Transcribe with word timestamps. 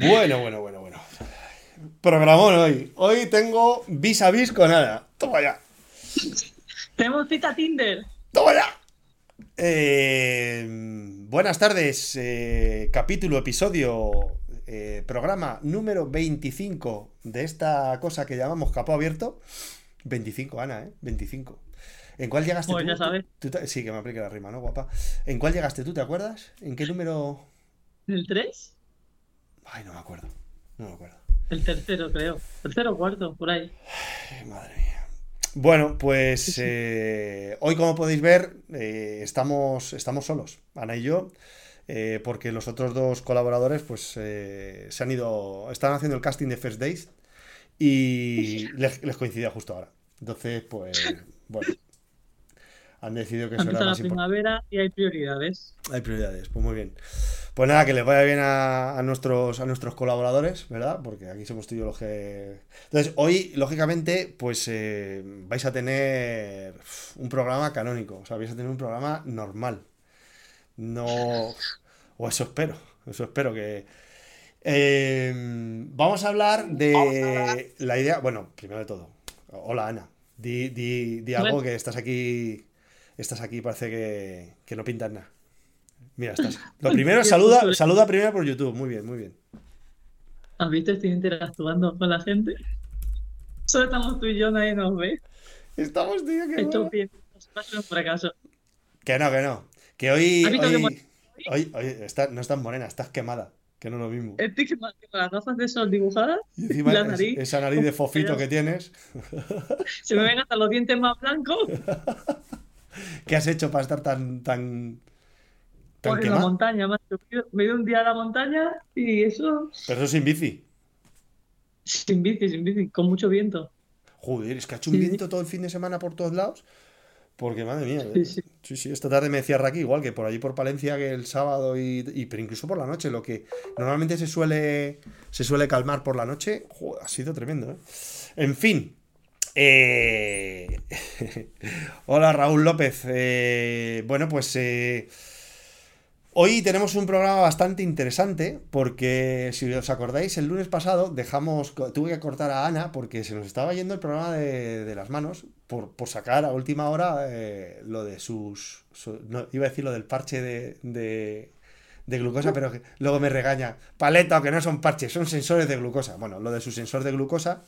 Bueno, 0.00 0.38
bueno, 0.40 0.60
bueno, 0.60 0.80
bueno. 0.80 1.00
Programón 2.00 2.54
hoy. 2.54 2.92
Hoy 2.94 3.26
tengo 3.26 3.82
vis 3.88 4.22
a 4.22 4.30
vis 4.30 4.52
con 4.52 4.70
Ana. 4.70 5.08
Toma 5.18 5.40
ya. 5.42 5.60
Tenemos 6.94 7.28
cita 7.28 7.52
Tinder. 7.56 8.04
Toma 8.30 8.52
ya. 8.54 8.66
Eh, 9.56 10.64
buenas 10.68 11.58
tardes. 11.58 12.14
eh, 12.14 12.90
capítulo, 12.92 13.38
episodio, 13.38 14.12
eh, 14.68 15.02
programa 15.04 15.58
número 15.62 16.08
25 16.08 17.14
de 17.24 17.42
esta 17.42 17.98
cosa 18.00 18.24
que 18.24 18.36
llamamos 18.36 18.70
capo 18.70 18.92
abierto. 18.92 19.40
25, 20.04 20.60
Ana, 20.60 20.84
¿eh? 20.84 20.92
25. 21.00 21.58
¿En 22.18 22.30
cuál 22.30 22.44
llegaste 22.44 22.72
Pues 22.72 22.84
tú? 22.84 22.90
ya 22.90 22.96
sabes. 22.96 23.24
Tú 23.40 23.50
sí, 23.66 23.82
que 23.82 23.90
me 23.90 23.98
aplique 23.98 24.20
la 24.20 24.28
rima, 24.28 24.52
¿no, 24.52 24.60
guapa? 24.60 24.86
¿En 25.26 25.40
cuál 25.40 25.52
llegaste 25.54 25.82
tú, 25.82 25.92
te 25.92 26.00
acuerdas? 26.00 26.52
¿En 26.60 26.76
qué 26.76 26.86
número? 26.86 27.40
¿El 28.06 28.26
3? 28.28 28.74
Ay, 29.72 29.84
no 29.84 29.92
me 29.92 29.98
acuerdo. 30.00 30.28
No 30.78 30.88
me 30.88 30.94
acuerdo. 30.94 31.16
El 31.50 31.64
tercero, 31.64 32.10
creo. 32.12 32.40
Tercero 32.62 32.92
o 32.92 32.96
cuarto, 32.98 33.34
por 33.36 33.50
ahí. 33.50 33.70
Ay, 34.30 34.44
madre 34.46 34.74
mía. 34.76 35.06
Bueno, 35.54 35.96
pues 35.98 36.42
Sí, 36.44 36.52
sí. 36.52 36.60
eh, 36.64 37.56
hoy, 37.60 37.74
como 37.76 37.94
podéis 37.94 38.20
ver, 38.20 38.56
eh, 38.72 39.20
estamos, 39.22 39.92
estamos 39.94 40.26
solos, 40.26 40.58
Ana 40.74 40.96
y 40.96 41.02
yo, 41.02 41.30
eh, 41.88 42.20
porque 42.22 42.52
los 42.52 42.68
otros 42.68 42.94
dos 42.94 43.22
colaboradores, 43.22 43.82
pues, 43.82 44.12
eh, 44.16 44.86
se 44.90 45.02
han 45.02 45.10
ido, 45.10 45.70
están 45.72 45.92
haciendo 45.94 46.16
el 46.16 46.22
casting 46.22 46.48
de 46.48 46.56
First 46.58 46.78
Days 46.80 47.08
y 47.78 48.68
les, 48.76 49.02
les 49.02 49.16
coincidía 49.16 49.50
justo 49.50 49.74
ahora. 49.74 49.90
Entonces, 50.20 50.62
pues, 50.64 50.98
bueno, 51.48 51.68
han 53.00 53.14
decidido 53.14 53.48
que 53.48 53.56
eso 53.56 53.70
era 53.70 53.80
la 53.80 53.86
más 53.86 54.00
primavera 54.00 54.64
y 54.70 54.78
hay 54.78 54.88
prioridades. 54.88 55.74
Hay 55.92 56.00
prioridades, 56.00 56.48
pues 56.48 56.64
muy 56.64 56.74
bien. 56.74 56.92
Pues 57.54 57.68
nada, 57.68 57.84
que 57.84 57.92
les 57.92 58.04
vaya 58.04 58.22
bien 58.22 58.38
a, 58.40 58.98
a 58.98 59.02
nuestros, 59.02 59.60
a 59.60 59.66
nuestros 59.66 59.94
colaboradores, 59.94 60.68
¿verdad? 60.68 61.00
Porque 61.02 61.28
aquí 61.28 61.44
somos 61.44 61.66
tú 61.66 61.74
y 61.74 61.78
yo 61.78 61.86
los 61.86 61.98
que... 61.98 62.60
Entonces, 62.84 63.12
hoy, 63.16 63.52
lógicamente, 63.56 64.32
pues 64.38 64.68
eh, 64.68 65.22
vais 65.24 65.64
a 65.64 65.72
tener 65.72 66.74
un 67.16 67.28
programa 67.28 67.72
canónico, 67.72 68.18
o 68.18 68.26
sea, 68.26 68.36
vais 68.36 68.50
a 68.50 68.56
tener 68.56 68.70
un 68.70 68.76
programa 68.76 69.22
normal. 69.26 69.82
No... 70.76 71.06
O 72.20 72.28
eso 72.28 72.44
espero, 72.44 72.76
eso 73.06 73.24
espero 73.24 73.54
que... 73.54 73.86
Eh, 74.62 75.32
vamos 75.34 76.24
a 76.24 76.28
hablar 76.28 76.68
de 76.68 77.74
la 77.78 77.98
idea... 77.98 78.18
Bueno, 78.18 78.50
primero 78.56 78.80
de 78.80 78.86
todo, 78.86 79.08
hola 79.48 79.86
Ana, 79.86 80.08
di, 80.36 80.68
di, 80.70 81.20
di 81.20 81.34
algo 81.34 81.62
que 81.62 81.76
estás 81.76 81.96
aquí, 81.96 82.66
estás 83.22 83.40
aquí, 83.40 83.60
parece 83.60 83.90
que, 83.90 84.54
que 84.64 84.76
no 84.76 84.84
pintas 84.84 85.10
nada. 85.10 85.30
Mira, 86.16 86.32
estás. 86.32 86.58
Lo 86.80 86.90
primero, 86.92 87.22
saluda, 87.24 87.72
saluda 87.74 88.06
primero 88.06 88.32
por 88.32 88.44
YouTube. 88.44 88.74
Muy 88.74 88.88
bien, 88.88 89.04
muy 89.06 89.18
bien. 89.18 89.34
¿Has 90.58 90.70
visto? 90.70 90.92
Estoy 90.92 91.10
interactuando 91.10 91.96
con 91.96 92.08
la 92.08 92.20
gente. 92.20 92.54
Solo 93.64 93.84
estamos 93.84 94.18
tú 94.18 94.26
y 94.26 94.36
yo, 94.38 94.50
nadie 94.50 94.74
nos 94.74 94.96
ve. 94.96 95.20
Estamos, 95.76 96.24
tío, 96.24 96.44
qué 96.48 96.62
Esto 96.62 96.90
ser 96.90 97.10
un 97.76 97.82
fracaso. 97.84 98.32
Que 99.04 99.18
no, 99.18 99.30
que 99.30 99.42
no. 99.42 99.64
Que 99.96 100.10
hoy, 100.10 100.44
¿Has 100.44 100.52
visto 100.52 100.68
que 100.68 100.76
hoy, 100.76 101.02
hoy, 101.50 101.70
hoy 101.74 101.86
está- 102.00 102.28
no 102.28 102.40
estás 102.40 102.58
morena, 102.60 102.86
estás 102.86 103.08
quemada. 103.10 103.52
Que 103.78 103.90
no 103.90 103.96
es 103.96 104.02
lo 104.02 104.08
mismo. 104.08 104.34
Estoy 104.38 104.66
que 104.66 104.76
con 104.76 104.90
las 105.20 105.30
gafas 105.30 105.56
de 105.56 105.68
sol 105.68 105.88
dibujadas, 105.88 106.40
Y 106.56 106.62
encima 106.64 106.92
la 106.92 107.00
es- 107.02 107.06
nariz, 107.06 107.38
esa 107.38 107.60
nariz 107.60 107.82
de 107.84 107.92
fofito 107.92 108.36
que 108.36 108.48
tienes. 108.48 108.90
se 110.02 110.16
me 110.16 110.22
ven 110.24 110.40
hasta 110.40 110.56
los 110.56 110.68
dientes 110.70 110.98
más 110.98 111.16
blancos. 111.20 111.58
¿Qué 113.26 113.36
has 113.36 113.46
hecho 113.46 113.70
para 113.70 113.82
estar 113.82 114.02
tan, 114.02 114.42
tan, 114.42 115.00
tan 116.00 116.18
Por 116.18 116.26
la 116.26 116.36
quemada? 116.36 116.44
montaña, 116.44 116.88
macho. 116.88 117.16
Me 117.52 117.64
ido 117.64 117.74
un 117.74 117.84
día 117.84 118.00
a 118.00 118.04
la 118.04 118.14
montaña 118.14 118.72
y 118.94 119.22
eso 119.22 119.70
Pero 119.86 120.00
eso 120.02 120.12
sin 120.12 120.24
bici. 120.24 120.50
sin 121.84 122.22
bici, 122.22 122.48
sin 122.48 122.62
bici, 122.64 122.88
con 122.90 123.06
mucho 123.06 123.28
viento. 123.28 123.72
Joder, 124.20 124.56
es 124.56 124.66
que 124.66 124.74
ha 124.74 124.78
hecho 124.78 124.90
un 124.90 124.98
Sí, 124.98 125.02
sí. 125.04 125.16
viento 125.16 125.28
todo 125.28 125.40
el 125.40 125.46
fin 125.46 125.62
de 125.62 125.70
semana 125.70 125.98
por 125.98 126.14
todos 126.14 126.32
lados. 126.32 126.64
Porque, 127.36 127.64
madre 127.66 127.86
mía. 127.86 128.06
Sí, 128.12 128.24
sí. 128.24 128.42
Sí, 128.62 128.76
sí, 128.76 128.90
esta 128.92 129.08
tarde 129.10 129.30
me 129.30 129.38
decía 129.38 129.58
Raki 129.58 129.80
igual 129.80 130.02
que 130.02 130.12
por 130.12 130.26
allí 130.26 130.38
por 130.40 130.54
Palencia 130.54 130.96
que 130.98 131.10
el 131.12 131.26
sábado 131.26 131.78
y, 131.78 132.04
y- 132.14 132.26
pero 132.26 132.42
incluso 132.42 132.68
por 132.68 132.78
la 132.78 132.86
noche, 132.86 133.10
lo 133.10 133.22
que 133.22 133.46
normalmente 133.78 134.18
se 134.18 134.26
suele 134.28 135.00
se 135.30 135.44
suele 135.44 135.68
calmar 135.68 136.04
por 136.04 136.16
la 136.16 136.26
noche, 136.26 136.66
joder, 136.70 137.04
ha 137.04 137.08
sido 137.08 137.34
tremendo, 137.34 137.72
¿eh? 137.72 137.78
En 138.36 138.56
fin. 138.56 138.97
Eh, 139.54 140.80
Hola 142.06 142.32
Raúl 142.32 142.64
López. 142.64 143.02
eh, 143.06 144.04
Bueno, 144.06 144.28
pues 144.28 144.54
eh, 144.56 145.08
hoy 146.32 146.62
tenemos 146.62 146.94
un 146.94 147.06
programa 147.06 147.40
bastante 147.40 147.82
interesante 147.82 148.60
porque 148.70 149.50
si 149.52 149.72
os 149.72 149.90
acordáis 149.90 150.38
el 150.38 150.46
lunes 150.46 150.68
pasado 150.68 151.10
dejamos 151.10 151.74
tuve 151.94 152.10
que 152.10 152.20
cortar 152.20 152.50
a 152.50 152.66
Ana 152.66 152.92
porque 152.92 153.24
se 153.24 153.34
nos 153.34 153.46
estaba 153.46 153.74
yendo 153.74 153.94
el 153.94 154.00
programa 154.00 154.32
de, 154.32 154.94
las 154.94 155.10
manos 155.10 155.46
por, 155.66 155.92
por 155.92 156.08
sacar 156.08 156.44
a 156.44 156.52
última 156.52 156.88
hora 156.90 157.26
eh, 157.28 157.80
lo 157.84 158.04
de 158.04 158.18
sus, 158.20 158.84
su- 158.92 159.20
no, 159.28 159.48
iba 159.52 159.66
a 159.66 159.68
decir 159.70 159.84
lo 159.84 159.92
del 159.92 160.04
parche 160.04 160.40
de, 160.40 160.78
de, 160.82 161.52
de 162.06 162.18
glucosa, 162.18 162.52
pero 162.52 162.72
luego 162.98 163.20
me 163.20 163.28
regaña. 163.28 163.76
Paleta, 163.98 164.40
que 164.42 164.50
no 164.50 164.60
son 164.60 164.80
parches, 164.80 165.12
son 165.12 165.26
sensores 165.26 165.68
de 165.68 165.76
glucosa. 165.76 166.16
Bueno, 166.16 166.40
lo 166.40 166.50
de 166.50 166.60
su 166.60 166.72
sensor 166.72 167.04
de 167.04 167.12
glucosa. 167.12 167.62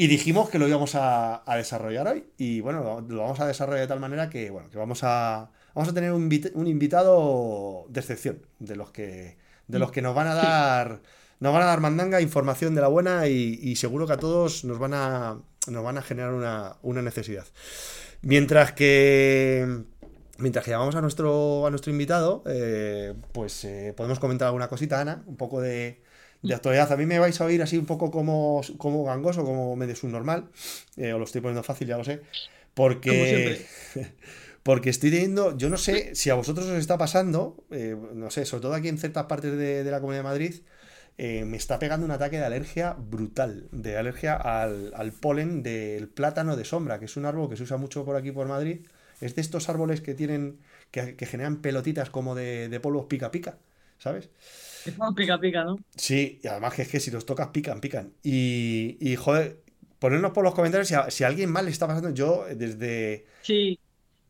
Y 0.00 0.06
dijimos 0.06 0.48
que 0.48 0.60
lo 0.60 0.68
íbamos 0.68 0.94
a, 0.94 1.42
a 1.44 1.56
desarrollar 1.56 2.06
hoy. 2.06 2.24
Y 2.36 2.60
bueno, 2.60 2.84
lo, 2.84 3.00
lo 3.00 3.22
vamos 3.22 3.40
a 3.40 3.48
desarrollar 3.48 3.80
de 3.80 3.88
tal 3.88 3.98
manera 3.98 4.30
que, 4.30 4.48
bueno, 4.48 4.70
que 4.70 4.78
vamos 4.78 5.00
a, 5.02 5.50
vamos 5.74 5.88
a 5.90 5.92
tener 5.92 6.12
un, 6.12 6.30
invit- 6.30 6.52
un 6.54 6.68
invitado 6.68 7.84
de 7.88 7.98
excepción, 7.98 8.46
de 8.60 8.76
los 8.76 8.92
que, 8.92 9.38
de 9.66 9.78
los 9.80 9.90
que 9.90 10.00
nos 10.00 10.14
van 10.14 10.28
a 10.28 10.34
dar, 10.34 11.00
nos 11.40 11.52
van 11.52 11.62
a 11.62 11.66
dar 11.66 11.80
mandanga, 11.80 12.20
información 12.20 12.76
de 12.76 12.80
la 12.80 12.86
buena 12.86 13.26
y, 13.26 13.58
y 13.60 13.74
seguro 13.74 14.06
que 14.06 14.12
a 14.12 14.18
todos 14.18 14.64
nos 14.64 14.78
van 14.78 14.94
a, 14.94 15.40
nos 15.66 15.82
van 15.82 15.98
a 15.98 16.02
generar 16.02 16.32
una, 16.32 16.76
una 16.82 17.02
necesidad. 17.02 17.46
Mientras 18.22 18.70
que, 18.74 19.82
mientras 20.38 20.64
que 20.64 20.70
llamamos 20.70 20.94
a 20.94 21.00
nuestro, 21.00 21.66
a 21.66 21.70
nuestro 21.70 21.90
invitado, 21.90 22.44
eh, 22.46 23.14
pues 23.32 23.64
eh, 23.64 23.94
podemos 23.96 24.20
comentar 24.20 24.46
alguna 24.46 24.68
cosita, 24.68 25.00
Ana, 25.00 25.24
un 25.26 25.36
poco 25.36 25.60
de, 25.60 26.02
de 26.42 26.54
actualidad. 26.54 26.90
A 26.92 26.96
mí 26.96 27.06
me 27.06 27.18
vais 27.18 27.40
a 27.40 27.44
oír 27.44 27.62
así 27.62 27.78
un 27.78 27.86
poco 27.86 28.10
como, 28.10 28.62
como 28.78 29.04
gangoso, 29.04 29.44
como 29.44 29.76
medio 29.76 29.96
subnormal. 29.96 30.50
Eh, 30.96 31.12
os 31.12 31.18
lo 31.18 31.24
estoy 31.24 31.40
poniendo 31.40 31.62
fácil, 31.62 31.88
ya 31.88 31.98
lo 31.98 32.04
sé. 32.04 32.22
Porque, 32.74 33.66
porque 34.62 34.90
estoy 34.90 35.10
teniendo, 35.10 35.56
yo 35.56 35.70
no 35.70 35.76
sé 35.76 36.14
si 36.14 36.30
a 36.30 36.34
vosotros 36.34 36.66
os 36.66 36.78
está 36.78 36.98
pasando, 36.98 37.56
eh, 37.70 37.96
no 38.14 38.30
sé, 38.30 38.44
sobre 38.44 38.62
todo 38.62 38.74
aquí 38.74 38.88
en 38.88 38.98
ciertas 38.98 39.26
partes 39.26 39.52
de, 39.52 39.84
de 39.84 39.90
la 39.90 40.00
Comunidad 40.00 40.20
de 40.20 40.28
Madrid, 40.28 40.54
eh, 41.18 41.44
me 41.44 41.56
está 41.56 41.78
pegando 41.80 42.06
un 42.06 42.12
ataque 42.12 42.38
de 42.38 42.44
alergia 42.44 42.94
brutal, 42.96 43.68
de 43.72 43.96
alergia 43.96 44.34
al, 44.36 44.92
al 44.94 45.12
polen 45.12 45.62
del 45.64 46.08
plátano 46.08 46.56
de 46.56 46.64
sombra, 46.64 46.98
que 47.00 47.06
es 47.06 47.16
un 47.16 47.26
árbol 47.26 47.48
que 47.50 47.56
se 47.56 47.64
usa 47.64 47.76
mucho 47.76 48.04
por 48.04 48.16
aquí 48.16 48.30
por 48.30 48.46
Madrid. 48.46 48.86
Es 49.20 49.34
de 49.34 49.40
estos 49.40 49.68
árboles 49.68 50.00
que 50.00 50.14
tienen, 50.14 50.60
que, 50.92 51.16
que 51.16 51.26
generan 51.26 51.60
pelotitas 51.60 52.10
como 52.10 52.36
de, 52.36 52.68
de 52.68 52.80
polvos 52.80 53.06
pica 53.06 53.32
pica, 53.32 53.58
¿sabes? 53.98 54.30
Estamos 54.84 55.14
pica 55.14 55.38
pica, 55.38 55.64
¿no? 55.64 55.76
Sí, 55.96 56.40
y 56.42 56.48
además 56.48 56.74
que 56.74 56.82
es 56.82 56.88
que 56.88 57.00
si 57.00 57.10
los 57.10 57.26
tocas 57.26 57.48
pican, 57.48 57.80
pican. 57.80 58.14
Y, 58.22 58.96
y 59.00 59.16
joder, 59.16 59.62
ponernos 59.98 60.32
por 60.32 60.44
los 60.44 60.54
comentarios 60.54 60.88
si 60.88 60.94
a, 60.94 61.10
si 61.10 61.24
a 61.24 61.26
alguien 61.28 61.50
mal 61.50 61.64
le 61.64 61.70
está 61.70 61.86
pasando. 61.86 62.10
Yo 62.10 62.46
eh, 62.48 62.54
desde... 62.54 63.26
Sí. 63.42 63.78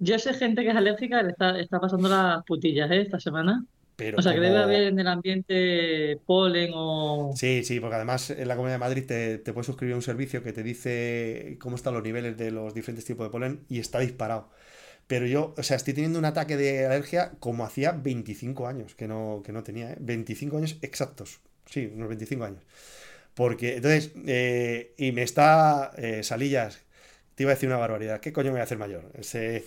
Yo 0.01 0.19
sé 0.19 0.33
gente 0.35 0.63
que 0.63 0.71
es 0.71 0.77
alérgica 0.77 1.23
le 1.23 1.31
está, 1.33 1.59
está 1.59 1.81
pasando 1.81 2.09
las 2.09 2.45
putillas, 2.45 2.91
¿eh? 2.91 3.01
Esta 3.03 3.19
semana. 3.21 3.65
Pero 3.97 4.19
O 4.19 4.23
sea, 4.23 4.33
que 4.33 4.39
como... 4.39 4.51
debe 4.51 4.63
haber 4.63 4.83
en 4.85 4.99
el 5.01 5.09
ambiente 5.09 6.21
polen 6.25 6.71
o... 6.75 7.33
Sí, 7.35 7.65
sí, 7.65 7.81
porque 7.81 7.97
además 7.97 8.31
en 8.31 8.47
la 8.47 8.55
Comunidad 8.55 8.77
de 8.77 8.79
Madrid 8.79 9.07
te, 9.07 9.39
te 9.39 9.53
puedes 9.53 9.67
suscribir 9.67 9.95
a 9.95 9.97
un 9.97 10.03
servicio 10.03 10.43
que 10.43 10.53
te 10.53 10.63
dice 10.63 11.57
cómo 11.61 11.77
están 11.77 11.95
los 11.95 12.03
niveles 12.03 12.37
de 12.37 12.53
los 12.53 12.75
diferentes 12.75 13.05
tipos 13.05 13.27
de 13.27 13.31
polen 13.31 13.65
y 13.69 13.81
está 13.81 13.99
disparado. 13.99 14.51
Pero 15.09 15.27
yo, 15.27 15.55
o 15.59 15.65
sea, 15.65 15.77
estoy 15.79 15.95
teniendo 15.95 16.21
un 16.21 16.27
ataque 16.27 16.57
de 16.59 16.87
alergia 16.87 17.33
como 17.41 17.65
hacía 17.65 17.93
25 17.93 18.69
años 18.69 18.95
que 18.97 19.09
no, 19.09 19.43
que 19.45 19.53
no 19.53 19.65
tenía, 19.65 19.93
¿eh? 19.93 19.99
25 20.01 20.59
años 20.59 20.79
exactos. 20.83 21.41
Sí, 21.67 21.91
unos 21.95 22.09
25 22.09 22.45
años. 22.45 22.65
Porque, 23.35 23.77
entonces, 23.77 24.13
eh, 24.27 24.95
y 24.99 25.13
me 25.13 25.23
está, 25.23 25.93
eh, 25.97 26.23
Salillas, 26.25 26.83
te 27.35 27.45
iba 27.45 27.53
a 27.53 27.55
decir 27.57 27.69
una 27.69 27.79
barbaridad. 27.79 28.21
¿Qué 28.21 28.33
coño 28.33 28.47
me 28.47 28.53
voy 28.53 28.61
a 28.61 28.65
hacer 28.65 28.79
mayor? 28.79 29.11
Ese, 29.15 29.65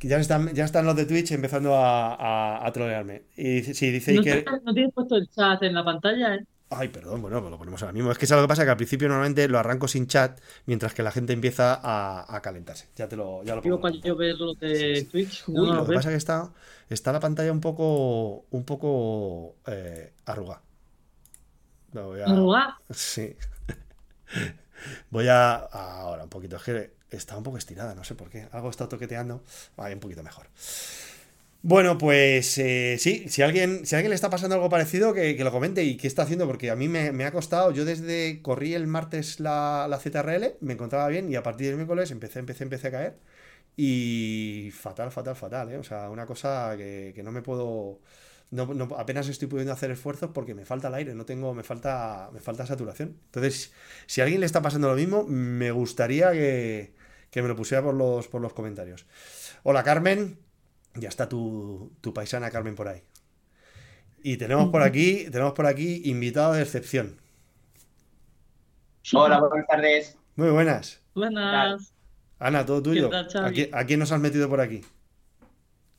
ya 0.00 0.18
están, 0.18 0.54
ya 0.54 0.64
están 0.64 0.86
los 0.86 0.96
de 0.96 1.06
Twitch 1.06 1.32
empezando 1.32 1.76
a, 1.76 2.14
a, 2.14 2.66
a 2.66 2.72
trolearme. 2.72 3.24
Y 3.36 3.62
sí, 3.62 3.90
dice 3.92 4.12
No, 4.12 4.20
Iker... 4.20 4.44
no 4.64 4.74
tienes 4.74 4.92
puesto 4.94 5.16
el 5.16 5.28
chat 5.30 5.62
en 5.62 5.74
la 5.74 5.84
pantalla, 5.84 6.34
¿eh? 6.36 6.46
Ay, 6.68 6.88
perdón, 6.88 7.22
bueno, 7.22 7.40
pues 7.40 7.50
lo 7.52 7.58
ponemos 7.58 7.80
ahora 7.82 7.92
mismo. 7.92 8.10
Es 8.10 8.18
que 8.18 8.24
es 8.24 8.32
algo 8.32 8.44
que 8.44 8.48
pasa 8.48 8.64
que 8.64 8.70
al 8.72 8.76
principio 8.76 9.06
normalmente 9.08 9.46
lo 9.46 9.58
arranco 9.58 9.86
sin 9.86 10.08
chat, 10.08 10.40
mientras 10.66 10.94
que 10.94 11.02
la 11.04 11.12
gente 11.12 11.32
empieza 11.32 11.78
a, 11.80 12.34
a 12.34 12.42
calentarse. 12.42 12.88
Ya 12.96 13.08
te 13.08 13.14
lo, 13.14 13.44
ya 13.44 13.54
lo 13.54 13.60
Digo, 13.62 13.76
pongo. 13.80 13.82
para 13.82 13.94
yo 14.04 14.16
ver 14.16 14.34
lo 14.36 14.54
de 14.54 15.06
Twitch. 15.10 15.46
No, 15.48 15.62
Uy, 15.62 15.68
no 15.68 15.74
lo 15.74 15.80
lo 15.80 15.84
que 15.84 15.90
veo. 15.90 15.98
pasa 15.98 16.08
es 16.08 16.14
que 16.14 16.18
está, 16.18 16.52
está 16.90 17.12
la 17.12 17.20
pantalla 17.20 17.52
un 17.52 17.60
poco, 17.60 18.46
un 18.50 18.64
poco 18.64 19.54
eh, 19.68 20.12
arrugada. 20.24 20.62
Lo 21.92 22.06
voy 22.08 22.20
a- 22.20 22.24
¿Arrugar? 22.24 22.70
Sí. 22.90 23.36
Voy 25.10 25.28
a. 25.28 25.54
Ahora, 25.54 26.24
un 26.24 26.28
poquito. 26.30 26.56
Es 26.56 26.62
que 26.64 26.90
está 27.10 27.36
un 27.36 27.42
poco 27.44 27.58
estirada, 27.58 27.94
no 27.94 28.04
sé 28.04 28.14
por 28.14 28.28
qué. 28.28 28.48
Algo 28.52 28.70
está 28.70 28.88
toqueteando. 28.88 29.42
Vale, 29.76 29.94
un 29.94 30.00
poquito 30.00 30.22
mejor. 30.22 30.46
Bueno, 31.62 31.98
pues 31.98 32.58
eh, 32.58 32.96
sí, 33.00 33.24
si 33.28 33.42
alguien, 33.42 33.84
si 33.86 33.96
alguien 33.96 34.10
le 34.10 34.14
está 34.14 34.30
pasando 34.30 34.54
algo 34.54 34.68
parecido, 34.68 35.12
que, 35.12 35.36
que 35.36 35.42
lo 35.44 35.50
comente 35.50 35.82
y 35.82 35.96
qué 35.96 36.06
está 36.06 36.22
haciendo, 36.22 36.46
porque 36.46 36.70
a 36.70 36.76
mí 36.76 36.86
me, 36.88 37.10
me 37.10 37.24
ha 37.24 37.32
costado, 37.32 37.72
yo 37.72 37.84
desde 37.84 38.40
corrí 38.40 38.74
el 38.74 38.86
martes 38.86 39.40
la, 39.40 39.86
la 39.90 39.98
ZRL, 39.98 40.56
me 40.60 40.74
encontraba 40.74 41.08
bien 41.08 41.28
y 41.30 41.34
a 41.34 41.42
partir 41.42 41.66
del 41.68 41.76
miércoles 41.76 42.10
empecé, 42.12 42.38
empecé, 42.38 42.62
empecé 42.64 42.88
a 42.88 42.90
caer 42.92 43.18
y 43.76 44.70
fatal, 44.74 45.12
fatal, 45.12 45.36
fatal, 45.36 45.72
¿eh? 45.72 45.78
O 45.78 45.84
sea, 45.84 46.10
una 46.10 46.26
cosa 46.26 46.74
que, 46.76 47.12
que 47.14 47.22
no 47.22 47.32
me 47.32 47.42
puedo... 47.42 48.00
No, 48.50 48.66
no- 48.74 48.88
apenas 48.98 49.28
estoy 49.28 49.48
pudiendo 49.48 49.72
hacer 49.72 49.90
esfuerzos 49.92 50.30
porque 50.32 50.54
me 50.54 50.64
falta 50.66 50.88
el 50.88 50.94
aire, 50.94 51.14
no 51.14 51.26
tengo, 51.26 51.54
me 51.54 51.62
falta, 51.64 52.30
me 52.32 52.40
falta 52.40 52.66
saturación. 52.66 53.18
Entonces, 53.26 53.72
si 54.06 54.20
a 54.20 54.24
alguien 54.24 54.40
le 54.40 54.46
está 54.46 54.62
pasando 54.62 54.88
lo 54.88 54.96
mismo, 54.96 55.24
me 55.28 55.70
gustaría 55.72 56.32
que, 56.32 56.94
que 57.30 57.42
me 57.42 57.48
lo 57.48 57.56
pusiera 57.56 57.82
por 57.84 57.94
los, 57.94 58.28
por 58.28 58.40
los 58.42 58.52
comentarios. 58.54 59.06
Hola 59.62 59.82
Carmen, 59.82 60.38
ya 60.98 61.08
está 61.08 61.28
tu, 61.28 61.92
tu 62.00 62.12
paisana 62.12 62.50
Carmen 62.50 62.74
por 62.74 62.88
ahí. 62.88 63.02
Y 64.22 64.36
tenemos 64.36 64.70
por 64.70 64.82
aquí, 64.82 65.28
tenemos 65.30 65.52
por 65.52 65.66
aquí 65.66 66.02
invitado 66.04 66.54
de 66.54 66.62
excepción. 66.62 67.16
Hola, 69.12 69.38
buenas 69.38 69.66
tardes. 69.68 70.18
Muy 70.34 70.50
buenas. 70.50 71.00
Buenas. 71.14 71.92
Ana, 72.38 72.66
todo 72.66 72.82
tuyo. 72.82 73.08
tal, 73.08 73.28
Xavi? 73.30 73.46
¿A 73.46 73.52
quién, 73.52 73.68
a 73.72 73.86
quién 73.86 74.00
nos 74.00 74.12
has 74.12 74.20
metido 74.20 74.48
por 74.48 74.60
aquí? 74.60 74.82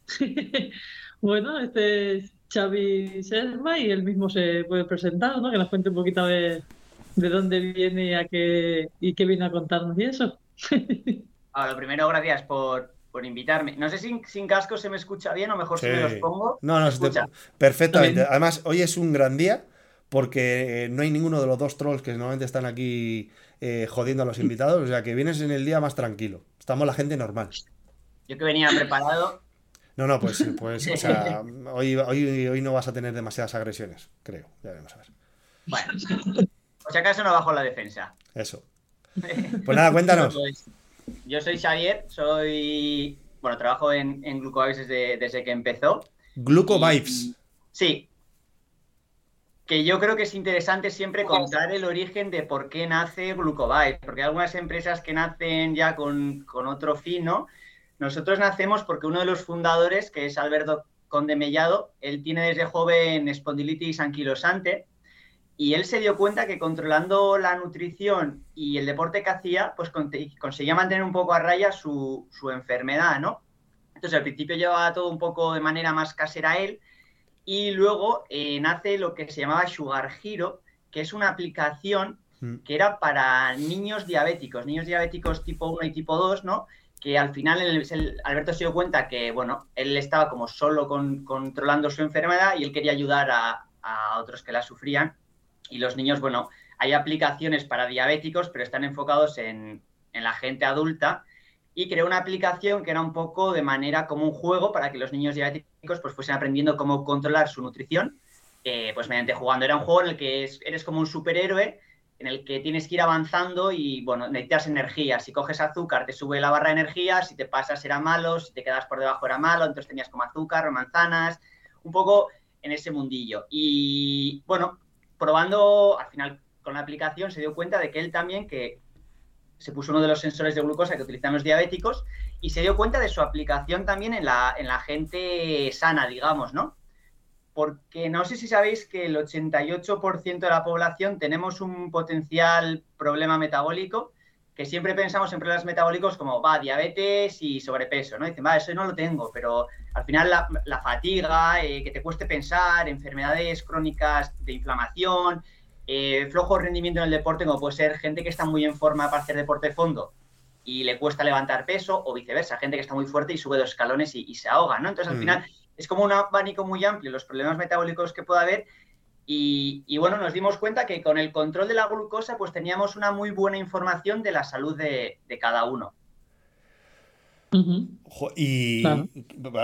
Bueno, 1.19 1.59
este 1.59 2.17
es 2.17 2.33
Xavi 2.53 3.23
Serma 3.23 3.79
y 3.79 3.89
él 3.89 4.03
mismo 4.03 4.29
se 4.29 4.63
puede 4.65 4.85
presentar, 4.85 5.41
¿no? 5.41 5.51
Que 5.51 5.57
nos 5.57 5.67
cuente 5.69 5.89
un 5.89 5.95
poquito 5.95 6.27
de, 6.27 6.61
de 7.15 7.29
dónde 7.29 7.59
viene 7.59 8.05
y, 8.05 8.13
a 8.13 8.27
qué, 8.27 8.89
y 8.99 9.15
qué 9.15 9.25
viene 9.25 9.45
a 9.45 9.51
contarnos 9.51 9.97
y 9.97 10.03
eso. 10.03 10.37
Ah, 11.59 11.71
lo 11.71 11.75
primero, 11.75 12.07
gracias 12.07 12.43
por, 12.43 12.93
por 13.11 13.25
invitarme. 13.25 13.75
No 13.77 13.89
sé 13.89 13.97
si 13.97 14.21
sin 14.27 14.47
casco 14.47 14.77
se 14.77 14.89
me 14.89 14.97
escucha 14.97 15.33
bien 15.33 15.51
o 15.51 15.57
mejor 15.57 15.79
si 15.79 15.87
me 15.87 16.01
los 16.01 16.13
pongo. 16.15 16.59
No, 16.61 16.79
no, 16.79 16.87
¿Se 16.91 16.97
se 16.97 16.99
te- 17.01 17.07
escucha? 17.07 17.29
perfectamente. 17.57 18.15
Bien. 18.21 18.27
Además, 18.29 18.61
hoy 18.65 18.81
es 18.81 18.97
un 18.97 19.13
gran 19.13 19.37
día 19.37 19.65
porque 20.09 20.85
eh, 20.85 20.89
no 20.89 21.01
hay 21.01 21.11
ninguno 21.11 21.41
de 21.41 21.47
los 21.47 21.57
dos 21.57 21.77
trolls 21.77 22.01
que 22.01 22.11
normalmente 22.11 22.45
están 22.45 22.65
aquí 22.65 23.31
eh, 23.61 23.87
jodiendo 23.89 24.23
a 24.23 24.25
los 24.25 24.39
invitados. 24.39 24.83
O 24.83 24.87
sea, 24.87 25.03
que 25.03 25.15
vienes 25.15 25.41
en 25.41 25.51
el 25.51 25.65
día 25.65 25.79
más 25.79 25.95
tranquilo. 25.95 26.43
Estamos 26.59 26.85
la 26.87 26.93
gente 26.93 27.17
normal. 27.17 27.49
Yo 28.27 28.37
que 28.37 28.43
venía 28.43 28.69
preparado. 28.69 29.41
No, 29.95 30.05
no, 30.05 30.19
pues, 30.19 30.45
pues 30.59 30.87
o 30.91 30.97
sea, 30.97 31.41
hoy, 31.73 31.95
hoy, 31.95 32.47
hoy 32.47 32.61
no 32.61 32.71
vas 32.73 32.87
a 32.87 32.93
tener 32.93 33.13
demasiadas 33.13 33.55
agresiones, 33.55 34.09
creo. 34.21 34.45
Ya 34.63 34.69
veremos 34.71 34.93
a 34.93 34.97
ver. 34.97 35.07
Bueno, 35.65 35.93
por 36.83 36.91
si 36.91 36.97
acaso 36.99 37.23
no 37.23 37.31
bajo 37.31 37.51
la 37.51 37.63
defensa. 37.63 38.13
Eso. 38.35 38.63
Pues 39.65 39.75
nada, 39.75 39.91
cuéntanos. 39.91 40.37
Yo 41.25 41.41
soy 41.41 41.57
Xavier, 41.57 42.05
soy. 42.07 43.17
Bueno, 43.41 43.57
trabajo 43.57 43.91
en, 43.93 44.21
en 44.25 44.39
Glucovibes 44.39 44.77
desde, 44.77 45.17
desde 45.17 45.43
que 45.43 45.51
empezó. 45.51 46.03
Gluco 46.35 46.77
Y- 46.77 46.79
Vibes. 46.99 47.35
Sí. 47.71 48.09
Que 49.65 49.83
yo 49.83 49.99
creo 49.99 50.15
que 50.15 50.23
es 50.23 50.33
interesante 50.33 50.89
siempre 50.89 51.25
contar 51.25 51.73
el 51.73 51.83
origen 51.83 52.31
de 52.31 52.43
por 52.43 52.69
qué 52.69 52.87
nace 52.87 53.33
Glucovibes, 53.33 53.99
porque 53.99 54.21
hay 54.21 54.27
algunas 54.27 54.55
empresas 54.55 55.01
que 55.01 55.13
nacen 55.13 55.75
ya 55.75 55.95
con, 55.95 56.45
con 56.45 56.67
otro 56.67 56.95
fin, 56.95 57.25
¿no? 57.25 57.47
Nosotros 57.99 58.39
nacemos 58.39 58.83
porque 58.83 59.07
uno 59.07 59.19
de 59.19 59.25
los 59.25 59.43
fundadores, 59.43 60.09
que 60.09 60.25
es 60.25 60.37
Alberto 60.37 60.83
Conde 61.09 61.35
Mellado, 61.35 61.91
él 61.99 62.23
tiene 62.23 62.47
desde 62.47 62.65
joven 62.65 63.27
espondilitis 63.27 63.99
anquilosante 63.99 64.85
y 65.57 65.73
él 65.73 65.85
se 65.85 65.99
dio 65.99 66.15
cuenta 66.15 66.45
que 66.45 66.59
controlando 66.59 67.37
la 67.37 67.55
nutrición 67.55 68.43
y 68.53 68.77
el 68.77 68.85
deporte 68.85 69.23
que 69.23 69.29
hacía, 69.31 69.73
pues 69.75 69.89
conte- 69.91 70.37
conseguía 70.39 70.75
mantener 70.75 71.03
un 71.03 71.11
poco 71.11 71.33
a 71.33 71.39
raya 71.39 71.71
su, 71.71 72.27
su 72.31 72.51
enfermedad, 72.51 73.19
¿no? 73.19 73.41
Entonces 73.95 74.15
al 74.15 74.23
principio 74.23 74.55
llevaba 74.55 74.93
todo 74.93 75.09
un 75.09 75.17
poco 75.17 75.53
de 75.53 75.59
manera 75.59 75.91
más 75.93 76.13
casera 76.13 76.57
él 76.57 76.79
y 77.43 77.71
luego 77.71 78.23
eh, 78.29 78.59
nace 78.59 78.97
lo 78.99 79.15
que 79.15 79.31
se 79.31 79.41
llamaba 79.41 79.65
Sugar 79.67 80.11
Hero, 80.23 80.61
que 80.91 81.01
es 81.01 81.13
una 81.13 81.29
aplicación 81.29 82.19
Mm. 82.39 82.57
que 82.57 82.75
era 82.75 82.99
para 82.99 83.55
niños 83.55 84.05
diabéticos, 84.05 84.63
niños 84.63 84.85
diabéticos 84.85 85.43
tipo 85.43 85.71
1 85.71 85.87
y 85.87 85.91
tipo 85.91 86.15
2, 86.17 86.43
¿no? 86.43 86.67
Que 87.01 87.17
al 87.17 87.33
final 87.33 87.59
el- 87.63 87.87
el- 87.91 88.21
Alberto 88.23 88.53
se 88.53 88.59
dio 88.59 88.73
cuenta 88.73 89.07
que, 89.07 89.31
bueno, 89.31 89.65
él 89.73 89.97
estaba 89.97 90.29
como 90.29 90.47
solo 90.47 90.87
con- 90.87 91.25
controlando 91.25 91.89
su 91.89 92.03
enfermedad 92.03 92.53
y 92.55 92.63
él 92.63 92.71
quería 92.71 92.91
ayudar 92.91 93.31
a, 93.31 93.65
a 93.81 94.19
otros 94.19 94.43
que 94.43 94.51
la 94.51 94.61
sufrían. 94.61 95.15
Y 95.69 95.77
los 95.79 95.95
niños, 95.97 96.19
bueno, 96.19 96.49
hay 96.77 96.93
aplicaciones 96.93 97.65
para 97.65 97.87
diabéticos, 97.87 98.49
pero 98.49 98.63
están 98.63 98.83
enfocados 98.83 99.37
en, 99.37 99.83
en 100.13 100.23
la 100.23 100.33
gente 100.33 100.65
adulta. 100.65 101.25
Y 101.73 101.89
creó 101.89 102.05
una 102.07 102.17
aplicación 102.17 102.83
que 102.83 102.91
era 102.91 103.01
un 103.01 103.13
poco 103.13 103.51
de 103.53 103.61
manera 103.61 104.07
como 104.07 104.25
un 104.25 104.31
juego 104.31 104.71
para 104.71 104.91
que 104.91 104.97
los 104.97 105.13
niños 105.13 105.35
diabéticos 105.35 105.99
pues 106.01 106.13
fuesen 106.15 106.35
aprendiendo 106.35 106.75
cómo 106.75 107.03
controlar 107.03 107.47
su 107.49 107.61
nutrición, 107.61 108.19
eh, 108.63 108.91
pues 108.95 109.09
mediante 109.09 109.33
jugando. 109.33 109.65
Era 109.65 109.75
un 109.77 109.83
juego 109.83 110.01
en 110.01 110.07
el 110.09 110.17
que 110.17 110.43
es- 110.43 110.59
eres 110.65 110.83
como 110.83 110.99
un 110.99 111.07
superhéroe 111.07 111.79
en 112.19 112.27
el 112.27 112.43
que 112.43 112.59
tienes 112.61 112.87
que 112.87 112.95
ir 112.95 113.01
avanzando 113.01 113.71
y, 113.71 114.01
bueno, 114.03 114.27
necesitas 114.27 114.65
energía. 114.67 115.19
Si 115.19 115.31
coges 115.31 115.61
azúcar, 115.61 116.05
te 116.07 116.13
sube 116.13 116.39
la 116.41 116.49
barra 116.49 116.67
de 116.69 116.81
energía, 116.81 117.21
si 117.21 117.35
te 117.35 117.45
pasas 117.45 117.83
era 117.85 117.99
malo, 117.99 118.39
si 118.39 118.53
te 118.53 118.63
quedas 118.63 118.87
por 118.87 118.99
debajo 118.99 119.25
era 119.27 119.37
malo, 119.37 119.65
entonces 119.65 119.87
tenías 119.87 120.09
como 120.09 120.23
azúcar 120.23 120.67
o 120.67 120.71
manzanas, 120.71 121.39
un 121.83 121.91
poco 121.91 122.29
en 122.61 122.71
ese 122.71 122.89
mundillo. 122.91 123.45
Y, 123.51 124.43
bueno, 124.47 124.79
probando, 125.17 125.99
al 125.99 126.07
final, 126.07 126.41
con 126.61 126.73
la 126.73 126.81
aplicación 126.81 127.31
se 127.31 127.39
dio 127.39 127.55
cuenta 127.55 127.79
de 127.79 127.91
que 127.91 127.99
él 127.99 128.11
también, 128.11 128.47
que 128.47 128.79
se 129.57 129.71
puso 129.71 129.91
uno 129.91 130.01
de 130.01 130.07
los 130.07 130.19
sensores 130.19 130.55
de 130.55 130.61
glucosa 130.61 130.95
que 130.95 131.03
utilizan 131.03 131.33
los 131.33 131.43
diabéticos, 131.43 132.05
y 132.41 132.51
se 132.51 132.61
dio 132.61 132.75
cuenta 132.75 132.99
de 132.99 133.09
su 133.09 133.21
aplicación 133.21 133.85
también 133.85 134.13
en 134.13 134.25
la, 134.25 134.55
en 134.57 134.67
la 134.67 134.79
gente 134.79 135.71
sana, 135.71 136.07
digamos, 136.07 136.53
¿no? 136.53 136.77
porque 137.57 138.07
no 138.07 138.23
sé 138.23 138.35
si 138.35 138.47
sabéis 138.47 138.85
que 138.85 139.07
el 139.07 139.17
88% 139.17 140.37
de 140.37 140.47
la 140.47 140.63
población 140.63 141.17
tenemos 141.17 141.59
un 141.59 141.89
potencial 141.89 142.83
problema 142.99 143.39
metabólico, 143.39 144.11
que 144.57 144.65
siempre 144.65 144.95
pensamos 144.95 145.31
en 145.31 145.39
problemas 145.39 145.65
metabólicos 145.65 146.17
como, 146.17 146.41
va, 146.41 146.57
diabetes 146.57 147.37
y 147.41 147.61
sobrepeso, 147.61 148.17
¿no? 148.17 148.25
Dicen, 148.25 148.43
va, 148.43 148.57
eso 148.57 148.73
no 148.73 148.85
lo 148.85 148.95
tengo, 148.95 149.29
pero 149.31 149.67
al 149.93 150.03
final 150.03 150.31
la, 150.31 150.47
la 150.65 150.81
fatiga, 150.81 151.63
eh, 151.63 151.83
que 151.83 151.91
te 151.91 152.01
cueste 152.01 152.25
pensar, 152.25 152.89
enfermedades 152.89 153.61
crónicas 153.61 154.33
de 154.43 154.53
inflamación, 154.53 155.43
eh, 155.85 156.27
flojo 156.31 156.57
rendimiento 156.57 156.99
en 156.99 157.05
el 157.05 157.11
deporte, 157.11 157.45
como 157.45 157.59
puede 157.59 157.75
ser 157.75 157.99
gente 157.99 158.23
que 158.23 158.29
está 158.29 158.45
muy 158.45 158.65
en 158.65 158.75
forma 158.75 159.11
para 159.11 159.21
hacer 159.21 159.35
deporte 159.35 159.67
de 159.67 159.73
fondo 159.75 160.13
y 160.63 160.83
le 160.83 160.99
cuesta 160.99 161.23
levantar 161.23 161.65
peso, 161.65 162.03
o 162.05 162.13
viceversa, 162.13 162.57
gente 162.57 162.75
que 162.77 162.81
está 162.81 162.95
muy 162.95 163.05
fuerte 163.05 163.33
y 163.33 163.37
sube 163.37 163.57
dos 163.57 163.69
escalones 163.69 164.15
y, 164.15 164.25
y 164.27 164.35
se 164.35 164.49
ahoga, 164.49 164.79
¿no? 164.79 164.89
Entonces, 164.89 165.11
al 165.11 165.17
Mm. 165.17 165.19
final, 165.19 165.45
es 165.77 165.87
como 165.87 166.03
un 166.03 166.11
abanico 166.11 166.65
muy 166.65 166.83
amplio 166.83 167.11
los 167.11 167.23
problemas 167.25 167.57
metabólicos 167.57 168.11
que 168.11 168.23
pueda 168.23 168.41
haber 168.41 168.65
y, 169.27 169.83
y, 169.87 169.97
bueno, 169.99 170.17
nos 170.17 170.33
dimos 170.33 170.57
cuenta 170.57 170.87
que 170.87 171.03
con 171.03 171.17
el 171.19 171.31
control 171.31 171.67
de 171.67 171.75
la 171.75 171.87
glucosa 171.87 172.37
pues 172.37 172.53
teníamos 172.53 172.95
una 172.95 173.11
muy 173.11 173.31
buena 173.31 173.57
información 173.59 174.23
de 174.23 174.31
la 174.31 174.43
salud 174.43 174.75
de, 174.77 175.19
de 175.27 175.39
cada 175.39 175.65
uno. 175.65 175.93
Y, 178.35 178.81
Claro. 178.81 179.09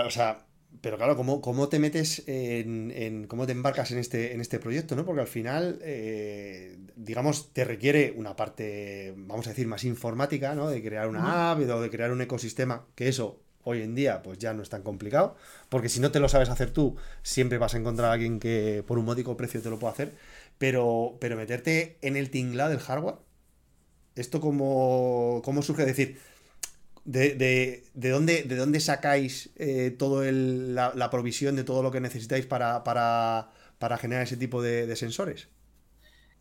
o 0.06 0.10
sea, 0.10 0.46
pero 0.80 0.96
claro, 0.96 1.16
¿cómo, 1.16 1.40
cómo 1.40 1.68
te 1.68 1.78
metes 1.78 2.24
en, 2.28 2.90
en- 2.90 3.26
cómo 3.26 3.46
te 3.46 3.52
embarcas 3.52 3.90
en 3.92 3.98
este, 3.98 4.34
en 4.34 4.40
este 4.40 4.58
proyecto, 4.58 4.96
¿no? 4.96 5.04
Porque 5.04 5.22
al 5.22 5.26
final, 5.28 5.78
eh, 5.82 6.78
digamos, 6.96 7.52
te 7.52 7.64
requiere 7.64 8.12
una 8.16 8.36
parte, 8.36 9.14
vamos 9.16 9.46
a 9.46 9.50
decir, 9.50 9.66
más 9.66 9.84
informática, 9.84 10.54
¿no? 10.54 10.68
De 10.68 10.82
crear 10.82 11.08
una 11.08 11.52
app 11.52 11.60
o 11.60 11.80
de 11.80 11.90
crear 11.90 12.12
un 12.12 12.20
ecosistema, 12.22 12.86
que 12.94 13.08
eso 13.08 13.43
hoy 13.64 13.82
en 13.82 13.94
día 13.94 14.22
pues 14.22 14.38
ya 14.38 14.52
no 14.54 14.62
es 14.62 14.68
tan 14.70 14.82
complicado, 14.82 15.36
porque 15.68 15.88
si 15.88 16.00
no 16.00 16.10
te 16.12 16.20
lo 16.20 16.28
sabes 16.28 16.48
hacer 16.50 16.70
tú, 16.72 16.96
siempre 17.22 17.58
vas 17.58 17.74
a 17.74 17.78
encontrar 17.78 18.10
a 18.10 18.12
alguien 18.14 18.40
que 18.40 18.84
por 18.86 18.98
un 18.98 19.04
módico 19.06 19.36
precio 19.36 19.60
te 19.62 19.70
lo 19.70 19.78
pueda 19.78 19.92
hacer, 19.92 20.12
pero, 20.58 21.16
pero 21.20 21.36
meterte 21.36 21.98
en 22.02 22.16
el 22.16 22.30
tinglado 22.30 22.70
del 22.70 22.80
hardware, 22.80 23.16
¿esto 24.16 24.40
cómo, 24.40 25.42
cómo 25.44 25.62
surge? 25.62 25.84
Decir, 25.84 26.18
de, 27.04 27.34
de- 27.36 27.84
de 27.94 28.10
dónde, 28.10 28.42
¿De 28.44 28.56
dónde 28.56 28.80
sacáis 28.80 29.50
eh, 29.56 29.94
todo 29.98 30.24
el- 30.24 30.74
la, 30.74 30.92
la 30.94 31.10
provisión 31.10 31.56
de 31.56 31.64
todo 31.64 31.82
lo 31.82 31.90
que 31.92 32.00
necesitáis 32.00 32.46
para, 32.46 32.84
para, 32.84 33.50
para 33.78 33.98
generar 33.98 34.24
ese 34.24 34.36
tipo 34.36 34.62
de, 34.62 34.86
de 34.86 34.96
sensores? 34.96 35.48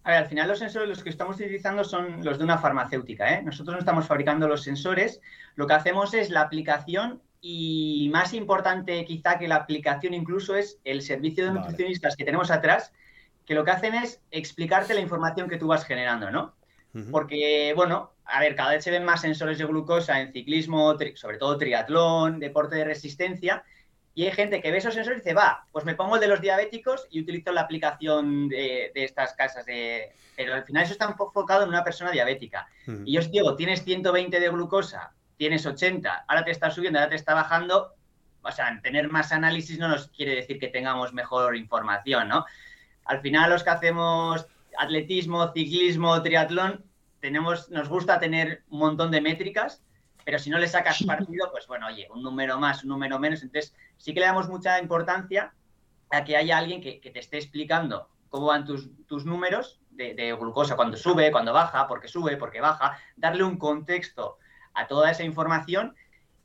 A 0.03 0.11
ver, 0.11 0.19
al 0.19 0.27
final 0.27 0.47
los 0.49 0.59
sensores 0.59 0.89
los 0.89 1.03
que 1.03 1.09
estamos 1.09 1.37
utilizando 1.37 1.83
son 1.83 2.23
los 2.25 2.37
de 2.37 2.43
una 2.43 2.57
farmacéutica. 2.57 3.33
¿eh? 3.33 3.41
Nosotros 3.41 3.73
no 3.73 3.79
estamos 3.79 4.05
fabricando 4.05 4.47
los 4.47 4.63
sensores, 4.63 5.21
lo 5.55 5.65
que 5.65 5.73
hacemos 5.73 6.13
es 6.13 6.29
la 6.29 6.41
aplicación 6.41 7.21
y 7.39 8.09
más 8.11 8.33
importante 8.33 9.03
quizá 9.05 9.37
que 9.37 9.47
la 9.47 9.55
aplicación 9.55 10.13
incluso 10.13 10.55
es 10.55 10.79
el 10.83 11.01
servicio 11.01 11.45
de 11.45 11.51
Vale. 11.51 11.61
nutricionistas 11.61 12.15
que 12.15 12.25
tenemos 12.25 12.51
atrás, 12.51 12.93
que 13.45 13.53
lo 13.53 13.63
que 13.63 13.71
hacen 13.71 13.95
es 13.95 14.21
explicarte 14.31 14.93
la 14.93 15.01
información 15.01 15.49
que 15.49 15.57
tú 15.57 15.67
vas 15.67 15.85
generando, 15.85 16.31
¿no? 16.31 16.53
Porque, 17.09 17.73
bueno, 17.75 18.11
a 18.23 18.39
ver, 18.39 18.55
cada 18.55 18.69
vez 18.69 18.83
se 18.83 18.91
ven 18.91 19.03
más 19.03 19.21
sensores 19.21 19.57
de 19.57 19.65
glucosa 19.65 20.21
en 20.21 20.31
ciclismo, 20.31 20.95
sobre 21.15 21.39
todo 21.39 21.57
triatlón, 21.57 22.39
deporte 22.39 22.75
de 22.75 22.85
resistencia, 22.85 23.63
y 24.15 24.25
hay 24.25 24.31
gente 24.31 24.61
que 24.61 24.71
ve 24.71 24.77
esos 24.77 24.93
sensores 24.93 25.19
y 25.19 25.21
dice, 25.21 25.33
va, 25.33 25.65
pues 25.71 25.85
me 25.85 25.95
pongo 25.95 26.15
el 26.15 26.21
de 26.21 26.27
los 26.27 26.39
diabéticos 26.39 27.07
y 27.09 27.21
utilizo 27.21 27.51
la 27.51 27.61
aplicación 27.61 28.47
de, 28.47 28.91
de 28.93 29.03
estas 29.03 29.33
casas 29.33 29.65
de... 29.65 30.11
Pero 30.35 30.53
al 30.53 30.63
final 30.63 30.83
eso 30.83 30.93
está 30.93 31.05
enfocado 31.05 31.63
en 31.63 31.69
una 31.69 31.83
persona 31.83 32.11
diabética. 32.11 32.67
Y 33.05 33.13
yo 33.13 33.19
os 33.19 33.31
digo, 33.31 33.55
tienes 33.55 33.83
120 33.83 34.39
de 34.39 34.49
glucosa, 34.49 35.13
tienes 35.37 35.65
80, 35.65 36.25
ahora 36.27 36.45
te 36.45 36.51
está 36.51 36.69
subiendo, 36.69 36.99
ahora 36.99 37.09
te 37.09 37.15
está 37.15 37.33
bajando, 37.33 37.93
o 38.43 38.51
sea, 38.51 38.79
tener 38.83 39.09
más 39.09 39.31
análisis 39.31 39.79
no 39.79 39.87
nos 39.87 40.09
quiere 40.09 40.35
decir 40.35 40.59
que 40.59 40.67
tengamos 40.67 41.13
mejor 41.13 41.55
información, 41.55 42.27
¿no? 42.27 42.45
Al 43.05 43.21
final 43.21 43.49
los 43.49 43.63
que 43.63 43.69
hacemos 43.71 44.45
atletismo, 44.77 45.51
ciclismo, 45.53 46.21
triatlón, 46.21 46.83
tenemos, 47.19 47.69
nos 47.69 47.89
gusta 47.89 48.19
tener 48.19 48.63
un 48.69 48.79
montón 48.79 49.11
de 49.11 49.21
métricas, 49.21 49.81
pero 50.25 50.39
si 50.39 50.49
no 50.49 50.57
le 50.57 50.67
sacas 50.67 51.03
partido, 51.03 51.49
pues 51.51 51.67
bueno, 51.67 51.87
oye, 51.87 52.07
un 52.11 52.23
número 52.23 52.59
más, 52.59 52.83
un 52.83 52.89
número 52.89 53.19
menos. 53.19 53.43
Entonces, 53.43 53.73
sí 53.97 54.13
que 54.13 54.19
le 54.19 54.25
damos 54.25 54.49
mucha 54.49 54.79
importancia 54.79 55.53
a 56.11 56.23
que 56.23 56.37
haya 56.37 56.57
alguien 56.57 56.81
que, 56.81 56.99
te 56.99 57.19
esté 57.19 57.37
explicando 57.37 58.09
cómo 58.29 58.47
van 58.47 58.65
tus, 58.65 58.89
tus 59.05 59.25
números 59.25 59.79
de, 59.91 60.13
de, 60.13 60.33
glucosa, 60.33 60.75
cuando 60.75 60.97
sube, 60.97 61.31
cuando 61.31 61.53
baja, 61.53 61.87
porque 61.87 62.07
sube, 62.07 62.37
porque 62.37 62.61
baja, 62.61 62.97
darle 63.15 63.43
un 63.43 63.57
contexto 63.57 64.37
a 64.73 64.87
toda 64.87 65.11
esa 65.11 65.23
información 65.23 65.95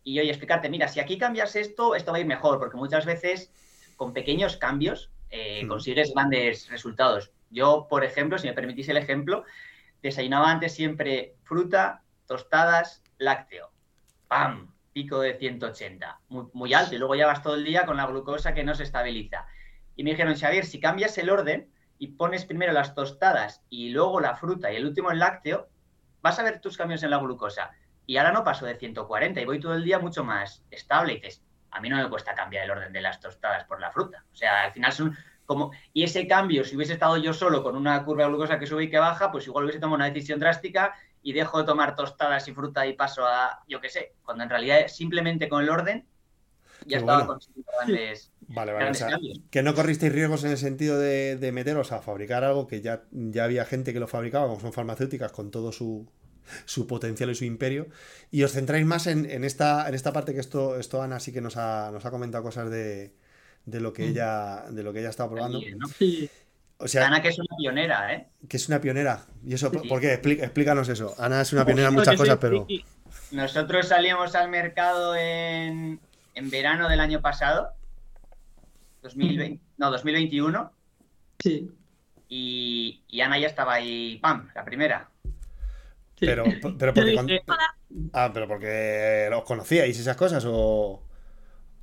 y 0.04 0.20
oye, 0.20 0.30
explicarte, 0.30 0.70
mira, 0.70 0.88
si 0.88 1.00
aquí 1.00 1.18
cambias 1.18 1.54
esto, 1.54 1.94
esto 1.94 2.12
va 2.12 2.18
a 2.18 2.20
ir 2.20 2.26
mejor, 2.26 2.58
porque 2.58 2.76
muchas 2.76 3.04
veces 3.04 3.52
con 3.96 4.12
pequeños 4.12 4.56
cambios 4.56 5.10
eh, 5.30 5.62
hmm. 5.64 5.68
consigues 5.68 6.12
grandes 6.14 6.68
resultados. 6.68 7.32
Yo, 7.50 7.86
por 7.90 8.04
ejemplo, 8.04 8.38
si 8.38 8.46
me 8.46 8.54
permitís 8.54 8.88
el 8.88 8.96
ejemplo, 8.96 9.44
desayunaba 10.02 10.50
antes 10.50 10.74
siempre 10.74 11.34
fruta, 11.44 12.02
tostadas, 12.26 13.02
lácteo. 13.18 13.70
¡Pam! 14.28 14.74
Pico 14.92 15.20
de 15.20 15.34
180, 15.34 16.20
muy, 16.28 16.46
muy 16.54 16.74
alto. 16.74 16.94
Y 16.94 16.98
luego 16.98 17.14
ya 17.14 17.26
vas 17.26 17.42
todo 17.42 17.54
el 17.54 17.64
día 17.64 17.86
con 17.86 17.96
la 17.96 18.06
glucosa 18.06 18.54
que 18.54 18.64
no 18.64 18.74
se 18.74 18.82
estabiliza. 18.82 19.46
Y 19.94 20.04
me 20.04 20.10
dijeron, 20.10 20.34
Xavier, 20.34 20.64
si 20.64 20.80
cambias 20.80 21.18
el 21.18 21.30
orden 21.30 21.70
y 21.98 22.08
pones 22.08 22.44
primero 22.44 22.72
las 22.72 22.94
tostadas 22.94 23.62
y 23.68 23.90
luego 23.90 24.20
la 24.20 24.36
fruta 24.36 24.72
y 24.72 24.76
el 24.76 24.86
último 24.86 25.10
el 25.10 25.18
lácteo, 25.18 25.68
vas 26.22 26.38
a 26.38 26.42
ver 26.42 26.60
tus 26.60 26.76
cambios 26.76 27.02
en 27.02 27.10
la 27.10 27.18
glucosa. 27.18 27.72
Y 28.06 28.16
ahora 28.16 28.32
no 28.32 28.44
paso 28.44 28.64
de 28.64 28.76
140 28.76 29.40
y 29.40 29.44
voy 29.44 29.60
todo 29.60 29.74
el 29.74 29.84
día 29.84 29.98
mucho 29.98 30.24
más 30.24 30.64
estable. 30.70 31.12
Y 31.12 31.16
dices, 31.16 31.42
a 31.70 31.80
mí 31.80 31.88
no 31.88 31.96
me 31.96 32.08
cuesta 32.08 32.34
cambiar 32.34 32.64
el 32.64 32.70
orden 32.70 32.92
de 32.92 33.00
las 33.00 33.20
tostadas 33.20 33.64
por 33.64 33.80
la 33.80 33.90
fruta. 33.90 34.24
O 34.32 34.36
sea, 34.36 34.64
al 34.64 34.72
final 34.72 34.92
son 34.92 35.16
como... 35.46 35.72
Y 35.92 36.04
ese 36.04 36.26
cambio, 36.26 36.64
si 36.64 36.76
hubiese 36.76 36.94
estado 36.94 37.16
yo 37.16 37.32
solo 37.32 37.62
con 37.62 37.76
una 37.76 38.04
curva 38.04 38.24
de 38.24 38.30
glucosa 38.30 38.58
que 38.58 38.66
sube 38.66 38.84
y 38.84 38.90
que 38.90 38.98
baja, 38.98 39.30
pues 39.30 39.46
igual 39.46 39.64
hubiese 39.64 39.80
tomado 39.80 39.96
una 39.96 40.06
decisión 40.06 40.38
drástica 40.40 40.94
y 41.22 41.32
dejo 41.32 41.58
de 41.58 41.64
tomar 41.64 41.96
tostadas 41.96 42.46
y 42.48 42.52
fruta 42.52 42.86
y 42.86 42.94
paso 42.94 43.26
a, 43.26 43.64
yo 43.68 43.80
qué 43.80 43.88
sé, 43.88 44.14
cuando 44.24 44.44
en 44.44 44.50
realidad 44.50 44.88
simplemente 44.88 45.48
con 45.48 45.62
el 45.62 45.70
orden 45.70 46.06
ya 46.86 46.98
estaba 46.98 47.26
consiguiendo 47.26 47.70
grandes, 47.76 48.30
vale, 48.46 48.72
vale, 48.72 48.90
o 48.90 48.94
sea, 48.94 49.18
Que 49.50 49.62
no 49.62 49.74
corristeis 49.74 50.12
riesgos 50.12 50.44
en 50.44 50.52
el 50.52 50.58
sentido 50.58 50.98
de, 50.98 51.36
de, 51.36 51.52
meteros 51.52 51.90
a 51.90 52.00
fabricar 52.00 52.44
algo 52.44 52.66
que 52.66 52.80
ya, 52.80 53.02
ya 53.10 53.44
había 53.44 53.64
gente 53.64 53.92
que 53.92 54.00
lo 54.00 54.06
fabricaba, 54.06 54.46
como 54.46 54.60
son 54.60 54.72
farmacéuticas, 54.72 55.32
con 55.32 55.50
todo 55.50 55.72
su, 55.72 56.08
su 56.64 56.86
potencial 56.86 57.30
y 57.30 57.34
su 57.34 57.44
imperio. 57.44 57.88
Y 58.30 58.42
os 58.42 58.52
centráis 58.52 58.86
más 58.86 59.06
en, 59.06 59.44
esta, 59.44 59.88
en 59.88 59.94
esta 59.94 60.12
parte 60.12 60.34
que 60.34 60.40
esto, 60.40 60.78
esto 60.78 61.02
Ana 61.02 61.20
sí 61.20 61.32
que 61.32 61.40
nos 61.40 61.56
ha, 61.56 61.90
nos 61.92 62.04
ha 62.04 62.10
comentado 62.10 62.44
cosas 62.44 62.70
de, 62.70 63.14
lo 63.66 63.92
que 63.92 64.04
mm. 64.04 64.08
ella 64.10 64.64
de 64.70 64.82
lo 64.82 64.92
que 64.92 65.00
ella 65.00 65.10
está 65.10 65.28
probando. 65.28 65.60
O 66.78 66.86
sea, 66.86 67.06
Ana 67.06 67.20
que 67.20 67.28
es 67.28 67.38
una 67.38 67.56
pionera, 67.56 68.14
¿eh? 68.14 68.28
Que 68.48 68.56
es 68.56 68.68
una 68.68 68.80
pionera. 68.80 69.26
¿Y 69.44 69.54
eso 69.54 69.70
por 69.70 70.00
qué? 70.00 70.14
Explícanos 70.14 70.88
eso. 70.88 71.14
Ana 71.18 71.40
es 71.40 71.52
una 71.52 71.64
pionera 71.64 71.88
en 71.88 71.94
muchas 71.94 72.16
cosas, 72.16 72.38
pero... 72.40 72.66
Nosotros 73.32 73.88
salíamos 73.88 74.34
al 74.34 74.48
mercado 74.48 75.16
en, 75.16 76.00
en 76.34 76.50
verano 76.50 76.88
del 76.88 77.00
año 77.00 77.20
pasado, 77.20 77.72
2020, 79.02 79.60
no, 79.76 79.90
2021. 79.90 80.72
Sí. 81.40 81.70
Y, 82.28 83.02
y 83.08 83.20
Ana 83.20 83.38
ya 83.38 83.48
estaba 83.48 83.74
ahí, 83.74 84.18
¡pam!, 84.22 84.48
la 84.54 84.64
primera. 84.64 85.10
Pero, 86.20 86.44
pero 86.78 86.94
porque. 86.94 87.42
Ah, 88.12 88.30
pero 88.34 88.46
porque 88.46 89.28
los 89.30 89.44
conocíais 89.44 89.98
esas 89.98 90.16
cosas 90.16 90.44
o. 90.46 91.02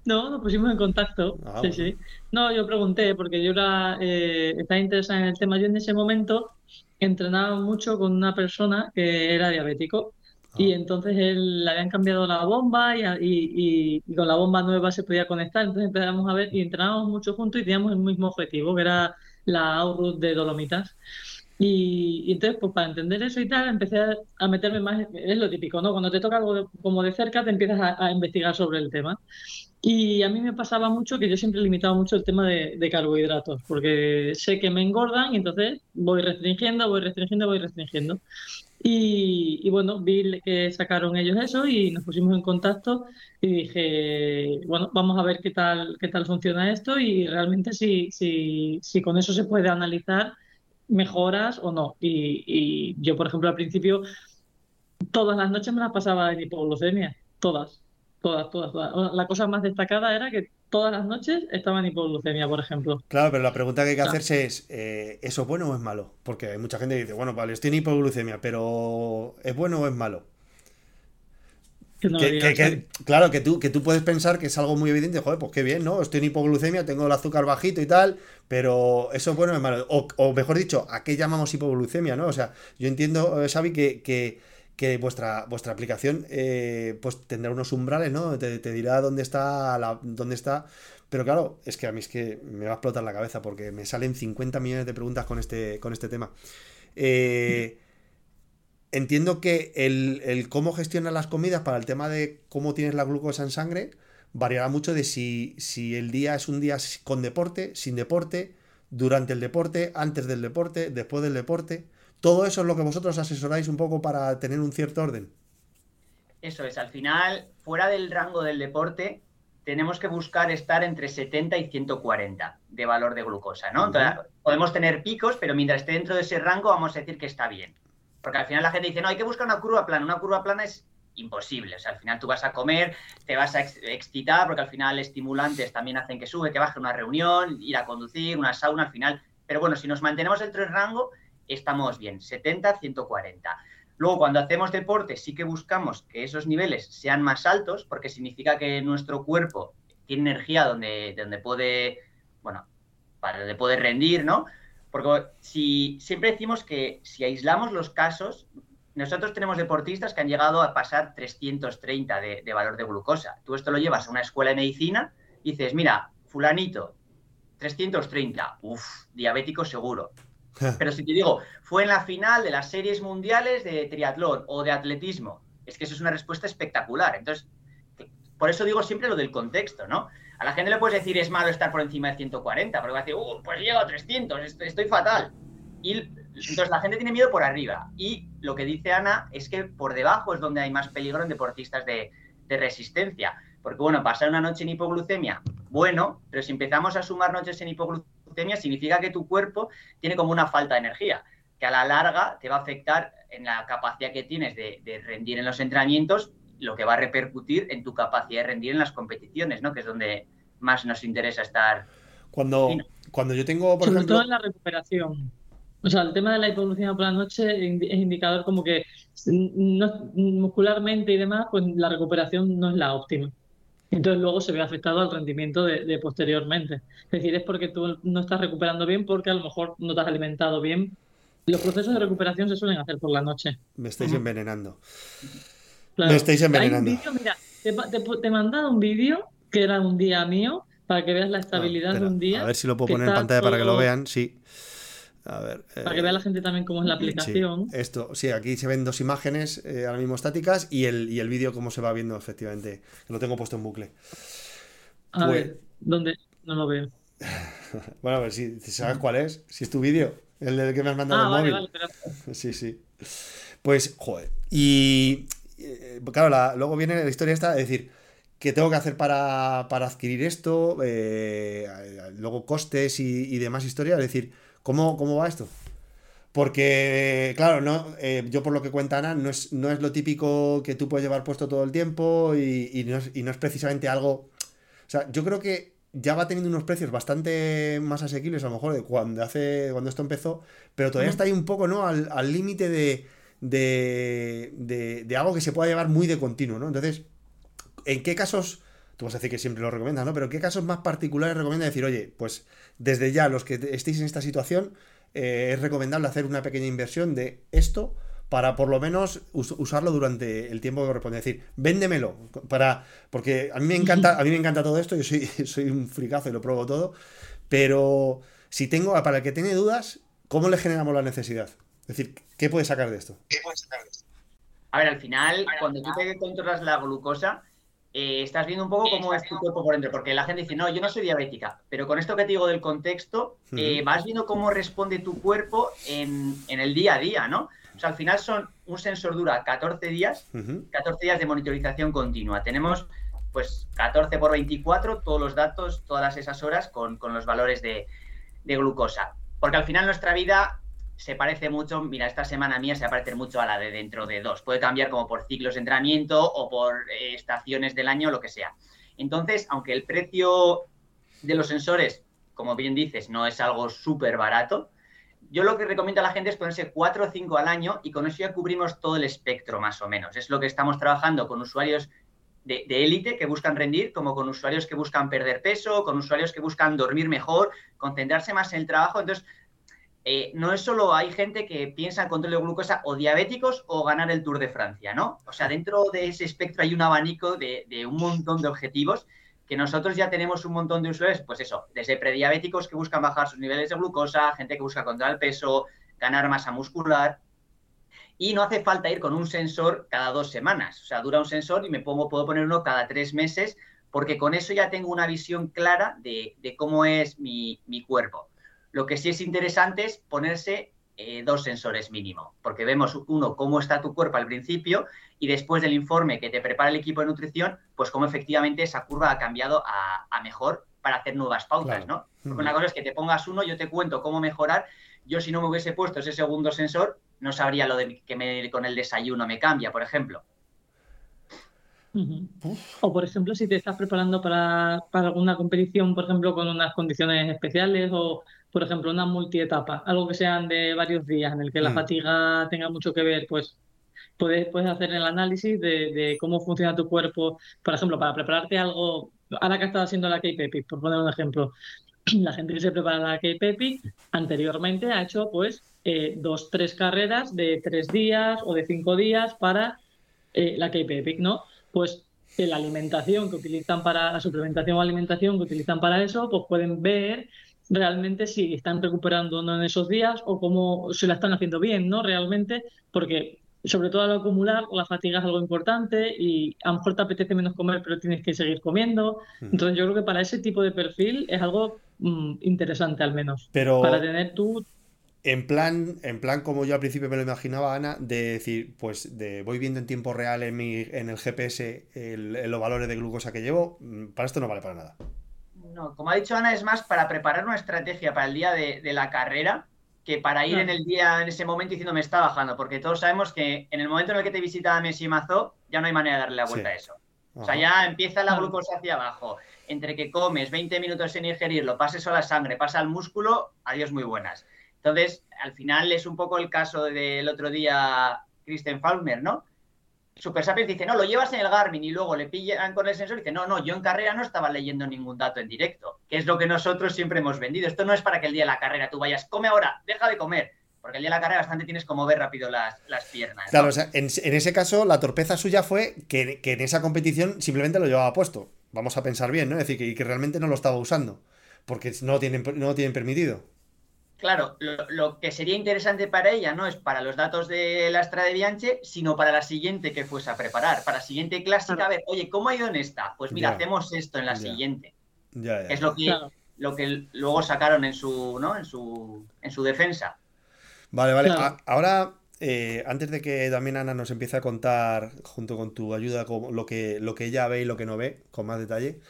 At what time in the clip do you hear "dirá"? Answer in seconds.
88.60-89.02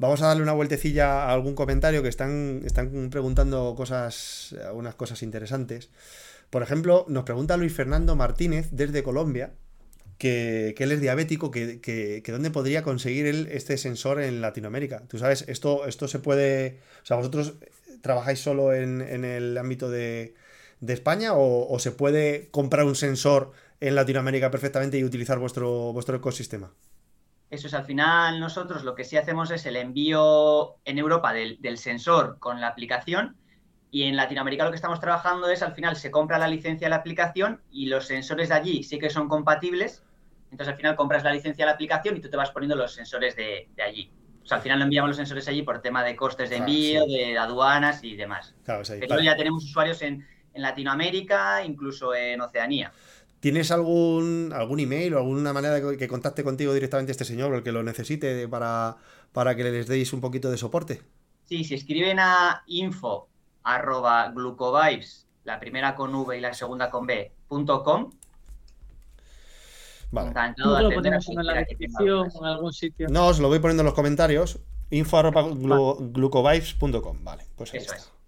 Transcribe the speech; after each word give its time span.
Vamos 0.00 0.22
a 0.22 0.28
darle 0.28 0.42
una 0.42 0.54
vueltecilla 0.54 1.24
a 1.24 1.32
algún 1.34 1.54
comentario 1.54 2.02
que 2.02 2.08
están, 2.08 2.62
están 2.64 3.10
preguntando 3.10 3.74
cosas, 3.76 4.56
algunas 4.64 4.94
cosas 4.94 5.22
interesantes. 5.22 5.90
Por 6.48 6.62
ejemplo, 6.62 7.04
nos 7.06 7.24
pregunta 7.24 7.58
Luis 7.58 7.74
Fernando 7.74 8.16
Martínez 8.16 8.68
desde 8.70 9.02
Colombia, 9.02 9.52
que, 10.16 10.74
él 10.78 10.92
es 10.92 11.02
diabético, 11.02 11.50
que, 11.50 11.82
que, 11.82 12.32
dónde 12.32 12.50
podría 12.50 12.82
conseguir 12.82 13.26
él 13.26 13.48
este 13.52 13.76
sensor 13.76 14.22
en 14.22 14.40
Latinoamérica. 14.40 15.02
Tú 15.06 15.18
sabes, 15.18 15.44
esto, 15.48 15.86
esto 15.86 16.08
se 16.08 16.18
puede. 16.18 16.78
O 17.02 17.06
sea, 17.06 17.18
vosotros 17.18 17.56
trabajáis 18.00 18.40
solo 18.40 18.72
en, 18.72 19.02
el 19.02 19.58
ámbito 19.58 19.90
de, 19.90 20.34
España 20.80 21.34
o, 21.34 21.70
o, 21.70 21.78
se 21.78 21.90
puede 21.90 22.48
comprar 22.50 22.86
un 22.86 22.96
sensor 22.96 23.52
en 23.80 23.96
Latinoamérica 23.96 24.50
perfectamente 24.50 24.96
y 24.96 25.04
utilizar 25.04 25.38
vuestro, 25.38 25.92
vuestro 25.92 26.16
ecosistema. 26.16 26.72
Eso 27.50 27.66
es 27.66 27.74
al 27.74 27.84
final 27.84 28.38
nosotros 28.38 28.84
lo 28.84 28.94
que 28.94 29.04
sí 29.04 29.16
hacemos 29.16 29.50
es 29.50 29.66
el 29.66 29.76
envío 29.76 30.76
en 30.84 30.98
Europa 30.98 31.32
del, 31.32 31.78
sensor 31.78 32.38
con 32.38 32.60
la 32.60 32.68
aplicación 32.68 33.36
y 33.90 34.04
en 34.04 34.14
Latinoamérica 34.14 34.64
lo 34.64 34.70
que 34.70 34.76
estamos 34.76 35.00
trabajando 35.00 35.50
es 35.50 35.62
al 35.62 35.74
final 35.74 35.96
se 35.96 36.12
compra 36.12 36.38
la 36.38 36.46
licencia 36.46 36.86
de 36.86 36.90
la 36.90 36.96
aplicación 36.96 37.60
y 37.72 37.86
los 37.86 38.06
sensores 38.06 38.50
de 38.50 38.54
allí 38.54 38.82
sí 38.84 39.00
que 39.00 39.10
son 39.10 39.28
compatibles. 39.28 40.04
Entonces 40.52 40.72
al 40.72 40.76
final 40.76 40.94
compras 40.94 41.24
la 41.24 41.32
licencia 41.32 41.64
de 41.64 41.70
la 41.70 41.74
aplicación 41.74 42.16
y 42.16 42.20
tú 42.20 42.30
te 42.30 42.36
vas 42.36 42.52
poniendo 42.52 42.76
los 42.76 42.94
sensores 42.94 43.34
de, 43.34 43.68
allí. 43.84 44.12
O 44.44 44.46
sea, 44.46 44.58
al 44.58 44.62
final 44.62 44.78
no 44.78 44.84
enviamos 44.84 45.08
los 45.08 45.16
sensores 45.16 45.48
allí 45.48 45.62
por 45.62 45.80
tema 45.80 46.04
de 46.04 46.14
costes 46.14 46.50
de 46.50 46.56
envío, 46.56 47.04
de 47.06 47.36
aduanas 47.36 48.04
y 48.04 48.14
demás. 48.14 48.54
Claro, 48.64 48.82
Pero 48.86 49.20
ya 49.20 49.36
tenemos 49.36 49.64
usuarios 49.64 50.02
en, 50.02 50.26
en 50.54 50.62
Latinoamérica, 50.62 51.64
incluso 51.64 52.14
en 52.14 52.40
Oceanía. 52.40 52.92
¿Tienes 53.40 53.70
algún, 53.70 54.52
algún 54.54 54.80
email 54.80 55.14
o 55.14 55.18
alguna 55.18 55.54
manera 55.54 55.80
de 55.80 55.96
que 55.96 56.08
contacte 56.08 56.44
contigo 56.44 56.74
directamente 56.74 57.12
este 57.12 57.24
señor 57.24 57.52
o 57.52 57.56
el 57.56 57.62
que 57.62 57.72
lo 57.72 57.82
necesite 57.82 58.46
para, 58.48 58.96
para 59.32 59.56
que 59.56 59.64
les 59.64 59.86
deis 59.88 60.12
un 60.12 60.20
poquito 60.20 60.50
de 60.50 60.58
soporte? 60.58 61.00
Sí, 61.46 61.64
si 61.64 61.74
escriben 61.74 62.18
a 62.20 62.62
info 62.66 63.28
arroba 63.62 64.30
glucovibes, 64.30 65.26
la 65.44 65.58
primera 65.58 65.94
con 65.94 66.14
V 66.14 66.36
y 66.36 66.40
la 66.40 66.52
segunda 66.52 66.90
con 66.90 67.06
B, 67.06 67.32
punto 67.48 67.82
com. 67.82 68.10
Vale. 70.12 70.32
No 70.58 70.82
lo 70.82 70.90
ponemos 70.90 71.28
en 71.28 71.46
la 71.46 71.54
descripción 71.54 72.28
o 72.34 72.40
en 72.40 72.44
algún 72.44 72.72
sitio. 72.72 73.08
No, 73.08 73.28
os 73.28 73.38
lo 73.38 73.48
voy 73.48 73.58
poniendo 73.60 73.82
en 73.82 73.86
los 73.86 73.94
comentarios. 73.94 74.58
Info 74.90 75.16
arroba 75.16 75.42
glucovibes.com. 75.42 77.24
Vale, 77.24 77.46
pues 77.56 77.72
ahí 77.72 77.78
Eso 77.78 77.94
está. 77.94 78.04
Es 78.04 78.19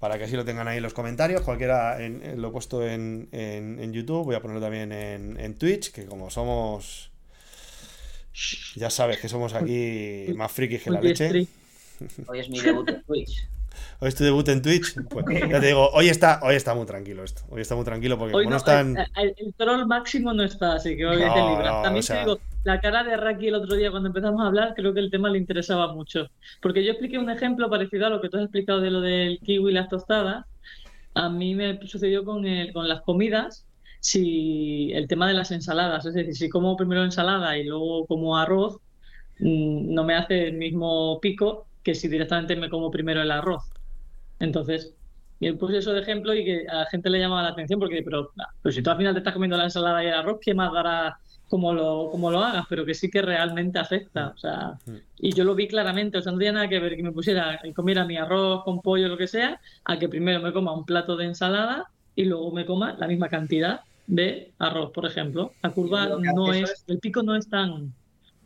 para 0.00 0.16
que 0.18 0.24
así 0.24 0.34
lo 0.34 0.44
tengan 0.44 0.66
ahí 0.66 0.78
en 0.78 0.82
los 0.82 0.94
comentarios. 0.94 1.42
Cualquiera 1.42 1.98
lo 1.98 2.48
he 2.48 2.50
puesto 2.50 2.84
en, 2.84 3.92
YouTube, 3.92 4.24
voy 4.24 4.34
a 4.34 4.40
ponerlo 4.40 4.60
también 4.60 4.90
en, 4.90 5.54
Twitch, 5.54 5.92
que 5.92 6.06
como 6.06 6.30
somos. 6.30 7.10
Ya 8.74 8.88
sabes 8.90 9.18
que 9.18 9.28
somos 9.28 9.54
aquí 9.54 10.26
más 10.34 10.50
frikis 10.50 10.82
que 10.82 10.90
la 10.90 11.00
leche. 11.00 11.46
Hoy 12.26 12.40
es 12.40 12.48
mi 12.48 12.60
debut 12.60 12.88
en 12.88 13.02
Twitch. 13.02 13.46
Hoy 14.00 14.08
es 14.08 14.14
tu 14.14 14.24
debut 14.24 14.48
en 14.48 14.62
Twitch. 14.62 14.94
Pues, 15.08 15.26
ya 15.50 15.60
te 15.60 15.66
digo, 15.66 15.90
hoy 15.90 16.08
está, 16.08 16.40
hoy 16.42 16.54
está 16.54 16.74
muy 16.74 16.86
tranquilo 16.86 17.22
esto. 17.22 17.42
Hoy 17.50 17.60
está 17.60 17.76
muy 17.76 17.84
tranquilo 17.84 18.18
porque 18.18 18.32
como 18.32 18.48
no, 18.48 18.56
están. 18.56 18.96
El, 19.16 19.54
troll 19.56 19.86
máximo 19.86 20.32
no 20.32 20.42
está, 20.42 20.74
así 20.74 20.96
que 20.96 21.06
hoy 21.06 21.18
te 21.18 21.24
libras. 21.24 21.82
También 21.82 22.04
te 22.04 22.18
digo, 22.18 22.40
la 22.64 22.80
cara 22.80 23.04
de 23.04 23.16
Raki 23.16 23.48
el 23.48 23.54
otro 23.54 23.76
día 23.76 23.90
cuando 23.90 24.08
empezamos 24.08 24.40
a 24.42 24.46
hablar, 24.46 24.74
creo 24.74 24.92
que 24.92 25.00
el 25.00 25.10
tema 25.10 25.30
le 25.30 25.38
interesaba 25.38 25.92
mucho. 25.94 26.28
Porque 26.60 26.84
yo 26.84 26.92
expliqué 26.92 27.18
un 27.18 27.30
ejemplo 27.30 27.70
parecido 27.70 28.06
a 28.06 28.10
lo 28.10 28.20
que 28.20 28.28
tú 28.28 28.36
has 28.36 28.44
explicado 28.44 28.80
de 28.80 28.90
lo 28.90 29.00
del 29.00 29.38
kiwi 29.40 29.70
y 29.70 29.74
las 29.74 29.88
tostadas. 29.88 30.44
A 31.14 31.28
mí 31.28 31.54
me 31.54 31.78
sucedió 31.86 32.24
con, 32.24 32.46
el, 32.46 32.72
con 32.72 32.88
las 32.88 33.00
comidas, 33.02 33.66
si 34.00 34.92
el 34.92 35.08
tema 35.08 35.28
de 35.28 35.34
las 35.34 35.50
ensaladas, 35.50 36.06
es 36.06 36.14
decir, 36.14 36.34
si 36.34 36.48
como 36.48 36.76
primero 36.76 37.04
ensalada 37.04 37.56
y 37.58 37.64
luego 37.64 38.06
como 38.06 38.36
arroz, 38.36 38.80
mm, 39.38 39.94
no 39.94 40.04
me 40.04 40.14
hace 40.14 40.48
el 40.48 40.54
mismo 40.54 41.18
pico 41.20 41.66
que 41.82 41.94
si 41.94 42.08
directamente 42.08 42.56
me 42.56 42.70
como 42.70 42.90
primero 42.90 43.22
el 43.22 43.30
arroz. 43.30 43.64
Entonces, 44.38 44.94
y 45.40 45.52
puse 45.52 45.78
eso 45.78 45.92
de 45.92 46.02
ejemplo 46.02 46.34
y 46.34 46.44
que 46.44 46.66
a 46.68 46.80
la 46.80 46.86
gente 46.86 47.10
le 47.10 47.18
llamaba 47.18 47.42
la 47.42 47.48
atención 47.50 47.80
porque, 47.80 48.02
pero, 48.02 48.30
pero 48.62 48.72
si 48.72 48.82
tú 48.82 48.90
al 48.90 48.98
final 48.98 49.14
te 49.14 49.20
estás 49.20 49.32
comiendo 49.32 49.56
la 49.56 49.64
ensalada 49.64 50.04
y 50.04 50.08
el 50.08 50.14
arroz, 50.14 50.38
¿qué 50.42 50.54
más 50.54 50.72
dará 50.72 51.18
como 51.50 51.74
lo, 51.74 52.08
como 52.12 52.30
lo 52.30 52.38
hagas, 52.44 52.64
pero 52.68 52.86
que 52.86 52.94
sí 52.94 53.10
que 53.10 53.20
realmente 53.20 53.80
afecta. 53.80 54.28
O 54.28 54.38
sea, 54.38 54.78
y 55.18 55.34
yo 55.34 55.42
lo 55.42 55.56
vi 55.56 55.66
claramente, 55.66 56.16
o 56.16 56.22
sea, 56.22 56.30
no 56.30 56.38
tenía 56.38 56.52
nada 56.52 56.68
que 56.68 56.78
ver 56.78 56.94
que 56.94 57.02
me 57.02 57.10
pusiera 57.10 57.60
y 57.64 57.72
comiera 57.72 58.04
mi 58.04 58.16
arroz 58.16 58.62
con 58.62 58.80
pollo, 58.80 59.08
lo 59.08 59.18
que 59.18 59.26
sea, 59.26 59.60
a 59.84 59.98
que 59.98 60.08
primero 60.08 60.40
me 60.40 60.52
coma 60.52 60.72
un 60.72 60.86
plato 60.86 61.16
de 61.16 61.24
ensalada 61.24 61.90
y 62.14 62.24
luego 62.24 62.52
me 62.52 62.64
coma 62.64 62.96
la 62.98 63.08
misma 63.08 63.28
cantidad 63.28 63.80
de 64.06 64.52
arroz, 64.60 64.92
por 64.92 65.06
ejemplo. 65.06 65.52
La 65.60 65.70
curva 65.70 66.06
no 66.06 66.52
es, 66.52 66.84
el 66.86 67.00
pico 67.00 67.24
no 67.24 67.34
es 67.34 67.50
tan. 67.50 67.92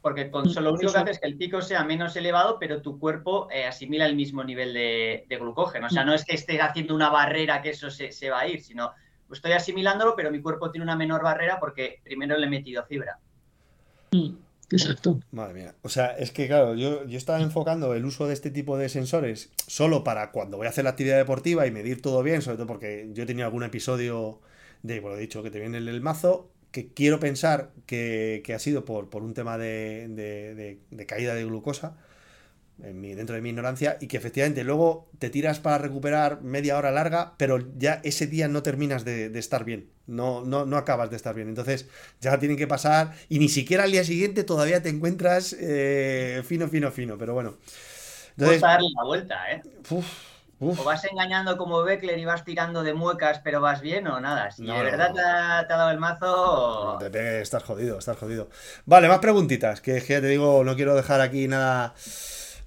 Porque 0.00 0.30
con 0.30 0.48
solo 0.48 0.70
lo 0.70 0.76
único 0.76 0.92
que 0.92 0.98
hace 0.98 1.10
es 1.10 1.20
que 1.20 1.26
el 1.26 1.36
pico 1.36 1.60
sea 1.60 1.84
menos 1.84 2.16
elevado, 2.16 2.58
pero 2.58 2.80
tu 2.80 2.98
cuerpo 2.98 3.48
eh, 3.50 3.66
asimila 3.66 4.06
el 4.06 4.16
mismo 4.16 4.42
nivel 4.44 4.72
de, 4.72 5.26
glucógeno. 5.38 5.88
O 5.88 5.90
sea, 5.90 6.04
no 6.04 6.14
es 6.14 6.24
que 6.24 6.34
esté 6.34 6.58
haciendo 6.62 6.94
una 6.94 7.10
barrera 7.10 7.60
que 7.60 7.70
eso 7.70 7.90
se, 7.90 8.12
se 8.12 8.30
va 8.30 8.40
a 8.40 8.48
ir, 8.48 8.62
sino 8.62 8.92
estoy 9.32 9.52
asimilándolo, 9.52 10.14
pero 10.16 10.30
mi 10.30 10.40
cuerpo 10.40 10.70
tiene 10.70 10.84
una 10.84 10.96
menor 10.96 11.22
barrera 11.22 11.58
porque 11.60 12.00
primero 12.04 12.36
le 12.36 12.46
he 12.46 12.50
metido 12.50 12.84
fibra. 12.84 13.18
Mm, 14.12 14.36
exacto. 14.70 15.20
Madre 15.32 15.54
mía. 15.54 15.74
O 15.82 15.88
sea, 15.88 16.16
es 16.16 16.30
que 16.30 16.46
claro, 16.46 16.74
yo, 16.74 17.04
yo 17.06 17.18
estaba 17.18 17.40
enfocando 17.40 17.94
el 17.94 18.04
uso 18.04 18.26
de 18.26 18.34
este 18.34 18.50
tipo 18.50 18.76
de 18.76 18.88
sensores 18.88 19.50
solo 19.66 20.04
para 20.04 20.30
cuando 20.30 20.56
voy 20.56 20.66
a 20.66 20.70
hacer 20.70 20.84
la 20.84 20.90
actividad 20.90 21.16
deportiva 21.16 21.66
y 21.66 21.70
medir 21.70 22.02
todo 22.02 22.22
bien, 22.22 22.42
sobre 22.42 22.56
todo 22.56 22.66
porque 22.66 23.08
yo 23.12 23.26
tenía 23.26 23.46
algún 23.46 23.64
episodio 23.64 24.40
de, 24.82 25.00
bueno, 25.00 25.16
he 25.16 25.20
dicho 25.20 25.42
que 25.42 25.50
te 25.50 25.60
viene 25.60 25.78
el, 25.78 26.00
mazo, 26.00 26.50
que 26.70 26.88
quiero 26.88 27.18
pensar 27.20 27.70
que, 27.86 28.42
ha 28.54 28.58
sido 28.58 28.84
por, 28.84 29.08
por 29.10 29.22
un 29.22 29.34
tema 29.34 29.58
de, 29.58 30.78
de 30.90 31.06
caída 31.06 31.34
de 31.34 31.44
glucosa 31.44 31.96
dentro 32.76 33.36
de 33.36 33.42
mi 33.42 33.50
ignorancia, 33.50 33.96
y 34.00 34.08
que 34.08 34.16
efectivamente 34.16 34.64
luego 34.64 35.08
te 35.18 35.30
tiras 35.30 35.60
para 35.60 35.78
recuperar 35.78 36.42
media 36.42 36.76
hora 36.76 36.90
larga, 36.90 37.34
pero 37.36 37.58
ya 37.76 38.00
ese 38.02 38.26
día 38.26 38.48
no 38.48 38.62
terminas 38.62 39.04
de, 39.04 39.26
estar 39.38 39.64
bien, 39.64 39.90
no, 40.06 40.44
no, 40.44 40.66
no, 40.66 40.76
acabas 40.76 41.10
de 41.10 41.16
estar 41.16 41.34
bien. 41.34 41.48
Entonces 41.48 41.88
ya 42.20 42.38
tienen 42.38 42.58
que 42.58 42.66
pasar, 42.66 43.12
y 43.28 43.38
ni 43.38 43.48
siquiera 43.48 43.84
al 43.84 43.92
día 43.92 44.04
siguiente 44.04 44.44
todavía 44.44 44.82
te 44.82 44.88
encuentras 44.88 45.56
eh, 45.58 46.42
fino, 46.44 46.68
fino, 46.68 46.90
fino, 46.90 47.16
pero 47.16 47.34
bueno. 47.34 47.54
Entonces, 48.36 48.60
darle 48.60 48.88
la 48.94 49.04
vuelta, 49.04 49.52
¿eh? 49.52 49.62
O 50.60 50.84
vas 50.84 51.04
engañando 51.04 51.56
como 51.56 51.82
Beckler 51.82 52.18
y 52.18 52.24
vas 52.24 52.44
tirando 52.44 52.82
de 52.82 52.94
muecas, 52.94 53.40
pero 53.42 53.60
vas 53.60 53.80
bien 53.80 54.06
o 54.06 54.20
nada. 54.20 54.50
Si 54.50 54.64
de 54.64 54.72
verdad 54.72 55.12
te, 55.12 55.20
ha, 55.20 55.64
dado 55.64 55.90
el 55.90 55.98
mazo. 55.98 56.98
estás 57.12 57.62
jodido, 57.64 57.98
estás 57.98 58.16
jodido. 58.16 58.48
Vale, 58.86 59.08
más 59.08 59.18
preguntitas, 59.18 59.80
que, 59.80 60.00
que 60.00 60.14
ya 60.14 60.20
te 60.20 60.28
digo, 60.28 60.64
no 60.64 60.74
quiero 60.74 60.94
dejar 60.94 61.20
aquí 61.20 61.48
nada. 61.48 61.94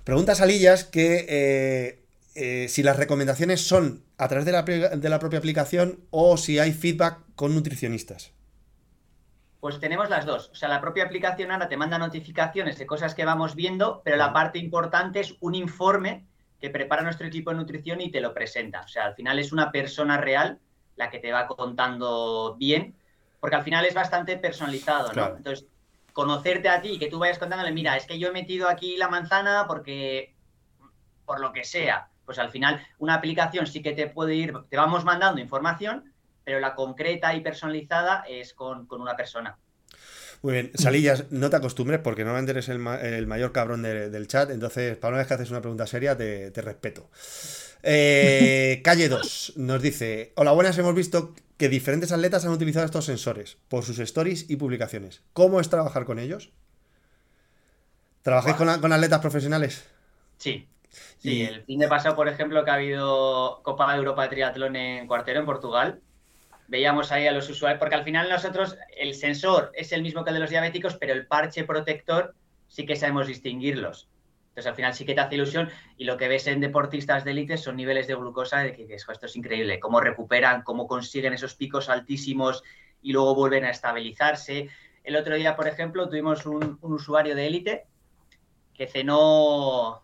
Preguntas 0.08 0.39
alillas 0.39 0.86
que 0.86 1.26
eh, 1.28 2.06
eh, 2.34 2.70
si 2.70 2.82
las 2.82 2.96
recomendaciones 2.96 3.67
son 3.67 4.06
a 4.17 4.30
través 4.30 4.46
de 4.46 4.54
la, 4.54 4.63
de 4.63 5.10
la 5.10 5.20
propia 5.20 5.38
aplicación 5.38 6.00
o 6.12 6.38
si 6.38 6.60
hay 6.60 6.72
feedback 6.72 7.20
con 7.36 7.54
nutricionistas. 7.54 8.32
Pues 9.60 9.82
tenemos 9.82 10.10
las 10.10 10.26
dos. 10.26 10.50
O 10.54 10.56
sea, 10.56 10.70
la 10.70 10.80
propia 10.80 11.04
aplicación 11.04 11.52
ahora 11.52 11.67
te 11.67 11.76
manda 11.76 11.98
notificaciones 11.98 12.78
de 12.78 12.86
cosas 12.86 13.15
que 13.15 13.26
vamos 13.26 13.54
viendo, 13.54 14.02
pero 14.06 14.15
la 14.15 14.32
parte 14.32 14.60
importante 14.60 15.20
es 15.20 15.36
un 15.41 15.56
informe 15.56 16.26
que 16.62 16.70
prepara 16.70 17.02
nuestro 17.02 17.28
equipo 17.28 17.50
de 17.50 17.58
nutrición 17.58 18.00
y 18.00 18.10
te 18.10 18.22
lo 18.22 18.34
presenta. 18.34 18.84
O 18.86 18.88
sea, 18.88 19.08
al 19.08 19.13
final 19.13 19.39
es 19.39 19.52
una 19.52 19.74
persona 19.74 20.15
real 20.15 20.58
la 20.96 21.10
que 21.10 21.20
te 21.20 21.34
va 21.34 21.48
contando 21.48 22.56
bien, 22.58 22.96
porque 23.41 23.58
al 23.58 23.63
final 23.63 23.84
es 23.84 23.93
bastante 23.93 24.38
personalizado, 24.38 25.12
¿no? 25.12 25.36
Entonces, 25.36 25.67
conocerte 26.18 26.68
a 26.68 26.82
ti 26.82 26.94
y 26.94 26.98
que 26.98 27.12
tú 27.12 27.20
vayas 27.20 27.38
contándole, 27.38 27.72
mira, 27.72 27.96
es 27.96 28.08
que 28.08 28.18
yo 28.18 28.30
he 28.30 28.32
metido 28.32 28.68
aquí 28.68 28.98
la 28.98 29.08
manzana 29.08 29.66
porque, 29.68 30.34
por 31.26 31.40
lo 31.40 31.54
que 31.54 31.64
sea, 31.64 32.10
pues 32.26 32.40
al 32.40 32.50
final 32.50 32.84
una 32.98 33.14
aplicación 33.14 33.68
sí 33.68 33.84
que 33.84 33.92
te 33.92 34.08
puede 34.08 34.34
ir, 34.34 34.52
te 34.68 34.78
vamos 34.78 35.06
mandando 35.06 35.40
información, 35.40 36.12
pero 36.44 36.60
la 36.60 36.74
concreta 36.74 37.36
y 37.36 37.42
personalizada 37.42 38.24
es 38.28 38.56
con, 38.56 38.88
con 38.88 39.00
una 39.00 39.16
persona. 39.16 39.60
Muy 40.42 40.54
bien, 40.54 40.72
Salillas, 40.74 41.32
no 41.32 41.52
te 41.52 41.56
acostumbres 41.56 42.00
porque 42.00 42.24
normalmente 42.24 42.54
eres 42.54 42.70
el, 42.70 42.88
el 42.88 43.28
mayor 43.28 43.52
cabrón 43.52 43.84
del 43.84 44.28
chat, 44.28 44.50
entonces 44.50 44.98
para 44.98 45.10
una 45.10 45.18
vez 45.20 45.28
que 45.28 45.36
haces 45.36 45.52
una 45.52 45.62
pregunta 45.62 45.86
seria 45.86 46.18
te, 46.18 46.52
respeto. 46.56 47.12
Eh, 47.84 48.82
calle 48.84 49.10
2 49.10 49.54
nos 49.58 49.82
dice, 49.82 50.34
hola 50.36 50.52
buenas, 50.52 50.78
hemos 50.78 50.96
visto 50.96 51.34
que 51.58 51.70
diferentes 51.70 52.12
atletas 52.12 52.46
han 52.46 52.52
utilizado 52.52 52.86
estos 52.86 53.06
sensores 53.06 53.58
por 53.68 53.84
sus 53.84 54.00
stories 54.00 54.50
y 54.50 54.56
publicaciones. 54.58 55.24
¿Cómo 55.34 55.60
es 55.60 55.70
trabajar 55.70 56.06
con 56.06 56.20
ellos? 56.20 56.52
¿Trabajáis 58.22 58.56
con, 58.56 58.82
con, 58.82 58.92
atletas 58.92 59.22
profesionales? 59.22 59.86
Sí. 60.38 60.68
Sí, 61.18 61.44
el 61.44 61.63
fin 61.63 61.80
de 61.80 61.88
pasado, 61.88 62.16
por 62.16 62.28
ejemplo, 62.28 62.63
que 62.63 62.72
ha 62.72 62.76
habido 62.76 63.62
Copa 63.63 63.92
de 63.92 63.98
Europa 63.98 64.24
de 64.24 64.30
Triatlón 64.30 64.76
en 64.76 65.08
Cuartero, 65.08 65.40
en 65.40 65.46
Portugal, 65.46 66.02
veíamos 66.68 67.12
ahí 67.12 67.28
a 67.28 67.32
los 67.32 67.50
usuarios, 67.50 67.80
porque 67.80 67.96
al 67.96 68.04
final 68.04 68.30
nosotros 68.30 68.78
el 68.98 69.16
sensor 69.16 69.72
es 69.74 69.92
el 69.92 70.02
mismo 70.02 70.24
que 70.24 70.30
el 70.30 70.36
de 70.36 70.40
los 70.42 70.50
diabéticos, 70.50 70.96
pero 70.96 71.13
el 71.13 71.26
parche 71.26 71.63
protector 71.63 72.36
sí 72.68 72.86
que 72.86 72.96
sabemos 72.96 73.28
distinguirlos. 73.28 74.08
Entonces 74.58 74.72
al 74.72 74.76
final 74.76 74.93
sí 74.96 75.06
que 75.06 75.13
te 75.13 75.22
hace 75.22 75.36
ilusión 75.36 75.70
y 75.98 76.06
lo 76.06 76.17
que 76.17 76.28
ves 76.28 76.48
en 76.48 76.60
deportistas 76.60 77.24
de 77.24 77.30
élite 77.30 77.58
son 77.58 77.76
niveles 77.76 78.08
de 78.08 78.15
glucosa 78.15 78.58
de 78.62 78.74
que 78.74 78.91
esto 78.91 79.28
es 79.28 79.36
increíble, 79.36 79.80
cómo 79.80 80.00
recuperan, 80.00 80.63
cómo 80.63 80.88
consiguen 80.88 81.34
esos 81.34 81.54
picos 81.54 81.89
altísimos 81.89 82.63
y 83.04 83.12
luego 83.12 83.36
vuelven 83.36 83.65
a 83.65 83.70
estabilizarse. 83.70 84.67
El 85.04 85.15
otro 85.15 85.36
día, 85.36 85.56
por 85.56 85.67
ejemplo, 85.67 86.10
tuvimos 86.10 86.48
un, 86.48 86.80
usuario 86.82 87.36
de 87.36 87.46
élite 87.46 87.86
que 88.74 88.88
cenó, 88.88 90.02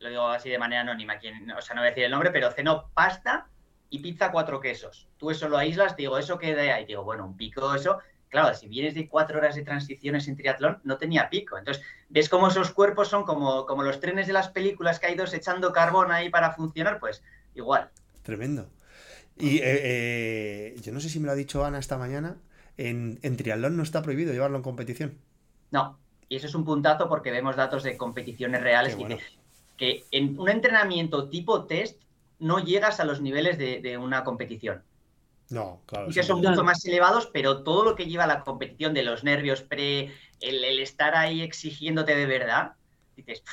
lo 0.00 0.08
digo 0.10 0.28
así 0.28 0.50
de 0.50 0.58
manera 0.58 0.82
anónima, 0.82 1.16
quien, 1.16 1.50
o 1.52 1.62
sea, 1.62 1.74
no 1.74 1.80
voy 1.80 1.86
a 1.86 1.90
decir 1.92 2.04
el 2.04 2.10
nombre, 2.10 2.30
pero 2.30 2.50
cenó 2.50 2.90
pasta 2.92 3.48
y 3.88 4.00
pizza 4.00 4.30
cuatro 4.30 4.60
quesos. 4.60 5.08
Tú 5.16 5.30
eso 5.30 5.48
lo 5.48 5.56
aíslas, 5.56 5.96
digo, 5.96 6.18
¿eso 6.18 6.38
qué 6.38 6.54
de 6.54 6.70
ahí? 6.70 6.84
Digo, 6.84 7.02
bueno, 7.02 7.24
un 7.24 7.34
pico, 7.34 7.74
eso. 7.74 7.98
Claro, 8.36 8.54
si 8.54 8.68
vienes 8.68 8.94
de 8.94 9.08
cuatro 9.08 9.38
horas 9.38 9.54
de 9.54 9.62
transiciones 9.62 10.28
en 10.28 10.36
triatlón, 10.36 10.78
no 10.84 10.98
tenía 10.98 11.30
pico. 11.30 11.56
Entonces, 11.56 11.82
ves 12.10 12.28
cómo 12.28 12.48
esos 12.48 12.70
cuerpos 12.70 13.08
son 13.08 13.24
como, 13.24 13.64
como 13.64 13.82
los 13.82 13.98
trenes 13.98 14.26
de 14.26 14.34
las 14.34 14.50
películas 14.50 15.00
que 15.00 15.06
hay 15.06 15.14
dos 15.14 15.32
echando 15.32 15.72
carbón 15.72 16.12
ahí 16.12 16.28
para 16.28 16.52
funcionar, 16.52 17.00
pues 17.00 17.22
igual. 17.54 17.88
Tremendo. 18.22 18.68
Y 19.38 19.56
eh, 19.56 19.62
eh, 19.64 20.76
yo 20.82 20.92
no 20.92 21.00
sé 21.00 21.08
si 21.08 21.18
me 21.18 21.24
lo 21.24 21.32
ha 21.32 21.34
dicho 21.34 21.64
Ana 21.64 21.78
esta 21.78 21.96
mañana, 21.96 22.36
en, 22.76 23.18
en 23.22 23.38
triatlón 23.38 23.74
no 23.74 23.82
está 23.82 24.02
prohibido 24.02 24.34
llevarlo 24.34 24.58
en 24.58 24.62
competición. 24.62 25.16
No, 25.70 25.98
y 26.28 26.36
eso 26.36 26.46
es 26.46 26.54
un 26.54 26.66
puntazo 26.66 27.08
porque 27.08 27.30
vemos 27.30 27.56
datos 27.56 27.84
de 27.84 27.96
competiciones 27.96 28.60
reales 28.60 28.96
que, 28.96 29.18
que 29.78 30.04
en 30.10 30.38
un 30.38 30.50
entrenamiento 30.50 31.30
tipo 31.30 31.64
test 31.64 31.98
no 32.38 32.58
llegas 32.58 33.00
a 33.00 33.06
los 33.06 33.22
niveles 33.22 33.56
de, 33.56 33.96
una 33.96 34.24
competición. 34.24 34.82
No, 35.48 35.82
claro. 35.86 36.10
Y 36.10 36.12
que 36.12 36.22
son 36.22 36.40
mucho 36.40 36.64
más 36.64 36.84
elevados, 36.84 37.30
pero 37.32 37.62
todo 37.62 37.84
lo 37.84 37.94
que 37.94 38.06
lleva 38.06 38.24
a 38.24 38.28
la 38.28 38.42
competición 38.42 38.94
de 38.94 39.04
los 39.04 39.22
nervios 39.22 39.62
pre, 39.62 40.12
el, 40.40 40.64
estar 40.80 41.14
ahí 41.14 41.42
exigiéndote 41.42 42.16
de 42.16 42.26
verdad, 42.26 42.72
dices, 43.16 43.44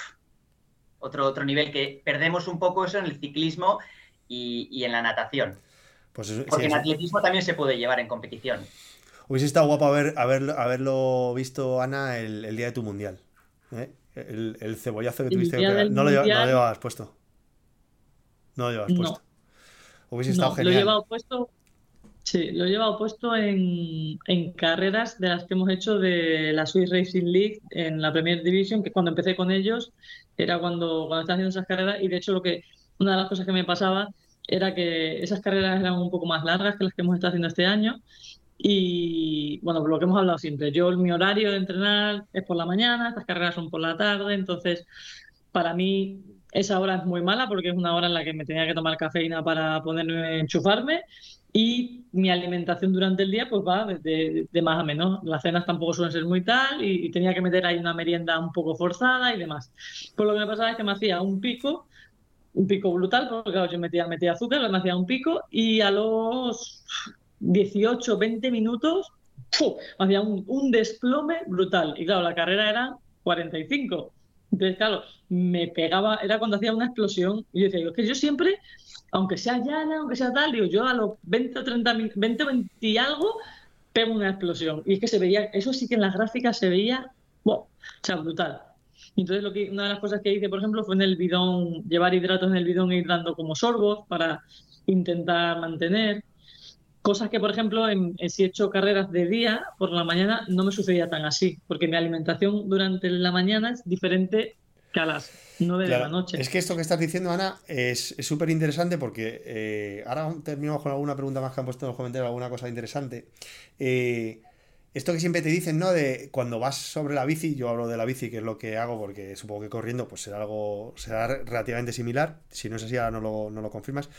otro, 0.99 1.25
otro 1.25 1.45
nivel 1.45 1.71
que 1.71 2.01
perdemos 2.03 2.47
un 2.47 2.60
poco 2.60 2.86
eso 2.86 2.97
en 2.97 3.06
el 3.06 3.19
ciclismo 3.19 3.79
y, 4.27 4.84
en 4.84 4.91
la 4.91 5.01
natación. 5.01 5.60
Pues 6.13 6.32
Porque 6.49 6.65
en 6.65 6.73
atletismo 6.73 7.21
también 7.21 7.43
se 7.43 7.53
puede 7.53 7.77
llevar 7.77 7.99
en 7.99 8.08
competición. 8.08 8.62
Hubiese 9.27 9.45
estado 9.45 9.67
guapo 9.67 9.86
haber, 9.86 10.17
haberlo 10.17 11.34
visto, 11.34 11.82
Ana, 11.82 12.17
el, 12.17 12.56
día 12.56 12.67
de 12.67 12.71
tu 12.71 12.84
mundial. 12.84 13.19
¿eh? 13.71 13.93
El, 14.15 14.75
cebollazo 14.77 15.23
que 15.23 15.29
tuviste. 15.29 15.58
no, 15.89 16.03
lo 16.03 16.10
llevabas 16.10 16.79
puesto. 16.79 17.15
No 18.56 18.65
lo 18.65 18.71
llevas 18.71 18.93
puesto. 18.93 19.21
Hubiese 20.10 20.32
estado 20.32 20.56
genial. 20.56 20.73
Lo 20.73 20.79
he 20.79 20.82
llevado 20.82 21.06
puesto. 21.06 21.49
Sí, 22.23 22.51
lo 22.51 22.65
he 22.65 22.69
llevado 22.69 22.97
puesto 22.97 23.36
en, 23.36 24.17
carreras 24.55 25.19
de 25.19 25.27
las 25.27 25.43
que 25.43 25.55
hemos 25.55 25.69
hecho 25.69 25.99
de 25.99 26.53
la 26.53 26.65
Swiss 26.65 26.89
Racing 26.89 27.25
League 27.25 27.59
en 27.71 28.01
la 28.01 28.13
Premier 28.13 28.41
Division, 28.41 28.81
que 28.81 28.91
cuando 28.91 29.12
empecé 29.12 29.36
con 29.36 29.51
ellos 29.51 29.91
era 30.38 30.57
cuando, 30.59 31.07
cuando 31.07 31.21
estaba 31.21 31.36
haciendo 31.36 31.49
esas 31.49 31.67
carreras 31.67 32.01
y 32.01 32.07
de 32.07 32.17
hecho 32.17 32.31
lo 32.31 32.41
que 32.41 32.63
una 32.99 33.12
de 33.12 33.17
las 33.17 33.29
cosas 33.29 33.45
que 33.45 33.51
me 33.51 33.65
pasaba 33.65 34.07
era 34.47 34.73
que 34.73 35.21
esas 35.21 35.41
carreras 35.41 35.79
eran 35.79 35.93
un 35.93 36.09
poco 36.09 36.25
más 36.25 36.43
largas 36.45 36.77
que 36.77 36.86
las 36.86 36.93
que 36.93 37.01
hemos 37.01 37.15
estado 37.15 37.29
haciendo 37.29 37.49
este 37.49 37.65
año 37.65 38.01
y 38.57 39.59
bueno, 39.62 39.86
lo 39.86 39.99
que 39.99 40.05
hemos 40.05 40.17
hablado 40.17 40.38
siempre, 40.38 40.71
yo 40.71 40.89
mi 40.91 41.12
horario 41.12 41.51
de 41.51 41.57
entrenar 41.57 42.23
es 42.31 42.43
por 42.43 42.55
la 42.55 42.65
mañana, 42.65 43.09
estas 43.09 43.25
carreras 43.25 43.55
son 43.55 43.69
por 43.69 43.81
la 43.81 43.97
tarde, 43.97 44.33
entonces 44.33 44.86
para 45.51 45.73
mí 45.73 46.21
esa 46.53 46.79
hora 46.79 46.95
es 46.95 47.05
muy 47.05 47.21
mala 47.21 47.47
porque 47.47 47.69
es 47.69 47.75
una 47.75 47.93
hora 47.95 48.07
en 48.07 48.13
la 48.13 48.23
que 48.23 48.33
me 48.33 48.45
tenía 48.45 48.65
que 48.65 48.73
tomar 48.73 48.95
cafeína 48.95 49.43
para 49.43 49.83
ponerme 49.83 50.39
enchufarme 50.39 51.01
y 51.54 52.06
mi 52.12 52.32
alimentación 52.32 52.92
durante 52.92 53.24
el 53.24 53.32
día 53.32 53.48
pues 53.48 53.63
va 53.66 53.86
de, 53.86 54.48
más 54.62 54.80
a 54.80 54.84
menos. 54.84 55.24
Las 55.24 55.44
cenas 55.44 55.66
tampoco 55.66 55.94
suelen 55.94 56.12
ser 56.12 56.26
muy 56.26 56.44
tal 56.44 56.84
y, 56.84 57.12
tenía 57.12 57.34
que 57.34 57.42
meter 57.42 57.66
ahí 57.66 57.78
una 57.78 57.94
merienda 57.94 58.39
un 58.39 58.52
poco 58.52 58.76
forzada 58.76 59.34
y 59.34 59.39
demás. 59.39 59.72
Pues 60.16 60.28
lo 60.28 60.34
que 60.34 60.39
me 60.39 60.48
pasaba 60.48 60.72
es 60.72 60.78
que 60.78 60.84
me 60.84 60.92
hacía 60.92 61.22
un 61.22 61.39
pico, 61.39 61.88
un 62.56 62.68
pico 62.68 62.92
brutal, 62.92 63.30
porque 63.30 63.52
claro, 63.52 63.72
yo 63.72 63.78
metía, 63.78 64.08
metía 64.08 64.34
azúcar, 64.34 64.70
me 64.70 64.78
hacía 64.78 64.96
un 64.96 65.06
pico 65.06 65.42
y 65.52 65.82
a 65.82 65.92
los 65.92 66.84
18, 67.39 68.18
20 68.18 68.52
minutos 68.52 69.12
me 70.00 70.06
hacía 70.06 70.22
un, 70.22 70.44
un 70.48 70.72
desplome 70.72 71.38
brutal. 71.46 71.94
Y 71.98 72.06
claro, 72.06 72.24
la 72.24 72.34
carrera 72.34 72.70
era 72.70 72.98
45. 73.24 74.12
Entonces, 74.52 74.78
claro, 74.78 75.04
me 75.30 75.68
pegaba, 75.70 76.18
era 76.18 76.38
cuando 76.38 76.58
hacía 76.58 76.76
una 76.76 76.86
explosión, 76.86 77.46
y 77.54 77.62
yo 77.62 77.66
decía, 77.66 77.88
es 77.88 77.94
que 77.96 78.06
yo 78.06 78.13
siempre, 78.13 78.60
aunque 79.13 79.38
sea 79.38 79.60
llana, 79.60 79.99
aunque 79.99 80.15
sea 80.15 80.34
tal, 80.34 80.52
digo, 80.52 80.65
yo 80.65 80.86
a 80.86 80.93
los 80.93 81.12
20 81.23 81.60
o 81.60 81.63
30, 81.63 81.93
20 82.15 82.43
o 82.43 82.47
20 82.47 82.69
y 82.82 82.97
algo, 82.97 83.38
pego 83.93 84.12
una 84.12 84.30
explosión. 84.30 84.82
Y 84.86 84.93
es 84.93 84.99
que 84.99 85.08
se 85.08 85.19
veía, 85.19 85.45
eso 85.54 85.71
sí 85.71 85.88
que 85.88 85.95
en 85.95 86.02
las 86.02 86.15
gráficas 86.15 86.58
se 86.58 86.67
veía, 86.67 87.12
wow, 87.43 87.58
o 87.58 87.67
sea, 88.02 88.15
brutal. 88.15 88.62
entonces, 89.15 89.43
lo 89.43 89.54
que, 89.54 89.69
una 89.69 89.84
de 89.84 89.89
las 89.89 89.99
cosas 89.99 90.21
que 90.21 90.34
hice, 90.34 90.49
por 90.49 90.58
ejemplo, 90.58 90.84
fue 90.84 90.95
en 90.95 91.04
el 91.04 91.15
bidón, 91.15 91.84
llevar 91.88 92.15
hidratos 92.15 92.49
en 92.49 92.58
el 92.58 92.65
bidón 92.65 92.91
e 92.91 92.97
ir 92.97 93.08
dando 93.08 93.36
como 93.36 93.56
sorbos 93.56 93.99
para 94.08 94.41
intentar 94.88 95.60
mantener. 95.60 96.23
Cosas 97.04 97.30
que, 97.30 97.39
por 97.39 97.52
ejemplo, 97.52 97.88
en, 97.88 98.15
si 98.30 98.43
he 98.43 98.47
hecho 98.47 98.71
carreras 98.71 99.12
de 99.12 99.28
día, 99.28 99.63
por 99.78 99.91
la 99.91 100.04
mañana, 100.04 100.43
no 100.47 100.63
me 100.63 100.71
sucedía 100.71 101.08
tan 101.10 101.23
así, 101.23 101.60
porque 101.67 101.88
mi 101.88 101.97
alimentación 101.97 102.67
durante 102.67 103.12
la 103.12 103.32
mañana 103.32 103.71
es 103.71 103.84
diferente 103.86 104.56
que 104.91 104.99
a 104.99 105.06
las 105.06 105.53
9 105.67 105.84
de 105.86 105.97
la 105.97 106.10
noche. 106.10 106.39
Es 106.39 106.49
que 106.49 106.58
esto 106.58 106.76
que 106.76 106.82
estás 106.82 106.99
diciendo, 106.99 107.32
Ana, 107.32 107.60
es 107.67 108.15
súper 108.19 108.49
interesante 108.49 108.97
porque 108.97 109.41
eh, 109.45 110.04
ahora 110.08 110.34
terminamos 110.43 110.82
con 110.82 110.91
alguna 110.91 111.15
pregunta 111.15 111.41
más 111.41 111.54
que 111.54 111.62
han 111.62 111.65
puesto 111.65 111.86
en 111.86 111.89
los 111.89 111.97
comentarios, 111.97 112.28
alguna 112.28 112.49
cosa 112.49 112.69
interesante. 112.69 113.28
Eh, 113.80 114.41
esto 114.93 115.12
que 115.12 115.19
siempre 115.19 115.41
te 115.41 115.49
dicen, 115.49 115.80
¿no? 115.80 115.91
De 115.91 116.30
cuando 116.32 116.60
vas 116.60 116.78
sobre 116.78 117.15
la 117.15 117.26
bici, 117.26 117.56
yo 117.56 117.69
hablo 117.69 117.88
de 117.88 117.97
la 117.97 118.06
bici, 118.06 118.30
que 118.30 118.38
es 118.38 118.43
lo 118.43 118.60
que 118.60 118.78
hago, 118.78 118.99
porque 118.99 119.36
supongo 119.36 119.62
que 119.62 119.69
corriendo 119.69 120.08
pues 120.08 120.21
será 120.21 120.38
algo, 120.38 120.93
será 120.97 121.28
relativamente 121.28 121.93
similar. 121.93 122.39
Si 122.49 122.69
no 122.69 122.76
es 122.76 122.84
así, 122.84 122.97
ahora 122.97 123.12
no 123.12 123.21
lo, 123.21 123.49
no 123.49 123.62
lo 123.62 123.71
confirmas. 123.71 124.10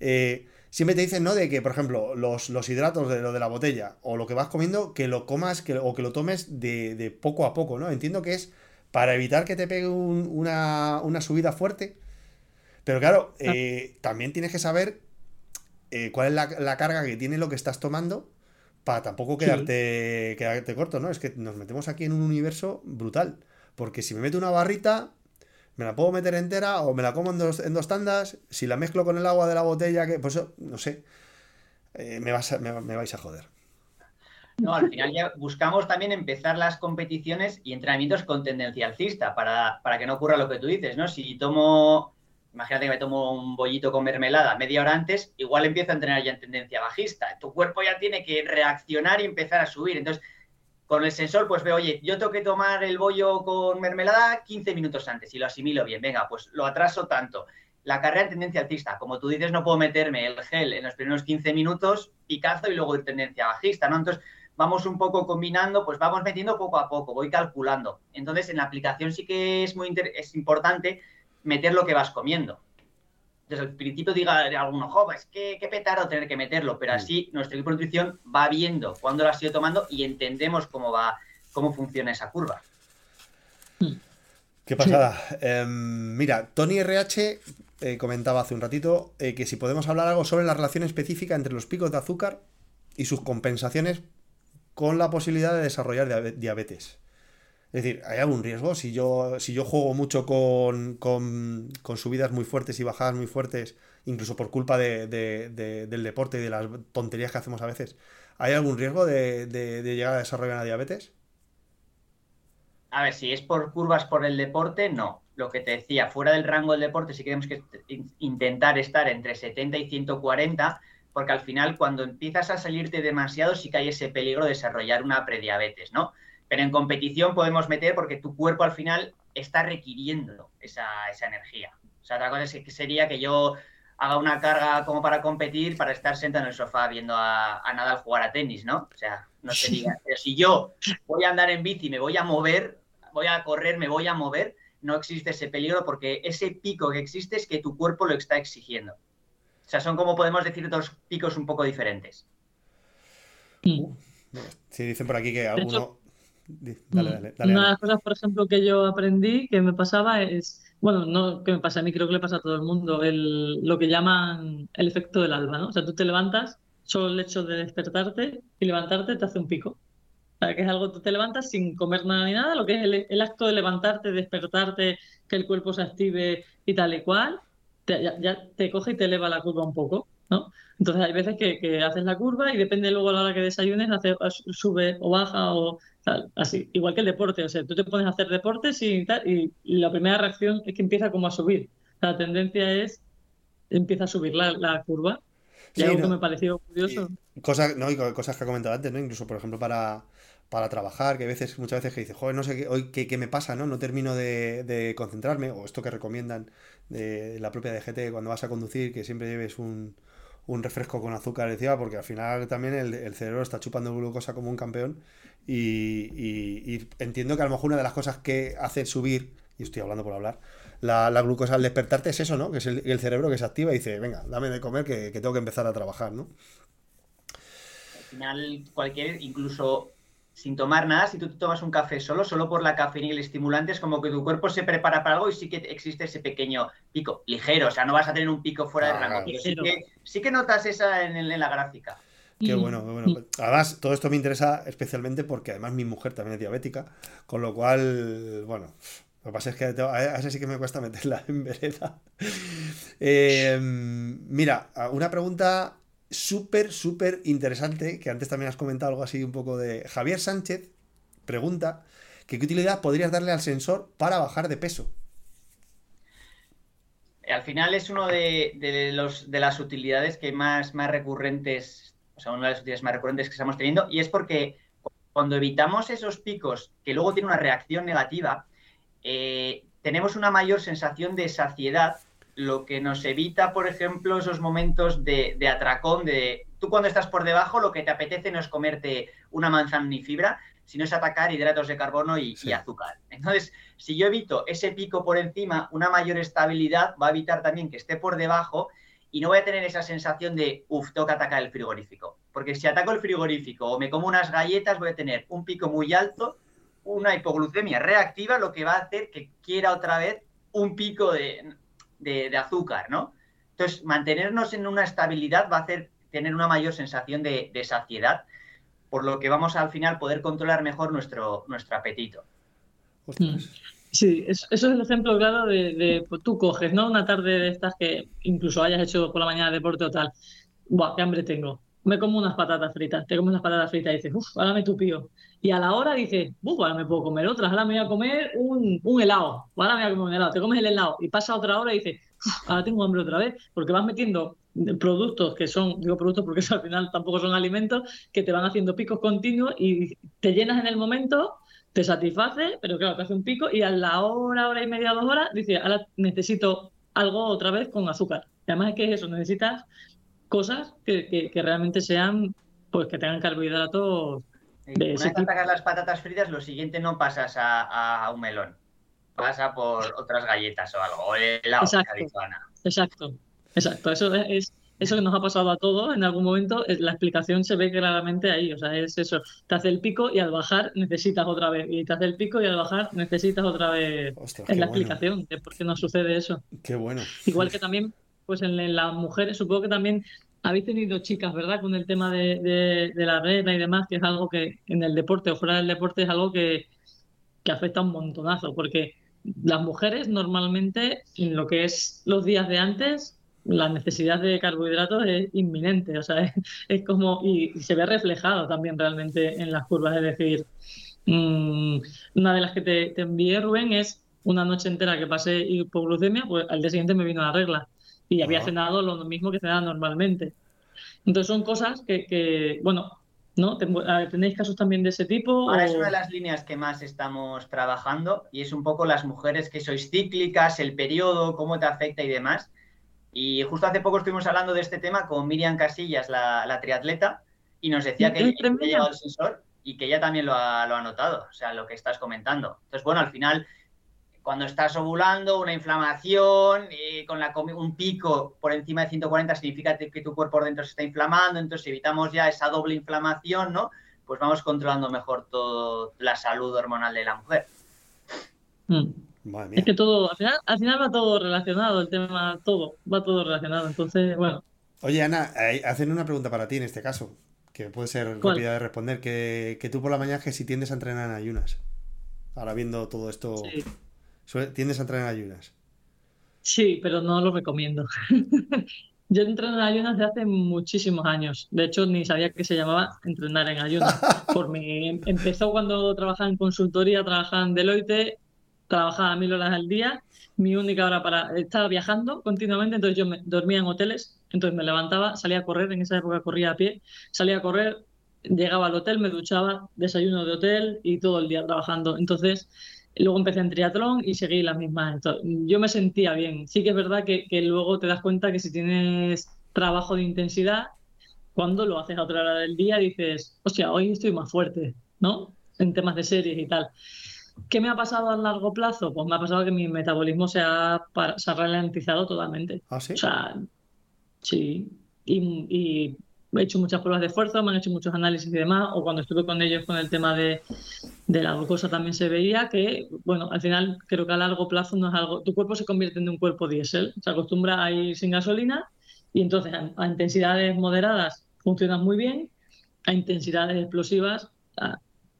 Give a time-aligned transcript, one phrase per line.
[0.00, 1.34] Eh, siempre te dicen, ¿no?
[1.34, 4.48] De que, por ejemplo, los, hidratos de lo de la botella o lo que vas
[4.48, 7.90] comiendo, que lo comas que, o que lo tomes de, poco a poco, ¿no?
[7.90, 8.52] Entiendo que es
[8.92, 11.98] para evitar que te pegue una, subida fuerte.
[12.84, 13.52] Pero claro, ah.
[13.54, 15.00] eh, también tienes que saber
[15.90, 18.30] eh, cuál es la, carga que tiene lo que estás tomando
[18.84, 21.10] para tampoco quedarte, quedarte corto, ¿no?
[21.10, 23.38] Es que nos metemos aquí en un universo brutal.
[23.74, 25.12] Porque si me meto una barrita,
[25.76, 28.66] me la puedo meter entera o me la como en dos, en dos tandas, si
[28.66, 31.04] la mezclo con el agua de la botella, que pues no sé,
[31.94, 33.48] eh, me, vas me, vais a joder.
[34.62, 39.80] No, al final ya buscamos también empezar las competiciones y entrenamientos con tendencia alcista para,
[39.82, 41.08] para que no ocurra lo que tú dices, ¿no?
[41.08, 42.14] Si tomo
[42.54, 46.22] imagínate que me tomo un bollito con mermelada media hora antes, igual empiezo a entrenar
[46.22, 47.38] ya en tendencia bajista.
[47.40, 49.96] Tu cuerpo ya tiene que reaccionar y empezar a subir.
[49.96, 50.22] Entonces,
[50.86, 54.74] con el sensor, pues veo, oye, yo tengo que tomar el bollo con mermelada 15
[54.74, 56.02] minutos antes y lo asimilo bien.
[56.02, 57.46] Venga, pues lo atraso tanto.
[57.84, 60.94] La carrera en tendencia alcista, como tú dices, no puedo meterme el gel en los
[60.94, 63.96] primeros 15 minutos, picazo y luego ir tendencia bajista, ¿no?
[63.96, 64.22] Entonces,
[64.56, 68.00] vamos un poco combinando, pues vamos metiendo poco a poco, voy calculando.
[68.12, 71.02] Entonces, en la aplicación sí que es muy es importante
[71.42, 72.60] meter lo que vas comiendo.
[73.48, 77.28] Desde el principio diga alguno, jo, es que qué petaro tener que meterlo, pero así
[77.32, 81.18] nuestro equipo de nutrición va viendo cuándo lo ha sido tomando y entendemos cómo va,
[81.52, 82.62] cómo funciona esa curva.
[84.64, 85.20] Qué pasada.
[85.40, 87.40] Em, mira, Tony RH
[87.80, 91.34] eh, comentaba hace un ratito eh, que si podemos hablar algo sobre la relación específica
[91.34, 92.40] entre los picos de azúcar
[92.96, 94.02] y sus compensaciones
[94.74, 96.98] con la posibilidad de desarrollar diabetes.
[97.72, 98.74] Es decir, ¿hay algún riesgo?
[98.74, 100.98] Si yo, si yo juego mucho con,
[101.96, 106.50] subidas muy fuertes y bajadas muy fuertes, incluso por culpa de, del deporte y de
[106.50, 107.96] las tonterías que hacemos a veces,
[108.36, 109.46] ¿hay algún riesgo de,
[109.82, 111.12] llegar a desarrollar una diabetes?
[112.90, 115.22] A ver, si es por curvas por el deporte, no.
[115.34, 117.62] Lo que te decía, fuera del rango del deporte, si queremos que
[118.18, 120.78] intentar estar entre 70 y 140,
[121.12, 125.02] porque al final cuando empiezas a salirte demasiado sí que hay ese peligro de desarrollar
[125.02, 126.12] una prediabetes, ¿no?
[126.48, 130.86] Pero en competición podemos meter porque tu cuerpo al final está requiriendo esa,
[131.26, 131.72] energía.
[132.00, 133.54] O sea, otra cosa sería que yo
[133.98, 137.72] haga una carga como para competir, para estar sentado en el sofá viendo a, a
[137.72, 138.88] Nadal jugar a tenis, ¿no?
[138.92, 139.98] O sea, no sería.
[140.04, 140.74] Pero si yo
[141.06, 142.80] voy a andar en bici, me voy a mover,
[143.12, 146.98] voy a correr, me voy a mover, no existe ese peligro porque ese pico que
[146.98, 148.94] existe es que tu cuerpo lo está exigiendo.
[149.72, 152.26] O sea, son como podemos decir dos picos un poco diferentes.
[153.62, 155.98] Sí, dicen por aquí que alguno,
[156.46, 157.34] Dale, mm.
[157.38, 161.06] dale, Una de las cosas, por ejemplo, que yo aprendí que me pasaba es, bueno,
[161.06, 163.64] no que me pasa a mí, creo que le pasa a todo el mundo, el,
[163.64, 165.68] lo que llaman el efecto del alba, ¿no?
[165.68, 169.48] O sea, tú te levantas, solo el hecho de despertarte y levantarte te hace un
[169.48, 169.70] pico.
[169.70, 172.74] O sea, que es algo, tú te levantas sin comer nada ni nada, lo que
[172.74, 177.40] es el, acto de levantarte, despertarte, que el cuerpo se active y tal y cual,
[177.86, 180.52] ya, ya, te coge y te eleva la curva un poco, ¿no?
[180.78, 183.90] Entonces hay veces que, haces la curva y depende luego a la hora que desayunes,
[183.90, 184.16] hace,
[184.50, 188.06] sube o baja o tal, así, igual que el deporte, o sea, tú te pones
[188.06, 191.68] a hacer deportes y tal, y, la primera reacción es que empieza como a subir.
[192.00, 193.00] La tendencia es,
[193.70, 195.20] empieza a subir la, curva.
[195.74, 197.08] Y algo que me pareció curioso.
[197.40, 198.98] cosas, no, y cosas que ha comentado antes, ¿no?
[198.98, 200.02] Incluso, por ejemplo, para,
[200.52, 203.16] para trabajar, que a veces, muchas veces que dices, joder, no sé qué, hoy, qué,
[203.16, 203.66] me pasa, ¿no?
[203.66, 206.50] No termino de, concentrarme, o esto que recomiendan
[206.90, 209.96] de la propia DGT cuando vas a conducir, que siempre lleves un,
[210.46, 214.50] un refresco con azúcar encima, porque al final también el, cerebro está chupando glucosa como
[214.50, 215.00] un campeón.
[215.46, 219.80] Y, entiendo que a lo mejor una de las cosas que hace subir, y estoy
[219.80, 220.38] hablando por hablar,
[220.82, 222.50] la, glucosa al despertarte es eso, ¿no?
[222.50, 225.32] Que es el, cerebro que se activa y dice, venga, dame de comer que tengo
[225.32, 226.28] que empezar a trabajar, ¿no?
[227.96, 229.91] Al final, cualquier, incluso
[230.34, 233.10] sin tomar nada, si tú te tomas un café solo, solo por la cafeína y
[233.10, 236.04] el estimulante, es como que tu cuerpo se prepara para algo y sí que existe
[236.04, 239.30] ese pequeño pico, ligero, o sea, no vas a tener un pico fuera de rango,
[240.04, 241.98] sí que, notas esa en, la gráfica.
[242.40, 243.24] Qué bueno, qué bueno.
[243.38, 246.86] Además, todo esto me interesa especialmente porque además mi mujer también es diabética,
[247.26, 248.66] con lo cual, bueno,
[249.24, 251.98] lo que pasa es que a esa sí que me cuesta meterla en vereda.
[253.04, 255.74] Eh, mira, una pregunta
[256.12, 260.70] súper, súper interesante, que antes también has comentado algo así un poco de Javier Sánchez,
[261.24, 261.84] pregunta,
[262.26, 264.90] ¿qué utilidad podrías darle al sensor para bajar de peso?
[267.28, 268.92] Al final es uno de,
[269.28, 273.56] las utilidades que más, recurrentes, o sea, una de las utilidades más recurrentes que estamos
[273.56, 274.58] teniendo, y es porque
[275.12, 278.46] cuando evitamos esos picos que luego tienen una reacción negativa,
[279.02, 281.96] eh, tenemos una mayor sensación de saciedad
[282.34, 287.24] lo que nos evita, por ejemplo, esos momentos de, atracón, de tú cuando estás por
[287.24, 291.32] debajo lo que te apetece no es comerte una manzana ni fibra, sino es atacar
[291.32, 292.98] hidratos de carbono y, azúcar.
[293.10, 297.70] Entonces, si yo evito ese pico por encima, una mayor estabilidad va a evitar también
[297.70, 298.68] que esté por debajo
[299.10, 302.18] y no voy a tener esa sensación de, uff, toca atacar el frigorífico.
[302.32, 305.68] Porque si ataco el frigorífico o me como unas galletas, voy a tener un pico
[305.68, 306.38] muy alto,
[306.84, 310.22] una hipoglucemia reactiva, lo que va a hacer que quiera otra vez
[310.52, 311.54] un pico de,
[312.02, 313.14] de, azúcar, ¿no?
[313.52, 318.24] Entonces, mantenernos en una estabilidad va a hacer tener una mayor sensación de, saciedad,
[318.90, 322.24] por lo que vamos al final poder controlar mejor nuestro, nuestro apetito.
[323.90, 326.90] Sí, eso, es el ejemplo claro de, pues, tú coges, ¿no?
[326.90, 330.12] Una tarde de estas que incluso hayas hecho por la mañana deporte o tal.
[330.68, 331.60] Buah, qué hambre tengo.
[331.84, 334.62] Me como unas patatas fritas, te comes unas patatas fritas y dices, uff, ahora me
[334.62, 335.10] tupío.
[335.42, 338.30] Y a la hora dices, ahora me puedo comer otras, ahora me voy a comer
[338.36, 340.32] un, un helado, ahora me voy a comer un helado.
[340.32, 342.00] Te comes el helado y pasa otra hora y dices,
[342.46, 344.36] ahora tengo hambre otra vez, porque vas metiendo
[344.78, 347.82] productos que son, digo productos porque al final tampoco son alimentos,
[348.12, 351.34] que te van haciendo picos continuos y te llenas en el momento
[351.72, 354.92] te satisface, pero claro, te hace un pico y a la hora, hora y media,
[354.92, 358.26] dos horas, dices, ahora necesito algo otra vez con azúcar.
[358.46, 359.64] además es que es eso, necesitas
[360.28, 362.34] cosas que, realmente sean,
[362.70, 364.22] pues que tengan carbohidratos.
[364.66, 368.56] De Una vez atacas las patatas fritas, lo siguiente no pasas a, un melón.
[369.14, 372.04] Pasa por otras galletas o algo, o helado, exacto,
[372.64, 373.14] exacto,
[373.54, 373.92] exacto.
[373.92, 374.52] Eso es,
[374.82, 378.32] eso que nos ha pasado a todos en algún momento, la explicación se ve claramente
[378.32, 378.52] ahí.
[378.52, 379.22] O sea, es eso.
[379.46, 381.66] Te hace el pico y al bajar necesitas otra vez.
[381.70, 384.14] Y te hace el pico y al bajar necesitas otra vez.
[384.48, 386.42] es la explicación de por qué nos sucede eso.
[386.64, 387.02] Qué bueno.
[387.26, 387.94] Igual que también,
[388.26, 390.04] pues en, las mujeres, supongo que también
[390.42, 391.60] habéis tenido chicas, ¿verdad?
[391.60, 395.30] Con el tema de, la regla y demás, que es algo que en el deporte
[395.30, 396.66] o fuera del deporte es algo que,
[397.50, 398.54] afecta un montonazo.
[398.54, 398.94] Porque
[399.42, 405.04] las mujeres normalmente, en lo que es los días de antes, la necesidad de carbohidratos
[405.06, 406.32] es inminente, o sea,
[406.68, 410.46] es, como, y, se ve reflejado también realmente en las curvas, es decir,
[411.06, 411.80] mm,
[412.14, 416.46] una de las que te, envié, Rubén, es una noche entera que pasé hipoglucemia, pues
[416.48, 417.68] al día siguiente me vino la regla
[418.12, 420.34] y había cenado lo mismo que cenaba normalmente.
[421.04, 422.98] Entonces son cosas que, bueno,
[423.36, 423.56] ¿no?
[423.56, 425.50] ¿Tenéis casos también de ese tipo?
[425.50, 429.04] Ahora es una de las líneas que más estamos trabajando y es un poco las
[429.04, 432.50] mujeres que sois cíclicas, el periodo, cómo te afecta y demás.
[433.12, 437.22] Y justo hace poco estuvimos hablando de este tema con Miriam Casillas, la, triatleta,
[437.60, 440.66] y nos decía que ella ha llegado el sensor y que ella también lo ha,
[440.66, 442.58] lo ha notado, o sea, lo que estás comentando.
[442.64, 443.46] Entonces, bueno, al final,
[444.22, 446.68] cuando estás ovulando, una inflamación,
[447.06, 450.70] con la, un pico por encima de 140 significa que tu cuerpo por dentro se
[450.70, 453.70] está inflamando, entonces evitamos ya esa doble inflamación, ¿no?
[454.06, 457.46] Pues vamos controlando mejor toda la salud hormonal de la mujer.
[458.68, 458.90] Mm.
[459.52, 463.24] Es que todo, al final, al final va todo relacionado, el tema, todo, va todo
[463.24, 463.68] relacionado.
[463.68, 464.42] Entonces, bueno.
[464.80, 465.32] Oye, Ana,
[465.64, 467.16] hacen una pregunta para ti en este caso,
[467.52, 470.74] que puede ser rápida de responder, que, tú por la mañana que si tiendes a
[470.74, 471.58] entrenar en ayunas.
[472.34, 473.42] Ahora viendo todo esto,
[474.54, 475.52] ¿tiendes a entrenar en ayunas?
[476.40, 477.86] Sí, pero no lo recomiendo.
[479.08, 481.48] Yo entreno en ayunas desde hace muchísimos años.
[481.50, 484.00] De hecho, ni sabía que se llamaba entrenar en ayunas.
[484.32, 484.88] Por mi...
[484.88, 488.18] Empezó cuando trabajaba en consultoría, trabajaba en Deloitte
[488.72, 490.02] trabajaba mil horas al día,
[490.36, 491.36] mi única hora para...
[491.36, 495.70] Estaba viajando continuamente, entonces yo me, dormía en hoteles, entonces me levantaba, salía a correr,
[495.72, 497.84] en esa época corría a pie, salía a correr,
[498.22, 501.98] llegaba al hotel, me duchaba, desayuno de hotel y todo el día trabajando.
[501.98, 502.48] Entonces,
[502.96, 505.00] luego empecé en triatlón y seguí las mismas.
[505.22, 506.46] yo me sentía bien.
[506.48, 510.02] Sí que es verdad que, que, luego te das cuenta que si tienes trabajo de
[510.02, 510.66] intensidad,
[511.34, 515.34] cuando lo haces a otra hora del día dices, hostia, hoy estoy más fuerte, ¿no?
[515.58, 516.68] En temas de series y tal.
[517.48, 518.92] ¿Qué me ha pasado a largo plazo?
[518.92, 520.82] Pues me ha pasado que mi metabolismo se ha,
[521.16, 522.62] se ralentizado totalmente.
[522.68, 522.92] ¿Ah, sí?
[522.92, 523.36] O sea,
[524.20, 524.68] sí.
[525.04, 525.96] Y,
[526.40, 529.02] he hecho muchas pruebas de esfuerzo, me han hecho muchos análisis y demás, o cuando
[529.02, 530.40] estuve con ellos con el tema de,
[531.06, 534.88] la glucosa también se veía que, bueno, al final creo que a largo plazo no
[534.88, 538.10] es algo, tu cuerpo se convierte en un cuerpo diésel, se acostumbra a ir sin
[538.10, 538.70] gasolina
[539.12, 542.30] y entonces a, intensidades moderadas funcionan muy bien,
[542.86, 544.30] a intensidades explosivas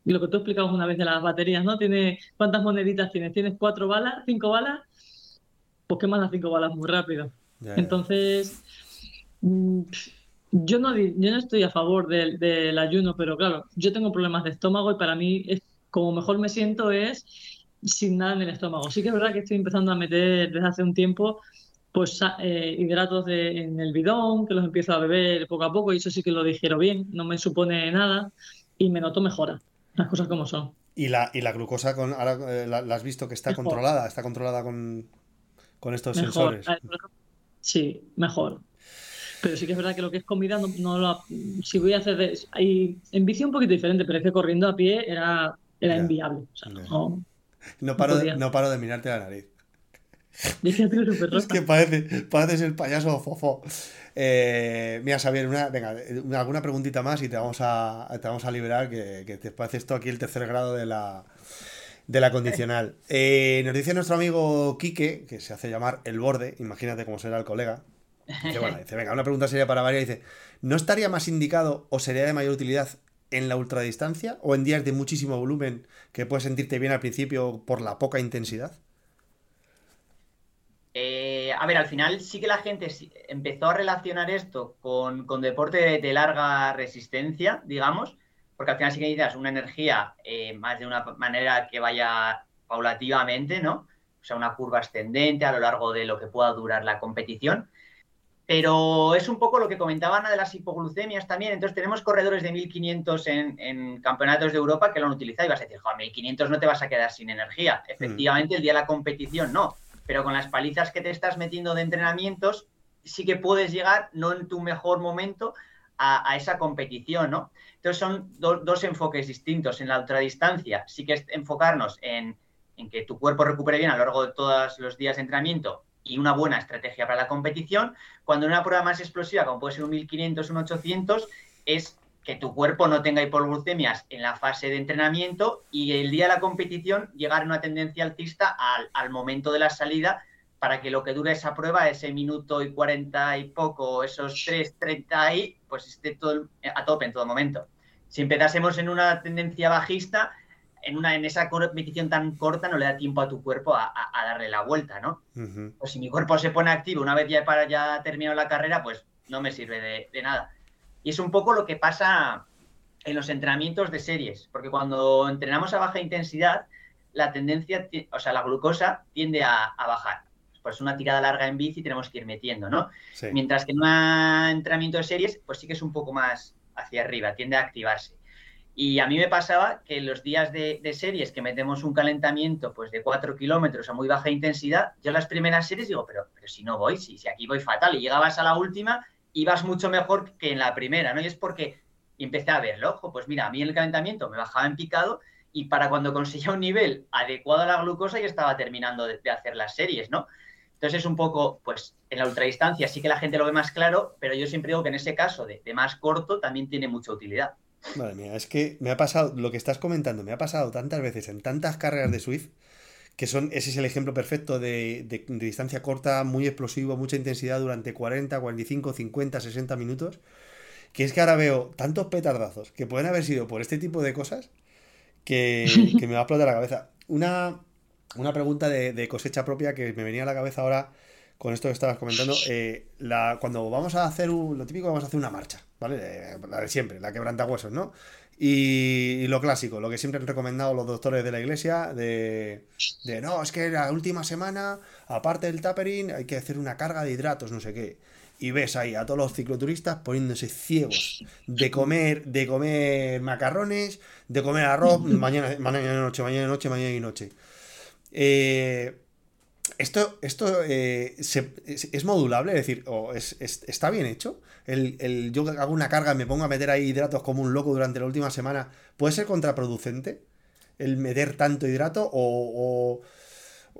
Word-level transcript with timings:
lo 0.04 0.20
que 0.20 0.28
tú 0.28 0.38
explicabas 0.38 0.72
una 0.72 0.86
vez 0.86 0.98
de 0.98 1.04
las 1.04 1.22
baterías, 1.22 1.64
¿no? 1.64 1.78
Tiene, 1.78 2.18
¿Cuántas 2.36 2.62
moneditas 2.62 3.12
tienes? 3.12 3.32
¿Tienes 3.32 3.54
cuatro 3.58 3.86
balas, 3.86 4.24
cinco 4.26 4.50
balas? 4.50 4.80
Pues 5.86 6.00
quemas 6.00 6.20
las 6.20 6.30
cinco 6.30 6.50
balas 6.50 6.74
muy 6.74 6.88
rápido. 6.88 7.30
Entonces, 7.76 8.64
mm, 9.42 9.82
yo 10.52 10.78
no, 10.78 10.96
yo 10.96 11.30
no 11.30 11.38
estoy 11.38 11.62
a 11.62 11.70
favor 11.70 12.06
del, 12.06 12.78
ayuno, 12.78 13.16
pero 13.16 13.36
claro, 13.36 13.64
yo 13.74 13.92
tengo 13.92 14.12
problemas 14.12 14.44
de 14.44 14.50
estómago 14.50 14.92
y 14.92 14.96
para 14.98 15.16
mí 15.16 15.44
es, 15.48 15.62
como 15.90 16.12
mejor 16.12 16.38
me 16.38 16.48
siento 16.48 16.90
es 16.90 17.24
sin 17.82 18.18
nada 18.18 18.34
en 18.34 18.42
el 18.42 18.50
estómago. 18.50 18.90
Sí 18.90 19.02
que 19.02 19.08
es 19.08 19.14
verdad 19.14 19.32
que 19.32 19.40
estoy 19.40 19.56
empezando 19.56 19.90
a 19.90 19.96
meter 19.96 20.52
desde 20.52 20.66
hace 20.66 20.82
un 20.82 20.94
tiempo 20.94 21.40
pues 21.90 22.20
eh, 22.38 22.76
hidratos 22.78 23.26
en 23.28 23.78
el 23.80 23.92
bidón, 23.92 24.46
que 24.46 24.54
los 24.54 24.64
empiezo 24.64 24.92
a 24.92 24.98
beber 24.98 25.46
poco 25.46 25.64
a 25.64 25.72
poco 25.72 25.92
y 25.92 25.98
eso 25.98 26.10
sí 26.10 26.22
que 26.22 26.30
lo 26.30 26.42
digiero 26.42 26.78
bien, 26.78 27.06
no 27.12 27.24
me 27.24 27.36
supone 27.36 27.90
nada 27.90 28.30
y 28.78 28.88
me 28.88 29.00
noto 29.00 29.20
mejora 29.20 29.60
las 29.94 30.08
cosas 30.08 30.28
como 30.28 30.46
son. 30.46 30.72
Y 30.94 31.08
la, 31.08 31.30
y 31.32 31.40
la 31.40 31.52
glucosa, 31.52 31.94
con, 31.94 32.12
ahora 32.12 32.38
eh, 32.48 32.66
la, 32.66 32.78
has 32.94 33.02
visto 33.02 33.28
que 33.28 33.34
está 33.34 33.54
controlada, 33.54 34.06
está 34.06 34.22
controlada 34.22 34.62
con, 34.62 35.08
estos 35.92 36.16
sensores. 36.16 36.66
Sí, 37.60 38.02
mejor. 38.16 38.60
Pero 39.42 39.56
sí 39.56 39.66
que 39.66 39.72
es 39.72 39.78
verdad 39.78 39.94
que 39.94 40.02
lo 40.02 40.10
que 40.10 40.18
es 40.18 40.24
comida 40.24 40.58
no, 40.78 40.98
lo, 40.98 41.24
si 41.62 41.78
voy 41.78 41.94
a 41.94 41.98
hacer 41.98 42.16
de, 42.16 42.38
en 43.10 43.26
bici 43.26 43.44
un 43.44 43.50
poquito 43.50 43.72
diferente, 43.72 44.04
pero 44.04 44.18
es 44.18 44.24
que 44.24 44.32
corriendo 44.32 44.68
a 44.68 44.76
pie 44.76 45.04
era, 45.10 45.56
era 45.80 45.96
inviable. 45.96 46.46
no, 47.80 47.96
paro 47.96 48.18
de, 48.18 48.36
no 48.36 48.50
paro 48.52 48.70
de 48.70 48.78
mirarte 48.78 49.08
la 49.08 49.18
nariz. 49.18 49.46
es 50.62 51.46
que 51.46 51.62
parece, 51.62 52.22
pareces 52.22 52.62
el 52.62 52.74
payaso 52.74 53.20
fofo. 53.20 53.62
Eh, 54.14 55.00
mira, 55.04 55.18
Xavier, 55.18 55.46
una, 55.48 55.68
venga, 55.68 55.94
alguna 56.38 56.62
preguntita 56.62 57.02
más 57.02 57.22
y 57.22 57.28
te 57.28 57.36
vamos 57.36 57.58
a, 57.60 58.08
te 58.20 58.28
vamos 58.28 58.44
a 58.44 58.50
liberar, 58.50 58.88
que, 58.88 59.38
te 59.40 59.50
parece 59.50 59.76
esto 59.76 59.94
aquí 59.94 60.08
el 60.08 60.18
tercer 60.18 60.46
grado 60.46 60.74
de 60.74 60.86
la, 60.86 61.24
de 62.06 62.20
la 62.20 62.30
condicional. 62.30 62.94
Eh, 63.08 63.62
nos 63.64 63.74
dice 63.74 63.92
nuestro 63.92 64.16
amigo 64.16 64.78
Quique, 64.78 65.26
que 65.26 65.40
se 65.40 65.52
hace 65.52 65.68
llamar 65.68 66.00
El 66.04 66.20
Borde, 66.20 66.54
imagínate 66.58 67.04
cómo 67.04 67.18
será 67.18 67.38
el 67.38 67.44
colega. 67.44 67.82
Que 68.26 68.58
bueno, 68.58 68.78
dice, 68.82 68.96
venga, 68.96 69.12
una 69.12 69.24
pregunta 69.24 69.48
seria 69.48 69.66
para 69.66 69.82
varias. 69.82 70.08
Dice, 70.08 70.22
¿no 70.60 70.76
estaría 70.76 71.08
más 71.08 71.28
indicado 71.28 71.86
o 71.90 71.98
sería 71.98 72.24
de 72.24 72.32
mayor 72.32 72.52
utilidad 72.52 72.88
en 73.30 73.48
la 73.48 73.56
ultradistancia 73.56 74.38
o 74.42 74.54
en 74.54 74.64
días 74.64 74.84
de 74.84 74.92
muchísimo 74.92 75.38
volumen 75.38 75.86
que 76.12 76.26
puedes 76.26 76.44
sentirte 76.44 76.78
bien 76.78 76.92
al 76.92 77.00
principio 77.00 77.62
por 77.66 77.80
la 77.80 77.98
poca 77.98 78.20
intensidad? 78.20 78.78
Eh, 80.94 81.52
a 81.58 81.66
ver, 81.66 81.78
al 81.78 81.86
final 81.86 82.20
sí 82.20 82.38
que 82.40 82.46
la 82.46 82.58
gente 82.58 82.88
empezó 83.28 83.66
a 83.66 83.74
relacionar 83.74 84.30
esto 84.30 84.76
con, 84.80 85.26
deporte 85.40 86.00
de, 86.00 86.12
larga 86.12 86.74
resistencia, 86.74 87.62
digamos, 87.64 88.18
porque 88.56 88.72
al 88.72 88.78
final 88.78 88.92
sí 88.92 88.98
que 88.98 89.06
necesitas 89.06 89.36
una 89.36 89.48
energía 89.48 90.14
eh, 90.22 90.52
más 90.52 90.78
de 90.78 90.86
una 90.86 91.02
manera 91.16 91.66
que 91.68 91.80
vaya 91.80 92.44
paulativamente, 92.66 93.60
¿no? 93.60 93.86
O 94.20 94.24
sea, 94.24 94.36
una 94.36 94.54
curva 94.54 94.80
ascendente 94.80 95.44
a 95.46 95.52
lo 95.52 95.60
largo 95.60 95.92
de 95.92 96.04
lo 96.04 96.18
que 96.18 96.26
pueda 96.26 96.52
durar 96.52 96.84
la 96.84 97.00
competición. 97.00 97.70
Pero 98.46 99.14
es 99.14 99.28
un 99.28 99.38
poco 99.38 99.58
lo 99.58 99.68
que 99.68 99.78
comentaba 99.78 100.18
Ana 100.18 100.30
de 100.30 100.36
las 100.36 100.54
hipoglucemias 100.54 101.26
también. 101.26 101.52
Entonces, 101.52 101.74
tenemos 101.74 102.02
corredores 102.02 102.42
de 102.42 102.52
1500 102.52 103.26
en, 103.28 104.02
campeonatos 104.02 104.52
de 104.52 104.58
Europa 104.58 104.92
que 104.92 105.00
lo 105.00 105.06
han 105.06 105.12
utilizado 105.12 105.46
y 105.46 105.50
vas 105.50 105.60
a 105.60 105.64
decir, 105.64 105.78
joder, 105.78 105.98
1500 105.98 106.50
no 106.50 106.58
te 106.58 106.66
vas 106.66 106.82
a 106.82 106.88
quedar 106.88 107.10
sin 107.10 107.30
energía. 107.30 107.82
Mm. 107.86 107.90
Efectivamente, 107.92 108.56
el 108.56 108.62
día 108.62 108.72
de 108.72 108.80
la 108.80 108.86
competición 108.86 109.52
no 109.52 109.76
pero 110.06 110.24
con 110.24 110.32
las 110.32 110.48
palizas 110.48 110.90
que 110.90 111.00
te 111.00 111.10
estás 111.10 111.36
metiendo 111.36 111.74
de 111.74 111.82
entrenamientos, 111.82 112.66
sí 113.04 113.24
que 113.24 113.36
puedes 113.36 113.72
llegar, 113.72 114.10
no 114.12 114.32
en 114.32 114.48
tu 114.48 114.60
mejor 114.60 115.00
momento, 115.00 115.54
a, 115.98 116.36
esa 116.36 116.58
competición, 116.58 117.30
¿no? 117.30 117.52
Entonces 117.76 117.98
son 117.98 118.32
dos 118.38 118.82
enfoques 118.82 119.28
distintos. 119.28 119.80
En 119.80 119.88
la 119.88 120.00
ultradistancia 120.00 120.84
sí 120.88 121.06
que 121.06 121.12
es 121.12 121.24
enfocarnos 121.28 121.98
en, 122.02 122.36
que 122.90 123.02
tu 123.02 123.18
cuerpo 123.20 123.44
recupere 123.44 123.78
bien 123.78 123.90
a 123.90 123.96
lo 123.96 124.04
largo 124.04 124.26
de 124.26 124.32
todos 124.32 124.78
los 124.80 124.96
días 124.96 125.16
de 125.16 125.22
entrenamiento 125.22 125.84
y 126.04 126.18
una 126.18 126.32
buena 126.32 126.58
estrategia 126.58 127.06
para 127.06 127.22
la 127.22 127.28
competición. 127.28 127.94
Cuando 128.24 128.46
en 128.46 128.52
una 128.52 128.64
prueba 128.64 128.82
más 128.82 129.00
explosiva, 129.00 129.44
como 129.44 129.60
puede 129.60 129.74
ser 129.74 129.84
un 129.84 129.90
1500, 129.90 130.50
un 130.50 130.56
800, 130.58 131.28
es 131.66 131.98
que 132.24 132.36
tu 132.36 132.54
cuerpo 132.54 132.86
no 132.86 133.02
tenga 133.02 133.22
hipoglucemias 133.22 134.06
en 134.08 134.22
la 134.22 134.36
fase 134.36 134.68
de 134.68 134.76
entrenamiento 134.76 135.64
y 135.70 135.92
el 135.92 136.10
día 136.10 136.26
de 136.28 136.34
la 136.34 136.40
competición 136.40 137.10
llegar 137.14 137.42
a 137.42 137.46
una 137.46 137.60
tendencia 137.60 138.04
alcista 138.04 138.56
al, 138.92 139.10
momento 139.10 139.52
de 139.52 139.58
la 139.58 139.70
salida 139.70 140.22
para 140.58 140.80
que 140.80 140.92
lo 140.92 141.02
que 141.02 141.14
dure 141.14 141.32
esa 141.32 141.54
prueba, 141.54 141.88
ese 141.88 142.12
minuto 142.12 142.62
y 142.62 142.72
cuarenta 142.72 143.36
y 143.36 143.48
poco, 143.48 144.04
esos 144.04 144.40
tres, 144.44 144.76
treinta 144.78 145.22
ahí, 145.22 145.56
pues 145.68 145.88
esté 145.88 146.14
todo 146.14 146.48
a 146.74 146.84
tope 146.84 147.06
en 147.06 147.12
todo 147.12 147.26
momento. 147.26 147.66
Si 148.06 148.22
empezásemos 148.22 148.78
en 148.78 148.88
una 148.88 149.22
tendencia 149.22 149.70
bajista, 149.70 150.32
en, 150.82 150.96
una, 150.96 151.14
en 151.14 151.24
esa 151.24 151.48
competición 151.48 152.08
tan 152.08 152.36
corta 152.36 152.68
no 152.68 152.76
le 152.76 152.86
da 152.86 152.96
tiempo 152.96 153.20
a 153.20 153.28
tu 153.28 153.42
cuerpo 153.42 153.74
a, 153.74 153.92
darle 154.12 154.48
la 154.48 154.62
vuelta, 154.62 155.00
¿no? 155.00 155.22
Pues 155.78 155.92
si 155.92 155.98
mi 155.98 156.10
cuerpo 156.10 156.38
se 156.38 156.50
pone 156.50 156.70
activo 156.70 157.02
una 157.02 157.14
vez 157.14 157.28
ya 157.28 157.44
para 157.44 157.66
ya 157.68 158.02
terminado 158.02 158.36
la 158.36 158.48
carrera, 158.48 158.82
pues 158.82 159.04
no 159.28 159.40
me 159.40 159.52
sirve 159.52 160.08
de 160.12 160.22
nada. 160.22 160.52
Y 161.02 161.10
es 161.10 161.18
un 161.18 161.30
poco 161.30 161.52
lo 161.52 161.66
que 161.66 161.76
pasa 161.76 162.46
en 163.04 163.16
los 163.16 163.28
entrenamientos 163.28 163.90
de 163.90 163.98
series, 163.98 164.48
porque 164.52 164.70
cuando 164.70 165.28
entrenamos 165.28 165.74
a 165.74 165.78
baja 165.78 166.00
intensidad, 166.00 166.66
la 167.12 167.32
tendencia, 167.32 167.88
o 168.10 168.18
sea, 168.18 168.32
la 168.32 168.42
glucosa 168.42 169.04
tiende 169.12 169.42
a, 169.42 169.74
bajar. 169.76 170.22
Pues 170.62 170.80
una 170.80 170.96
tirada 170.96 171.20
larga 171.20 171.48
en 171.48 171.58
bici 171.58 171.82
tenemos 171.82 172.08
que 172.08 172.18
ir 172.18 172.26
metiendo, 172.26 172.70
¿no? 172.70 172.88
Mientras 173.32 173.64
que 173.64 173.72
en 173.72 173.80
un 173.80 174.48
entrenamiento 174.50 174.98
de 174.98 175.04
series, 175.04 175.40
pues 175.44 175.58
sí 175.58 175.66
que 175.66 175.72
es 175.72 175.82
un 175.82 175.92
poco 175.92 176.12
más 176.12 176.54
hacia 176.76 177.02
arriba, 177.02 177.34
tiende 177.34 177.56
a 177.56 177.60
activarse. 177.60 178.14
Y 178.74 179.00
a 179.00 179.06
mí 179.06 179.18
me 179.18 179.28
pasaba 179.28 179.82
que 179.84 180.00
los 180.00 180.22
días 180.22 180.50
de, 180.52 180.80
series 180.94 181.30
que 181.30 181.42
metemos 181.42 181.84
un 181.84 181.92
calentamiento 181.92 182.72
pues 182.72 182.90
de 182.90 183.02
4 183.02 183.36
kilómetros 183.36 183.88
a 183.88 183.92
muy 183.92 184.08
baja 184.08 184.30
intensidad, 184.30 184.92
yo 185.02 185.12
las 185.12 185.26
primeras 185.26 185.68
series 185.68 185.88
digo, 185.88 186.06
pero, 186.06 186.28
pero 186.34 186.48
si 186.48 186.64
no 186.64 186.78
voy, 186.78 186.96
si, 186.96 187.18
si 187.18 187.28
aquí 187.28 187.46
voy 187.46 187.60
fatal, 187.60 187.96
y 187.96 188.00
llegabas 188.00 188.38
a 188.38 188.42
la 188.42 188.56
última 188.56 189.06
ibas 189.34 189.64
mucho 189.64 189.90
mejor 189.90 190.36
que 190.36 190.52
en 190.52 190.58
la 190.58 190.74
primera, 190.74 191.14
¿no? 191.14 191.20
Y 191.20 191.26
es 191.26 191.34
porque 191.34 191.82
empecé 192.18 192.50
a 192.50 192.60
verlo, 192.60 192.90
ojo, 192.90 193.12
pues 193.12 193.28
mira, 193.28 193.46
a 193.46 193.50
mí 193.50 193.62
el 193.62 193.74
calentamiento 193.74 194.28
me 194.28 194.36
bajaba 194.36 194.66
en 194.66 194.76
picado 194.76 195.20
y 195.52 195.66
para 195.66 195.88
cuando 195.88 196.12
conseguía 196.12 196.52
un 196.52 196.60
nivel 196.60 197.06
adecuado 197.10 197.62
a 197.62 197.66
la 197.66 197.82
glucosa 197.82 198.20
ya 198.20 198.26
estaba 198.26 198.56
terminando 198.56 199.06
de, 199.06 199.20
hacer 199.30 199.56
las 199.56 199.74
series, 199.74 200.10
¿no? 200.10 200.26
Entonces 200.74 201.00
es 201.00 201.06
un 201.06 201.16
poco, 201.16 201.60
pues 201.62 201.96
en 202.10 202.18
la 202.18 202.26
ultradistancia 202.26 202.88
sí 202.88 203.00
que 203.00 203.08
la 203.08 203.18
gente 203.18 203.38
lo 203.38 203.44
ve 203.44 203.52
más 203.52 203.70
claro, 203.70 204.16
pero 204.18 204.34
yo 204.34 204.46
siempre 204.46 204.70
digo 204.70 204.82
que 204.82 204.88
en 204.88 204.96
ese 204.96 205.14
caso 205.14 205.46
de 205.46 205.62
más 205.74 205.96
corto 205.96 206.40
también 206.40 206.68
tiene 206.68 206.88
mucha 206.88 207.12
utilidad. 207.12 207.54
Madre 207.96 208.14
mía, 208.14 208.36
es 208.36 208.46
que 208.46 208.76
me 208.80 208.90
ha 208.90 208.96
pasado, 208.96 209.34
lo 209.36 209.50
que 209.50 209.56
estás 209.56 209.78
comentando, 209.78 210.22
me 210.22 210.32
ha 210.32 210.38
pasado 210.38 210.70
tantas 210.70 211.02
veces 211.02 211.28
en 211.28 211.40
tantas 211.40 211.76
carreras 211.76 212.10
de 212.10 212.20
Swift 212.20 212.48
que 213.16 213.26
son, 213.26 213.50
ese 213.52 213.70
es 213.70 213.76
el 213.76 213.84
ejemplo 213.84 214.14
perfecto 214.14 214.58
de, 214.58 215.06
distancia 215.28 215.82
corta, 215.82 216.24
muy 216.24 216.46
explosivo, 216.46 216.96
mucha 216.96 217.16
intensidad 217.16 217.60
durante 217.60 217.92
40, 217.92 218.40
45, 218.40 218.92
50, 218.92 219.40
60 219.40 219.76
minutos, 219.76 220.20
que 220.92 221.04
es 221.04 221.12
que 221.12 221.20
ahora 221.20 221.36
veo 221.36 221.72
tantos 221.76 222.06
petardazos 222.06 222.72
que 222.72 222.86
pueden 222.86 223.06
haber 223.06 223.24
sido 223.24 223.46
por 223.46 223.60
este 223.60 223.78
tipo 223.78 224.02
de 224.02 224.12
cosas 224.14 224.50
que, 225.24 225.66
me 226.00 226.14
va 226.14 226.20
a 226.20 226.22
explotar 226.22 226.46
la 226.46 226.54
cabeza. 226.54 226.90
Una, 227.08 227.60
una 228.16 228.32
pregunta 228.32 228.68
de, 228.68 229.08
cosecha 229.08 229.44
propia 229.44 229.74
que 229.74 229.92
me 229.92 230.04
venía 230.04 230.22
a 230.22 230.26
la 230.26 230.34
cabeza 230.34 230.62
ahora 230.62 230.92
con 231.42 231.52
esto 231.52 231.66
que 231.66 231.72
estabas 231.72 231.98
comentando. 231.98 232.36
Eh, 232.46 232.86
la, 233.00 233.38
cuando 233.40 233.68
vamos 233.68 233.96
a 233.96 234.04
hacer 234.04 234.28
lo 234.28 234.64
típico, 234.64 234.86
vamos 234.86 235.02
a 235.02 235.08
hacer 235.08 235.18
una 235.18 235.28
marcha, 235.28 235.60
¿vale? 235.80 235.96
Eh, 236.00 236.38
la 236.48 236.60
de 236.60 236.68
siempre, 236.68 237.00
la 237.00 237.12
quebranta 237.12 237.44
huesos, 237.44 237.72
¿no? 237.72 237.92
Y, 238.38 239.26
lo 239.26 239.40
clásico, 239.40 239.80
lo 239.80 239.90
que 239.90 239.98
siempre 239.98 240.20
han 240.20 240.28
recomendado 240.28 240.72
los 240.72 240.86
doctores 240.86 241.24
de 241.24 241.32
la 241.32 241.40
iglesia, 241.40 241.92
de, 241.94 242.66
de 243.02 243.20
no, 243.20 243.42
es 243.42 243.50
que 243.50 243.70
la 243.70 243.90
última 243.90 244.22
semana, 244.22 244.78
aparte 245.08 245.48
del 245.48 245.60
tapering, 245.60 246.12
hay 246.12 246.26
que 246.26 246.36
hacer 246.36 246.58
una 246.58 246.76
carga 246.76 247.02
de 247.02 247.10
hidratos, 247.10 247.50
no 247.50 247.58
sé 247.58 247.74
qué. 247.74 247.96
Y 248.38 248.52
ves 248.52 248.76
ahí 248.76 248.94
a 248.94 249.04
todos 249.04 249.18
los 249.18 249.32
cicloturistas 249.32 249.96
poniéndose 249.96 250.48
ciegos 250.48 251.24
de 251.48 251.72
comer, 251.72 252.24
de 252.24 252.46
comer 252.46 253.20
macarrones, 253.20 253.98
de 254.28 254.44
comer 254.44 254.66
arroz, 254.66 255.00
mañana, 255.00 255.56
mañana 255.58 256.02
noche, 256.02 256.22
mañana 256.22 256.46
noche, 256.46 256.68
mañana 256.68 256.94
y 256.94 257.00
noche. 257.00 257.30
Eh, 258.12 259.01
esto, 259.82 260.18
esto 260.22 260.62
eh, 260.62 261.16
es, 261.18 262.04
modulable, 262.04 262.52
es 262.52 262.66
decir, 262.66 262.84
o 262.86 263.12
es, 263.14 263.36
está 263.40 263.90
bien 263.90 264.06
hecho. 264.06 264.40
El, 264.64 264.96
el, 265.00 265.32
yo 265.32 265.48
hago 265.48 265.72
una 265.72 265.88
carga, 265.88 266.14
me 266.14 266.24
pongo 266.24 266.44
a 266.44 266.48
meter 266.48 266.70
ahí 266.70 266.84
hidratos 266.84 267.22
como 267.24 267.42
un 267.42 267.52
loco 267.52 267.72
durante 267.72 267.98
la 267.98 268.06
última 268.06 268.30
semana. 268.30 268.70
¿Puede 268.96 269.12
ser 269.12 269.26
contraproducente 269.26 270.22
el 270.78 270.98
meter 270.98 271.36
tanto 271.36 271.66
hidrato? 271.66 272.08
O, 272.12 273.02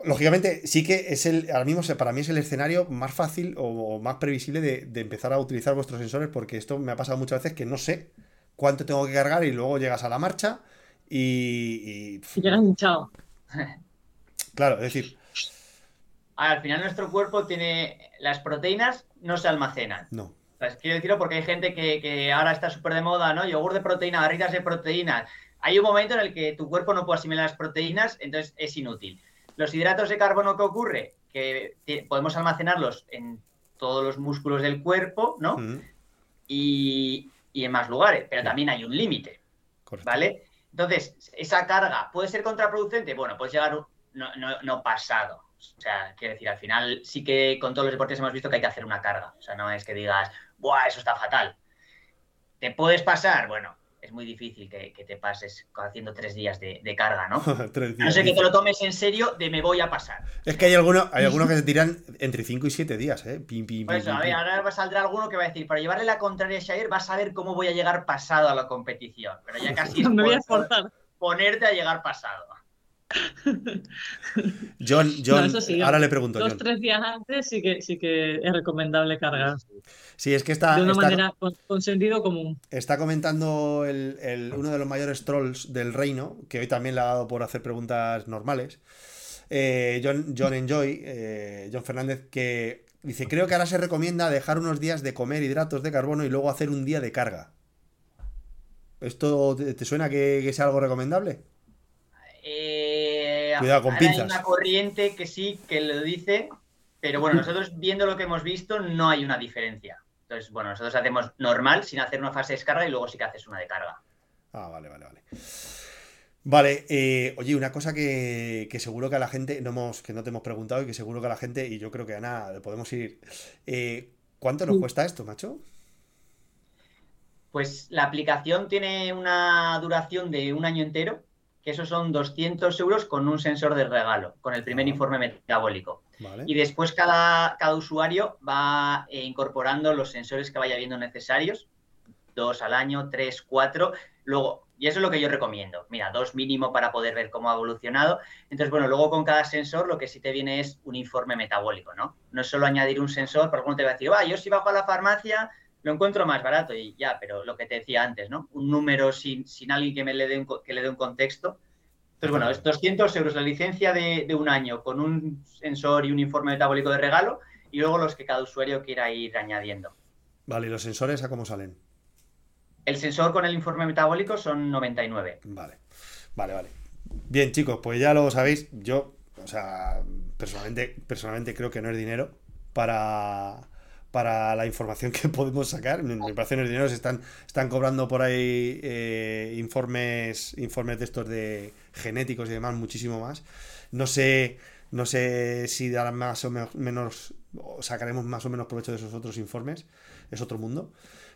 lógicamente, 0.05 0.67
sí 0.67 0.83
que 0.83 1.07
es 1.11 1.25
el, 1.25 1.49
ahora 1.53 1.65
mismo 1.65 1.83
para 1.97 2.13
mí 2.13 2.23
es 2.23 2.29
el 2.29 2.39
escenario 2.39 2.87
más 2.87 3.15
fácil 3.15 3.55
o, 3.57 4.01
más 4.01 4.17
previsible 4.17 4.61
de, 4.61 5.01
empezar 5.01 5.33
a 5.33 5.39
utilizar 5.39 5.75
vuestros 5.77 6.01
sensores, 6.01 6.29
porque 6.29 6.57
esto 6.57 6.81
me 6.81 6.91
ha 6.91 6.97
pasado 6.97 7.17
muchas 7.17 7.45
veces 7.45 7.57
que 7.57 7.65
no 7.65 7.79
sé 7.79 8.11
cuánto 8.57 8.85
tengo 8.85 9.07
que 9.07 9.13
cargar 9.13 9.45
y 9.45 9.53
luego 9.53 9.79
llegas 9.79 10.03
a 10.03 10.09
la 10.09 10.19
marcha 10.19 10.63
y. 11.09 12.19
Y, 12.35 12.41
llegas 12.41 12.61
hinchado. 12.61 13.13
Claro, 14.55 14.77
es 14.77 14.83
decir 14.83 15.22
al 16.51 16.61
final 16.61 16.81
nuestro 16.81 17.11
cuerpo 17.11 17.47
tiene 17.47 18.11
las 18.19 18.41
proteínas 18.41 19.07
no 19.21 19.37
se 19.37 19.49
almacenan. 19.49 20.09
No. 20.11 20.33
quiero 20.81 20.97
decirlo 20.97 21.19
porque 21.19 21.37
hay 21.37 21.43
gente 21.43 21.75
que, 21.75 22.33
ahora 22.33 22.53
está 22.53 22.71
súper 22.71 22.95
de 22.95 23.03
moda, 23.03 23.33
¿no? 23.35 23.47
Yogur 23.47 23.73
de 23.75 23.81
proteína, 23.81 24.21
barritas 24.21 24.53
de 24.53 24.61
proteínas. 24.61 25.29
Hay 25.61 25.79
un 25.79 25.85
momento 25.85 26.15
en 26.15 26.21
el 26.21 26.35
que 26.35 26.55
tu 26.55 26.69
cuerpo 26.69 26.95
no 26.95 27.07
puede 27.07 27.19
asimilar 27.19 27.45
las 27.45 27.57
proteínas, 27.57 28.17
entonces 28.21 28.55
es 28.57 28.77
inútil. 28.77 29.21
Los 29.57 29.73
hidratos 29.75 30.09
de 30.09 30.19
carbono 30.19 30.57
que 30.57 30.63
ocurre, 30.63 31.15
que 31.33 31.77
podemos 32.09 32.37
almacenarlos 32.37 33.07
en 33.11 33.41
todos 33.77 34.05
los 34.05 34.19
músculos 34.19 34.63
del 34.63 34.83
cuerpo, 34.83 35.37
¿no? 35.39 35.57
y, 36.49 37.31
en 37.55 37.73
más 37.73 37.89
lugares, 37.89 38.27
pero 38.29 38.43
también 38.43 38.69
hay 38.71 38.85
un 38.85 38.97
límite, 38.97 39.41
¿vale? 40.05 40.45
Entonces, 40.71 41.31
esa 41.33 41.67
carga 41.67 42.11
puede 42.13 42.29
ser 42.29 42.43
contraproducente, 42.43 43.15
bueno, 43.15 43.37
puede 43.37 43.53
llegar 43.53 43.79
no, 44.15 44.29
no 44.63 44.83
pasado, 44.83 45.43
o 45.77 45.81
sea, 45.81 46.15
quiero 46.17 46.35
decir, 46.35 46.49
al 46.49 46.59
final 46.59 47.01
sí 47.05 47.25
que 47.25 47.59
con 47.61 47.75
todos 47.75 47.87
los 47.87 47.93
deportes 47.93 48.19
hemos 48.19 48.33
visto 48.33 48.49
que 48.49 48.57
hay 48.57 48.61
que 48.61 48.69
hacer 48.69 48.85
una 48.85 49.01
carga. 49.01 49.35
O 49.39 49.43
sea, 49.43 49.55
no 49.55 49.71
es 49.71 49.85
que 49.85 49.95
digas, 49.95 50.31
¡buah, 50.59 50.87
eso 50.87 50.99
está 50.99 51.17
fatal! 51.17 51.57
¿Te 52.59 52.71
puedes 52.71 53.03
pasar? 53.03 53.49
Bueno, 53.49 53.77
es 54.01 54.11
muy 54.11 54.25
difícil 54.25 54.69
que, 54.69 54.93
te 55.07 55.17
pases 55.17 55.67
haciendo 55.75 56.13
tres 56.13 56.35
días 56.35 56.59
de, 56.59 56.95
carga, 56.97 57.29
¿no? 57.29 57.43
no 57.99 58.11
sé 58.11 58.25
que 58.25 58.35
te 58.35 58.43
lo 58.43 58.51
tomes 58.51 58.83
en 58.83 58.93
serio 58.93 59.37
de 59.39 59.49
me 59.49 59.63
voy 59.63 59.81
a 59.81 59.89
pasar. 59.89 60.25
Es 60.45 60.57
que 60.57 60.67
hay 60.67 60.75
algunos 60.75 61.09
hay 61.13 61.25
algunos 61.25 61.49
que 61.49 61.57
se 61.57 61.63
tiran 61.63 61.99
entre 62.19 62.43
cinco 62.43 62.67
y 62.67 62.71
siete 62.71 62.97
días, 62.97 63.25
¿eh? 63.27 63.41
Pim, 63.41 63.65
pim, 63.65 63.87
Por 63.87 63.97
eso, 63.97 64.13
a 64.13 64.21
ver, 64.21 64.33
ahora 64.33 64.71
saldrá 64.73 65.03
alguno 65.03 65.29
que 65.29 65.37
va 65.37 65.45
a 65.45 65.49
decir, 65.49 65.67
para 65.67 65.81
llevarle 65.81 66.05
la 66.05 66.19
contraria 66.19 66.59
a 66.59 66.61
Shair 66.61 66.89
vas 66.89 67.09
a 67.11 67.17
ver 67.17 67.33
cómo 67.33 67.55
voy 67.55 67.69
a 67.69 67.73
llegar 67.73 68.05
pasado 68.05 68.49
a 68.49 68.55
la 68.55 68.67
competición. 68.67 69.37
Pero 69.47 69.59
ya 69.59 69.75
casi 69.75 70.05
me 70.09 70.23
voy 70.23 70.35
a 70.35 70.43
forzar. 70.43 70.93
ponerte 71.19 71.67
a 71.67 71.73
llegar 71.73 72.03
pasado. 72.03 72.47
John, 74.87 75.13
John 75.25 75.51
ahora 75.83 75.99
le 75.99 76.09
pregunto. 76.09 76.39
Dos, 76.39 76.57
tres 76.57 76.81
días 76.81 77.01
antes 77.03 77.49
sí 77.49 77.63
que, 77.63 77.83
sí 77.83 77.99
que 77.99 78.37
es 78.37 78.53
recomendable 78.53 79.19
cargar. 79.19 79.57
Sí, 80.17 80.35
es 80.35 80.45
que 80.45 80.53
está. 80.53 80.77
De 80.77 80.83
una 80.83 80.95
manera 80.95 81.35
con, 81.39 81.83
sentido 81.83 82.23
común. 82.23 82.59
Está 82.71 82.99
comentando 82.99 83.85
el, 83.87 84.53
uno 84.57 84.71
de 84.71 84.79
los 84.79 84.87
mayores 84.87 85.25
trolls 85.25 85.73
del 85.73 85.93
reino, 85.93 86.37
que 86.49 86.61
hoy 86.61 86.67
también 86.67 86.95
le 86.95 87.01
ha 87.01 87.07
dado 87.07 87.29
por 87.29 87.43
hacer 87.43 87.63
preguntas 87.63 88.29
normales. 88.29 88.81
Eh, 89.51 90.01
John, 90.03 90.35
John 90.37 90.55
Enjoy, 90.55 91.03
eh, 91.05 91.71
John 91.73 91.85
Fernández, 91.85 92.29
que 92.31 92.87
dice: 93.03 93.27
Creo 93.27 93.47
que 93.47 93.55
ahora 93.55 93.67
se 93.67 93.79
recomienda 93.79 94.31
dejar 94.31 94.59
unos 94.59 94.81
días 94.81 95.03
de 95.03 95.15
comer 95.15 95.43
hidratos 95.43 95.83
de 95.83 95.93
carbono 95.93 96.25
y 96.25 96.29
luego 96.29 96.51
hacer 96.51 96.71
un 96.71 96.85
día 96.85 97.01
de 97.01 97.13
carga. 97.13 97.53
¿Esto 99.03 99.57
te, 99.57 99.85
suena 99.85 100.09
que, 100.09 100.49
sea 100.53 100.67
algo 100.67 100.79
recomendable? 100.79 101.41
Eh, 102.45 102.82
Cuidado 103.63 103.83
con 103.83 103.97
pinzas. 103.97 104.19
Hay 104.19 104.25
una 104.27 104.43
corriente 104.43 105.15
que 105.15 105.27
sí, 105.27 105.59
que 105.69 105.81
lo 105.81 106.03
dice, 106.03 106.49
pero 107.01 107.21
bueno, 107.21 107.41
nosotros 107.41 107.79
viendo 107.79 108.07
lo 108.07 108.17
que 108.17 108.25
hemos 108.25 108.43
visto 108.43 108.81
no 108.81 109.09
hay 109.09 109.25
una 109.25 109.39
diferencia. 109.39 110.03
Entonces, 110.23 110.51
bueno, 110.51 110.71
nosotros 110.71 110.95
hacemos 110.95 111.33
normal 111.39 111.85
sin 111.85 112.01
hacer 112.01 112.21
una 112.21 112.33
fase 112.33 112.53
de 112.53 112.59
descarga 112.59 112.87
y 112.87 112.91
luego 112.91 113.09
sí 113.09 113.19
que 113.19 113.25
haces 113.25 113.47
una 113.47 113.59
de 113.59 113.67
carga. 113.67 114.01
Ah, 114.53 114.69
vale, 114.69 114.89
vale, 114.89 115.05
vale. 115.05 115.23
Vale, 116.45 116.87
eh, 116.89 117.35
oye, 117.39 117.55
una 117.55 117.71
cosa 117.71 117.95
que, 117.95 118.69
seguro 118.81 119.09
que 119.09 119.17
a 119.17 119.21
la 119.21 119.29
gente, 119.29 119.61
no 119.61 119.71
hemos, 119.71 120.03
que 120.03 120.13
no 120.13 120.23
te 120.23 120.31
hemos 120.31 120.43
preguntado 120.43 120.83
y 120.83 120.87
que 120.87 120.95
seguro 120.95 121.21
que 121.21 121.27
a 121.27 121.31
la 121.31 121.37
gente, 121.37 121.69
y 121.69 121.79
yo 121.79 121.91
creo 121.91 122.05
que 122.05 122.15
a 122.15 122.21
nada, 122.21 122.61
podemos 122.61 122.93
ir. 122.93 123.21
Eh, 123.67 124.11
¿Cuánto 124.39 124.67
nos 124.67 124.79
cuesta 124.79 125.05
esto, 125.05 125.25
macho? 125.25 125.61
Pues 127.53 127.87
la 127.91 128.05
aplicación 128.05 128.67
tiene 128.69 129.13
una 129.13 129.79
duración 129.81 130.31
de 130.31 130.53
un 130.53 130.65
año 130.65 130.83
entero, 130.83 131.23
que 131.63 131.71
esos 131.71 131.89
son 131.89 132.13
200 132.13 132.79
euros 132.81 133.05
con 133.05 133.29
un 133.29 133.39
sensor 133.39 133.75
de 133.75 133.85
regalo, 133.85 134.35
con 134.41 134.55
el 134.55 134.65
primer 134.65 134.87
ah. 134.87 134.89
informe 134.91 135.19
metabólico. 135.19 136.03
Y 136.47 136.55
después 136.55 136.93
cada, 136.93 137.57
cada 137.59 137.75
usuario 137.75 138.39
va 138.47 139.07
eh, 139.09 139.23
incorporando 139.23 139.93
los 139.95 140.11
sensores 140.11 140.51
que 140.51 140.59
vaya 140.59 140.77
viendo 140.77 140.97
necesarios, 140.97 141.69
dos 142.35 142.63
al 142.63 142.75
año, 142.75 143.11
tres, 143.11 143.43
cuatro. 143.43 143.93
Luego, 144.25 144.67
y 144.79 144.87
eso 144.87 144.99
es 144.99 145.03
lo 145.03 145.11
que 145.11 145.21
yo 145.21 145.29
recomiendo. 145.29 145.87
Mira, 145.91 146.11
dos 146.11 146.35
mínimo 146.35 146.73
para 146.73 146.93
poder 146.93 147.15
ver 147.15 147.31
cómo 147.31 147.51
ha 147.51 147.55
evolucionado. 147.55 148.19
Entonces, 148.51 148.71
bueno, 148.71 148.89
luego 148.89 149.11
con 149.11 149.25
cada 149.25 149.45
sensor 149.45 149.87
lo 149.87 149.99
que 149.99 150.09
sí 150.09 150.21
te 150.21 150.33
viene 150.33 150.61
es 150.61 150.81
un 150.85 150.95
informe 150.95 151.37
metabólico, 151.37 151.95
¿no? 151.95 152.17
No 152.31 152.41
es 152.41 152.49
solo 152.49 152.67
añadir 152.67 153.01
un 153.01 153.09
sensor, 153.09 153.51
porque 153.51 153.67
uno 153.67 153.77
te 153.77 153.85
va 153.85 153.91
a 153.91 153.93
decir, 153.93 154.11
va, 154.11 154.25
yo 154.25 154.37
si 154.37 154.51
bajo 154.51 154.69
a 154.69 154.73
la 154.73 154.85
farmacia 154.85 155.51
lo 155.83 155.93
encuentro 155.93 156.27
más 156.27 156.43
barato 156.43 156.75
y 156.75 156.95
ya, 156.97 157.19
pero 157.21 157.45
lo 157.45 157.57
que 157.57 157.67
te 157.67 157.77
decía 157.77 158.03
antes, 158.03 158.31
¿no? 158.31 158.49
Un 158.53 158.71
número 158.71 159.13
sin, 159.13 159.47
sin 159.47 159.73
alguien 159.73 159.95
que 159.95 160.05
me 160.05 160.15
le 160.15 160.29
dé 160.29 160.39
un, 160.39 160.47
que 160.65 160.73
le 160.73 160.83
dé 160.83 160.89
un 160.89 160.97
contexto. 160.97 161.59
Entonces, 162.15 162.31
bueno, 162.31 162.51
es 162.51 162.63
200 162.63 163.17
euros 163.17 163.35
la 163.35 163.43
licencia 163.43 163.93
de, 163.93 164.25
de 164.27 164.35
un 164.35 164.49
año 164.49 164.83
con 164.85 165.01
un 165.01 165.45
sensor 165.45 166.07
y 166.07 166.13
un 166.13 166.21
informe 166.21 166.53
metabólico 166.53 166.91
de 166.91 166.99
regalo 166.99 167.41
y 167.73 167.81
luego 167.81 167.99
los 167.99 168.15
que 168.15 168.25
cada 168.25 168.43
usuario 168.43 168.83
quiera 168.85 169.11
ir 169.11 169.37
añadiendo. 169.37 169.95
Vale, 170.47 170.69
¿y 170.69 170.71
los 170.71 170.83
sensores 170.83 171.23
a 171.25 171.29
cómo 171.29 171.45
salen? 171.45 171.77
El 172.85 172.97
sensor 172.97 173.33
con 173.33 173.45
el 173.45 173.55
informe 173.55 173.87
metabólico 173.87 174.37
son 174.37 174.71
99. 174.71 175.41
Vale, 175.45 175.79
vale, 176.37 176.53
vale. 176.53 176.69
Bien, 177.29 177.53
chicos, 177.53 177.81
pues 177.83 178.01
ya 178.01 178.15
lo 178.15 178.31
sabéis. 178.31 178.69
Yo, 178.73 179.15
o 179.43 179.47
sea, 179.47 180.03
personalmente, 180.37 180.97
personalmente 181.07 181.55
creo 181.55 181.71
que 181.71 181.83
no 181.83 181.91
es 181.91 181.97
dinero 181.97 182.39
para, 182.73 183.69
para 184.13 184.55
la 184.55 184.67
información 184.67 185.11
que 185.11 185.29
podemos 185.31 185.69
sacar. 185.71 186.05
Me 186.05 186.17
parece 186.35 186.51
que 186.51 186.57
no 186.59 186.63
es 186.63 186.69
dinero. 186.69 186.89
Se 186.89 186.95
están, 186.95 187.23
están 187.45 187.69
cobrando 187.69 188.07
por 188.07 188.23
ahí 188.23 188.79
eh, 188.85 189.57
informes, 189.59 190.57
informes 190.59 191.01
de 191.01 191.05
estos 191.05 191.29
de 191.29 191.73
genéticos 191.93 192.49
y 192.49 192.53
demás, 192.53 192.75
muchísimo 192.75 193.19
más. 193.19 193.43
No 193.91 194.07
sé, 194.07 194.59
no 194.93 195.07
sé 195.07 195.67
si 195.67 195.91
darán 195.91 196.15
más 196.15 196.45
o 196.45 196.51
menos, 196.51 197.35
sacaremos 197.81 198.25
más 198.25 198.47
o 198.47 198.51
menos 198.51 198.67
provecho 198.67 198.93
de 198.93 198.99
esos 198.99 199.15
otros 199.15 199.39
informes. 199.39 199.87
Es 200.31 200.41
otro 200.41 200.59
mundo. 200.59 200.93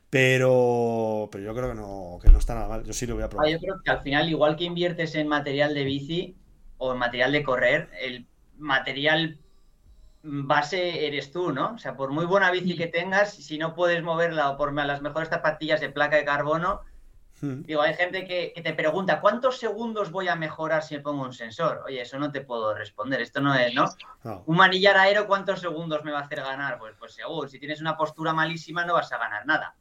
Pero, 0.08 1.28
pero 1.32 1.42
yo 1.42 1.54
creo 1.54 1.70
que 1.70 1.74
no, 1.74 2.18
que 2.22 2.30
no 2.30 2.38
está 2.38 2.54
nada 2.54 2.68
mal. 2.68 2.84
Yo 2.84 2.92
sí 2.92 3.06
lo 3.06 3.14
voy 3.14 3.24
a 3.24 3.28
probar. 3.28 3.48
Ah, 3.48 3.50
yo 3.50 3.58
creo 3.58 3.82
que 3.82 3.90
al 3.90 4.02
final, 4.02 4.28
igual 4.28 4.56
que 4.56 4.64
inviertes 4.64 5.14
en 5.16 5.26
material 5.26 5.74
de 5.74 5.84
bici 5.84 6.36
o 6.78 6.92
en 6.92 6.98
material 6.98 7.32
de 7.32 7.42
correr, 7.42 7.88
el 8.00 8.26
material 8.56 9.38
base 10.26 11.06
eres 11.06 11.30
tú, 11.30 11.52
¿no? 11.52 11.74
O 11.74 11.78
sea, 11.78 11.96
por 11.96 12.10
muy 12.10 12.26
buena 12.26 12.50
bici 12.50 12.76
que 12.76 12.88
tengas, 12.88 13.32
si 13.34 13.58
no 13.58 13.74
puedes 13.74 14.02
moverla 14.02 14.50
o 14.50 14.56
por 14.56 14.72
las 14.74 15.00
mejores 15.00 15.28
zapatillas 15.28 15.80
de 15.80 15.90
placa 15.90 16.16
de 16.16 16.24
carbono, 16.24 16.82
hmm. 17.40 17.62
digo, 17.62 17.82
hay 17.82 17.94
gente 17.94 18.26
que, 18.26 18.52
te 18.60 18.72
pregunta, 18.74 19.20
¿cuántos 19.20 19.58
segundos 19.58 20.10
voy 20.10 20.28
a 20.28 20.36
mejorar 20.36 20.82
si 20.82 20.96
me 20.96 21.00
pongo 21.00 21.24
un 21.24 21.32
sensor? 21.32 21.82
Oye, 21.86 22.02
eso 22.02 22.18
no 22.18 22.32
te 22.32 22.40
puedo 22.40 22.74
responder, 22.74 23.20
esto 23.20 23.40
no 23.40 23.54
es, 23.54 23.72
¿no? 23.74 23.86
Un 24.46 24.56
manillar 24.56 24.96
aero, 24.96 25.26
¿cuántos 25.26 25.60
segundos 25.60 26.04
me 26.04 26.10
va 26.10 26.20
a 26.20 26.22
hacer 26.22 26.40
ganar? 26.40 26.78
Pues, 26.78 26.94
pues 26.98 27.14
seguro, 27.14 27.48
si 27.48 27.58
tienes 27.58 27.80
una 27.80 27.96
postura 27.96 28.32
malísima 28.32 28.84
no 28.84 28.94
vas 28.94 29.12
a 29.12 29.18
ganar 29.18 29.46
nada. 29.46 29.76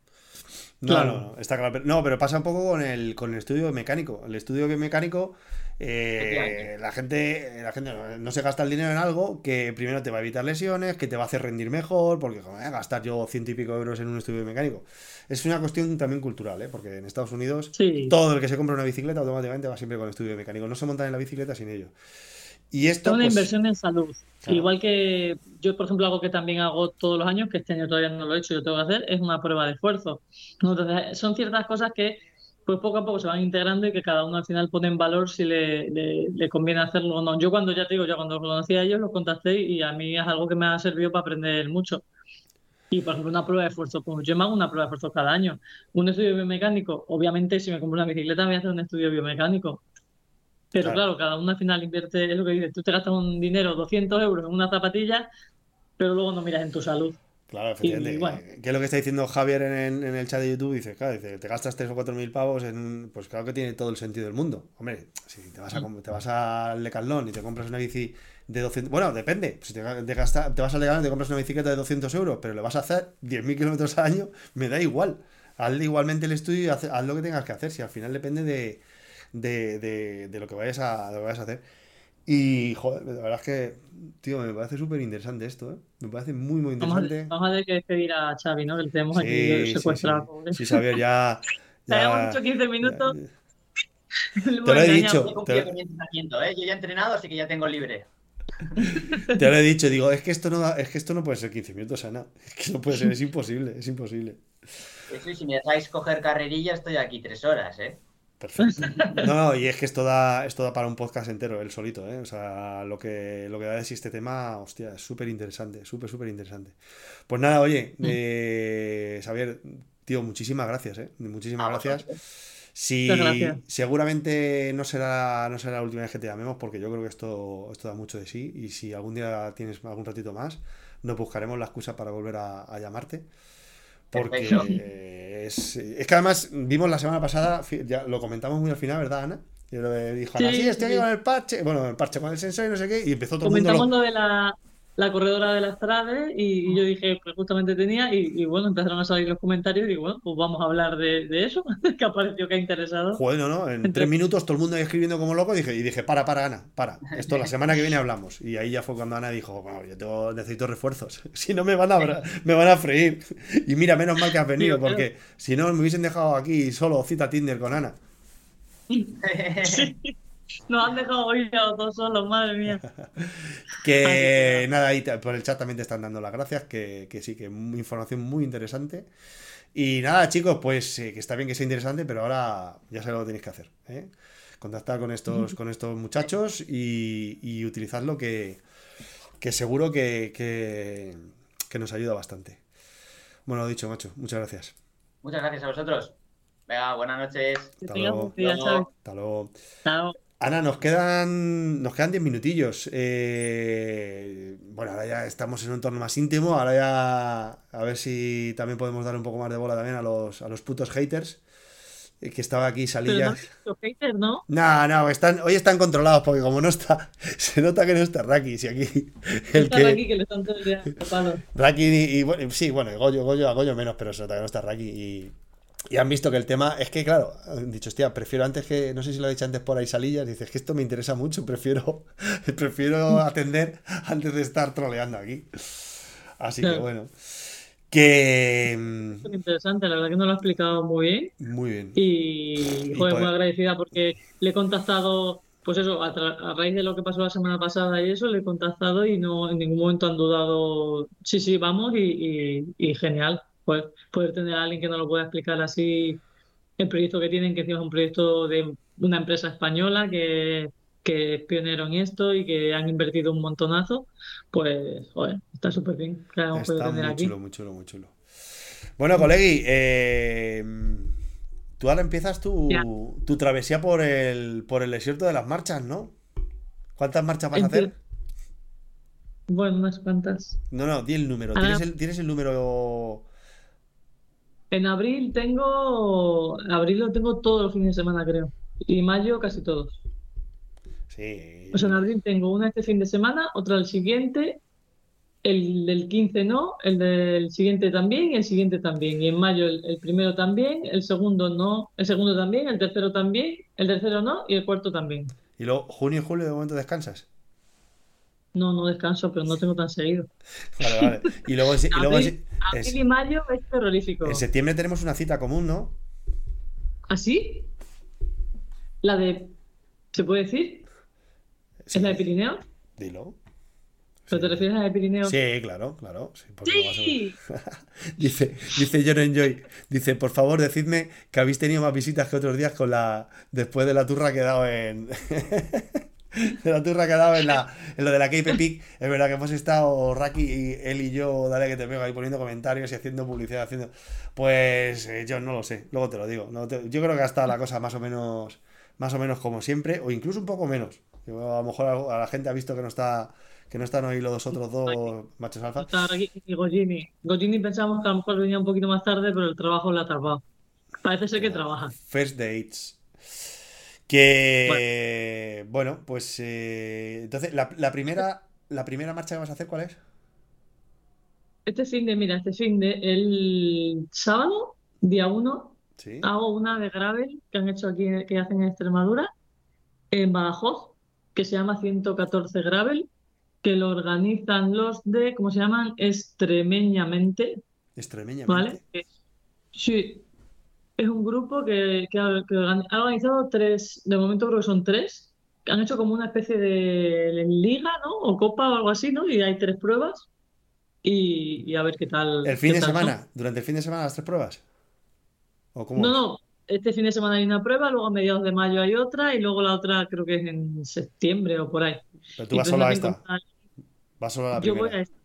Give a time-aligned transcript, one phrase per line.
[0.82, 1.82] No, no, está claro.
[1.84, 4.22] No, pero pasa un poco con el, con el estudio mecánico.
[4.26, 5.36] El estudio mecánico,
[5.78, 10.10] eh, la gente, la gente no se gasta el dinero en algo que primero te
[10.10, 13.52] va a evitar lesiones, que te va a hacer rendir mejor, porque gastar yo ciento
[13.52, 14.84] y pico euros en un estudio mecánico.
[15.28, 16.70] Es una cuestión también cultural, ¿eh?
[16.70, 17.72] porque en Estados Unidos
[18.10, 20.68] todo el que se compra una bicicleta automáticamente va siempre con estudio mecánico.
[20.68, 21.90] No se montan en la bicicleta sin ello.
[22.72, 24.16] Y esto, es una pues, inversión en salud.
[24.48, 27.88] Igual que yo, por ejemplo, algo que también hago todos los años, que este año
[27.88, 30.22] todavía no lo he hecho, yo tengo que hacer, es una prueba de esfuerzo.
[30.62, 32.18] Entonces, son ciertas cosas que
[32.66, 34.98] pues poco a poco se van integrando y que cada uno al final pone en
[34.98, 37.40] valor si le, le, conviene hacerlo o no.
[37.40, 39.92] Yo cuando ya te digo, ya cuando los conocí a ellos, los contacté y a
[39.92, 42.04] mí es algo que me ha servido para aprender mucho.
[42.90, 45.14] Y por ejemplo, una prueba de esfuerzo, pues yo me hago una prueba de esfuerzo
[45.14, 45.60] cada año.
[45.94, 49.84] Un estudio biomecánico, obviamente si me compro una bicicleta voy a hacer un estudio biomecánico.
[50.72, 51.18] Pero claro.
[51.18, 54.22] cada uno al final invierte, es lo que dices, tú te gastas un dinero, 200
[54.22, 55.30] euros en una zapatilla,
[55.98, 57.16] pero luego no miras en tu salud.
[57.48, 58.60] Claro, efectivamente.
[58.62, 60.74] ¿Qué es lo que está diciendo Javier en, el chat de YouTube?
[60.74, 63.12] Dice, claro, dice, te gastas 3 o 4 mil pavos en...
[63.14, 64.68] Pues claro que tiene todo el sentido del mundo.
[64.78, 68.16] Hombre, si te vas, a, te vas al Decathlon y te compras una bici
[68.48, 68.90] de 200...
[68.90, 69.60] Bueno, depende.
[69.62, 72.14] Si te, te, gasta, te vas al Decathlon y te compras una bicicleta de 200
[72.16, 75.20] euros, pero le vas a hacer 10.000 kilómetros al año, me da igual.
[75.58, 77.72] Hazle igualmente el estudio y haz, haz, lo que tengas que hacer.
[77.72, 78.82] Si al final depende de,
[79.34, 81.62] de, de, lo, que vayas a, lo que vayas a hacer.
[82.26, 83.76] Y, joder, la verdad es que,
[84.22, 85.76] tío, me parece súper interesante esto, ¿eh?
[86.00, 87.26] Me parece muy, muy interesante.
[87.28, 88.78] Vamos a, tener que despedir a Xavi, ¿no?
[88.78, 90.44] Que le tenemos aquí secuestrado.
[90.48, 90.66] Sí, sí.
[90.66, 91.40] sí, ya...
[91.86, 93.18] ya hemos hecho 15 minutos.
[94.44, 95.44] te lo he dicho.
[95.46, 95.60] Te...
[95.60, 95.66] ¿eh?
[96.58, 98.06] Yo ya he entrenado, así que ya tengo libre.
[99.40, 101.52] te lo he dicho, digo, es que esto no es que esto no puede ser
[101.52, 102.26] 15 minutos, Ana.
[102.46, 104.36] Es que no puede ser, es imposible, es imposible.
[105.12, 107.98] Eso, y si me dejáis coger carrerilla, estoy aquí tres horas, ¿eh?
[108.48, 108.82] Perfecto.
[109.26, 112.20] No, y es que esto da, esto da para un podcast entero, él solito, ¿eh?
[112.20, 115.86] O sea, lo que, lo que da de sí este tema, hostia, es súper interesante,
[115.86, 116.72] súper, súper interesante.
[117.28, 118.06] Pues nada, oye, mm.
[118.08, 119.62] eh, Xavier,
[120.06, 121.12] tío, muchísimas gracias, ¿eh?
[121.20, 122.06] Muchísimas gracias.
[122.74, 123.10] Si,
[123.68, 127.10] seguramente no será, no será la última vez que te llamemos, porque yo creo que
[127.10, 128.52] esto, esto da mucho de sí.
[128.54, 130.60] Y si algún día tienes algún ratito más,
[131.02, 133.24] nos buscaremos la excusa para volver a llamarte.
[134.10, 139.00] Porque es, es, que además vimos la semana pasada, ya lo comentamos muy al final,
[139.00, 139.42] ¿verdad, Ana?
[139.72, 142.38] Yo le dijo, sí, sí, estoy aquí con el parche, bueno, el parche con el
[142.38, 143.88] sensor y no sé qué, y empezó todo el mundo.
[143.88, 144.02] Lo...
[144.02, 144.56] de la
[144.96, 149.06] la corredora de las Trades y, yo dije que justamente tenía y, bueno, empezaron a
[149.06, 151.64] salir los comentarios y digo, bueno, pues vamos a hablar de, eso,
[151.98, 153.18] que apareció que ha interesado.
[153.18, 153.70] Bueno, ¿no?
[153.70, 156.46] En tres minutos todo el mundo escribiendo como loco y dije, y dije, para, para,
[156.46, 157.00] Ana, para.
[157.18, 158.42] Esto la semana que viene hablamos.
[158.42, 161.22] Y ahí ya fue cuando Ana dijo, bueno, yo tengo, necesito refuerzos.
[161.34, 163.20] si no me van a me van a freír.
[163.68, 167.04] Y mira, menos mal que has venido, porque si no me hubiesen dejado aquí solo
[167.04, 167.96] cita Tinder con Ana.
[170.70, 172.80] Nos han dejado oír a los dos solos, madre mía.
[173.84, 177.46] que nada, ahí por el chat también te están dando las gracias, que, sí, que
[177.46, 179.06] información muy interesante.
[179.74, 183.20] Y nada, chicos, pues que está bien que sea interesante, pero ahora ya sabéis lo
[183.20, 183.70] que tenéis que hacer.
[183.88, 184.10] ¿eh?
[184.60, 188.62] Contactar con estos, con estos muchachos y, y utilizadlo que,
[189.40, 192.58] que seguro que, que, nos ayuda bastante.
[193.46, 194.76] Bueno, lo dicho, macho, muchas gracias.
[195.22, 196.14] Muchas gracias a vosotros.
[196.68, 197.60] Venga, buenas noches.
[197.60, 198.34] Hasta luego.
[198.38, 199.52] Hasta luego.
[199.84, 200.25] Chao.
[200.46, 202.88] Ana, nos quedan nos quedan 10 minutillos.
[202.94, 206.54] Eh, bueno, ahora ya estamos en un entorno más íntimo.
[206.54, 210.04] Ahora ya a ver si también podemos dar un poco más de bola también a
[210.04, 211.42] los, a los putos haters.
[212.22, 213.36] Eh, que estaba aquí salía.
[213.66, 214.44] no haters, ¿no?
[214.48, 218.22] No, no, están, hoy están controlados porque como no está, se nota que no está
[218.22, 218.60] Raki.
[218.60, 218.86] Si aquí.
[219.52, 220.84] El está que, Raki que le están todo el día
[221.56, 224.46] Raki y, y, sí, bueno, Goyo, Goyo, a Goyo menos, pero se nota que no
[224.46, 225.32] está Raki y
[225.90, 228.94] y han visto que el tema es que, claro, han dicho, hostia, prefiero antes que,
[228.94, 231.16] no sé si lo he dicho antes por ahí salillas, dices que esto me interesa
[231.16, 232.04] mucho, prefiero,
[232.58, 235.46] prefiero atender antes de estar troleando aquí.
[236.38, 237.08] Así que bueno.
[237.90, 238.74] Que.
[238.74, 241.32] Es mm, interesante, la verdad que no lo ha explicado muy bien.
[241.40, 241.92] Muy bien.
[241.96, 246.14] Y, joder, muy agradecida porque le he contactado, pues eso, a,
[246.56, 249.50] raíz de lo que pasó la semana pasada y eso, le he contactado y no
[249.50, 254.64] en ningún momento han dudado, sí, sí, vamos y, y genial pues, poder tener a
[254.64, 256.20] alguien que nos lo pueda explicar así
[256.78, 260.72] el proyecto que tienen, que es un proyecto de una empresa española que,
[261.04, 264.08] es pionero en esto y que han invertido un montonazo,
[264.50, 265.06] pues
[265.54, 266.26] está súper bien.
[266.30, 268.08] está muy chulo, muy chulo, muy chulo.
[268.98, 270.64] Bueno, colegi, eh,
[271.78, 272.70] tú ahora empiezas tu,
[273.26, 276.12] tu, travesía por el, por el desierto de las marchas, ¿no?
[276.96, 277.94] ¿Cuántas marchas vas a hacer?
[279.48, 280.60] Bueno, unas cuantas.
[280.72, 281.54] No, no, di el número.
[281.56, 281.60] Ah.
[281.60, 283.26] ¿Tienes el, ¿Tienes el número
[284.72, 286.58] en abril tengo.
[286.70, 288.52] Abril lo tengo todos los fines de semana, creo.
[288.88, 290.02] Y mayo casi todos.
[291.08, 291.72] Sí.
[291.74, 294.60] O sea, en abril tengo una este fin de semana, otra el siguiente,
[295.44, 299.22] el del 15 no, el del siguiente también y el siguiente también.
[299.22, 303.58] Y en mayo el, primero también, el segundo no, el segundo también, el tercero también,
[303.78, 305.28] el tercero no y el cuarto también.
[305.58, 307.28] ¿Y luego junio y julio de momento descansas?
[308.56, 310.28] No, no descanso, pero no tengo tan seguido.
[310.80, 311.22] Vale, vale.
[311.46, 314.28] Y luego, y luego abril y mayo es terrorífico.
[314.28, 315.92] En septiembre tenemos una cita común, ¿no?
[317.10, 317.66] ¿Ah, sí?
[319.02, 319.50] La de.
[320.14, 320.86] ¿Se puede decir?
[321.86, 322.60] ¿Es la de Pirineo?
[322.98, 323.36] Dilo.
[324.30, 325.30] ¿Pero te refieres a la de Pirineo?
[325.30, 326.32] Sí, claro, claro.
[326.64, 327.36] Sí.
[328.18, 332.58] dice, dice John Enjoy, dice, por favor, decidme que habéis tenido más visitas que otros
[332.58, 333.30] días con la.
[333.52, 335.10] después de la turra que he dado en.
[336.64, 338.82] de la turra que ha dado en, la, en lo de la Cape Peak.
[339.00, 342.14] Es verdad que hemos estado, Raki, y él y yo, dale que te pego ahí
[342.14, 343.90] poniendo comentarios y haciendo publicidad, haciendo.
[344.34, 346.50] Pues eh, yo no lo sé, luego te lo digo.
[346.52, 348.60] yo creo que ha estado la cosa más o menos
[348.98, 351.02] más o menos como siempre, o incluso un poco menos.
[351.28, 353.34] a lo mejor a la gente ha visto que no está
[353.70, 355.82] que no están hoy los otros dos machos alfa.
[355.82, 357.10] Está y Gojini.
[357.24, 360.02] Gojini pensamos que a lo mejor venía un poquito más tarde, pero el trabajo lo
[360.02, 360.42] ha.
[361.02, 361.90] Parece ser que trabaja.
[361.90, 363.00] First dates.
[364.08, 369.82] Que bueno, pues eh, entonces la, primera la primera marcha que vas a hacer, ¿cuál
[369.82, 369.98] es?
[371.66, 375.76] Este fin de, mira, este fin de el sábado, día 1,
[376.22, 379.30] hago una de gravel que han hecho aquí, que hacen en Extremadura,
[380.12, 380.92] en Badajoz,
[381.34, 383.10] que se llama 114 Gravel,
[383.62, 385.94] que lo organizan los de, ¿cómo se llaman?
[385.98, 387.64] Extremeñamente.
[387.96, 388.82] Extremeñamente.
[388.94, 389.08] ¿Vale?
[389.72, 390.24] Sí,
[390.98, 392.28] es un grupo que, ha,
[393.00, 395.34] organizado tres, de momento creo que son tres,
[395.64, 398.18] que han hecho como una especie de liga, ¿no?
[398.20, 399.28] O copa o algo así, ¿no?
[399.28, 400.30] Y hay tres pruebas
[401.02, 402.46] y, a ver qué tal.
[402.48, 403.28] ¿El fin de semana?
[403.34, 404.64] ¿Durante el fin de semana las tres pruebas?
[405.74, 406.40] ¿O cómo no, no.
[406.68, 409.40] Este fin de semana hay una prueba, luego a mediados de mayo hay otra y
[409.40, 411.96] luego la otra creo que es en septiembre o por ahí.
[412.36, 413.22] Pero tú vas solo a esta.
[414.20, 414.82] ¿Vas solo a la primera?
[414.82, 415.16] Yo voy a esta.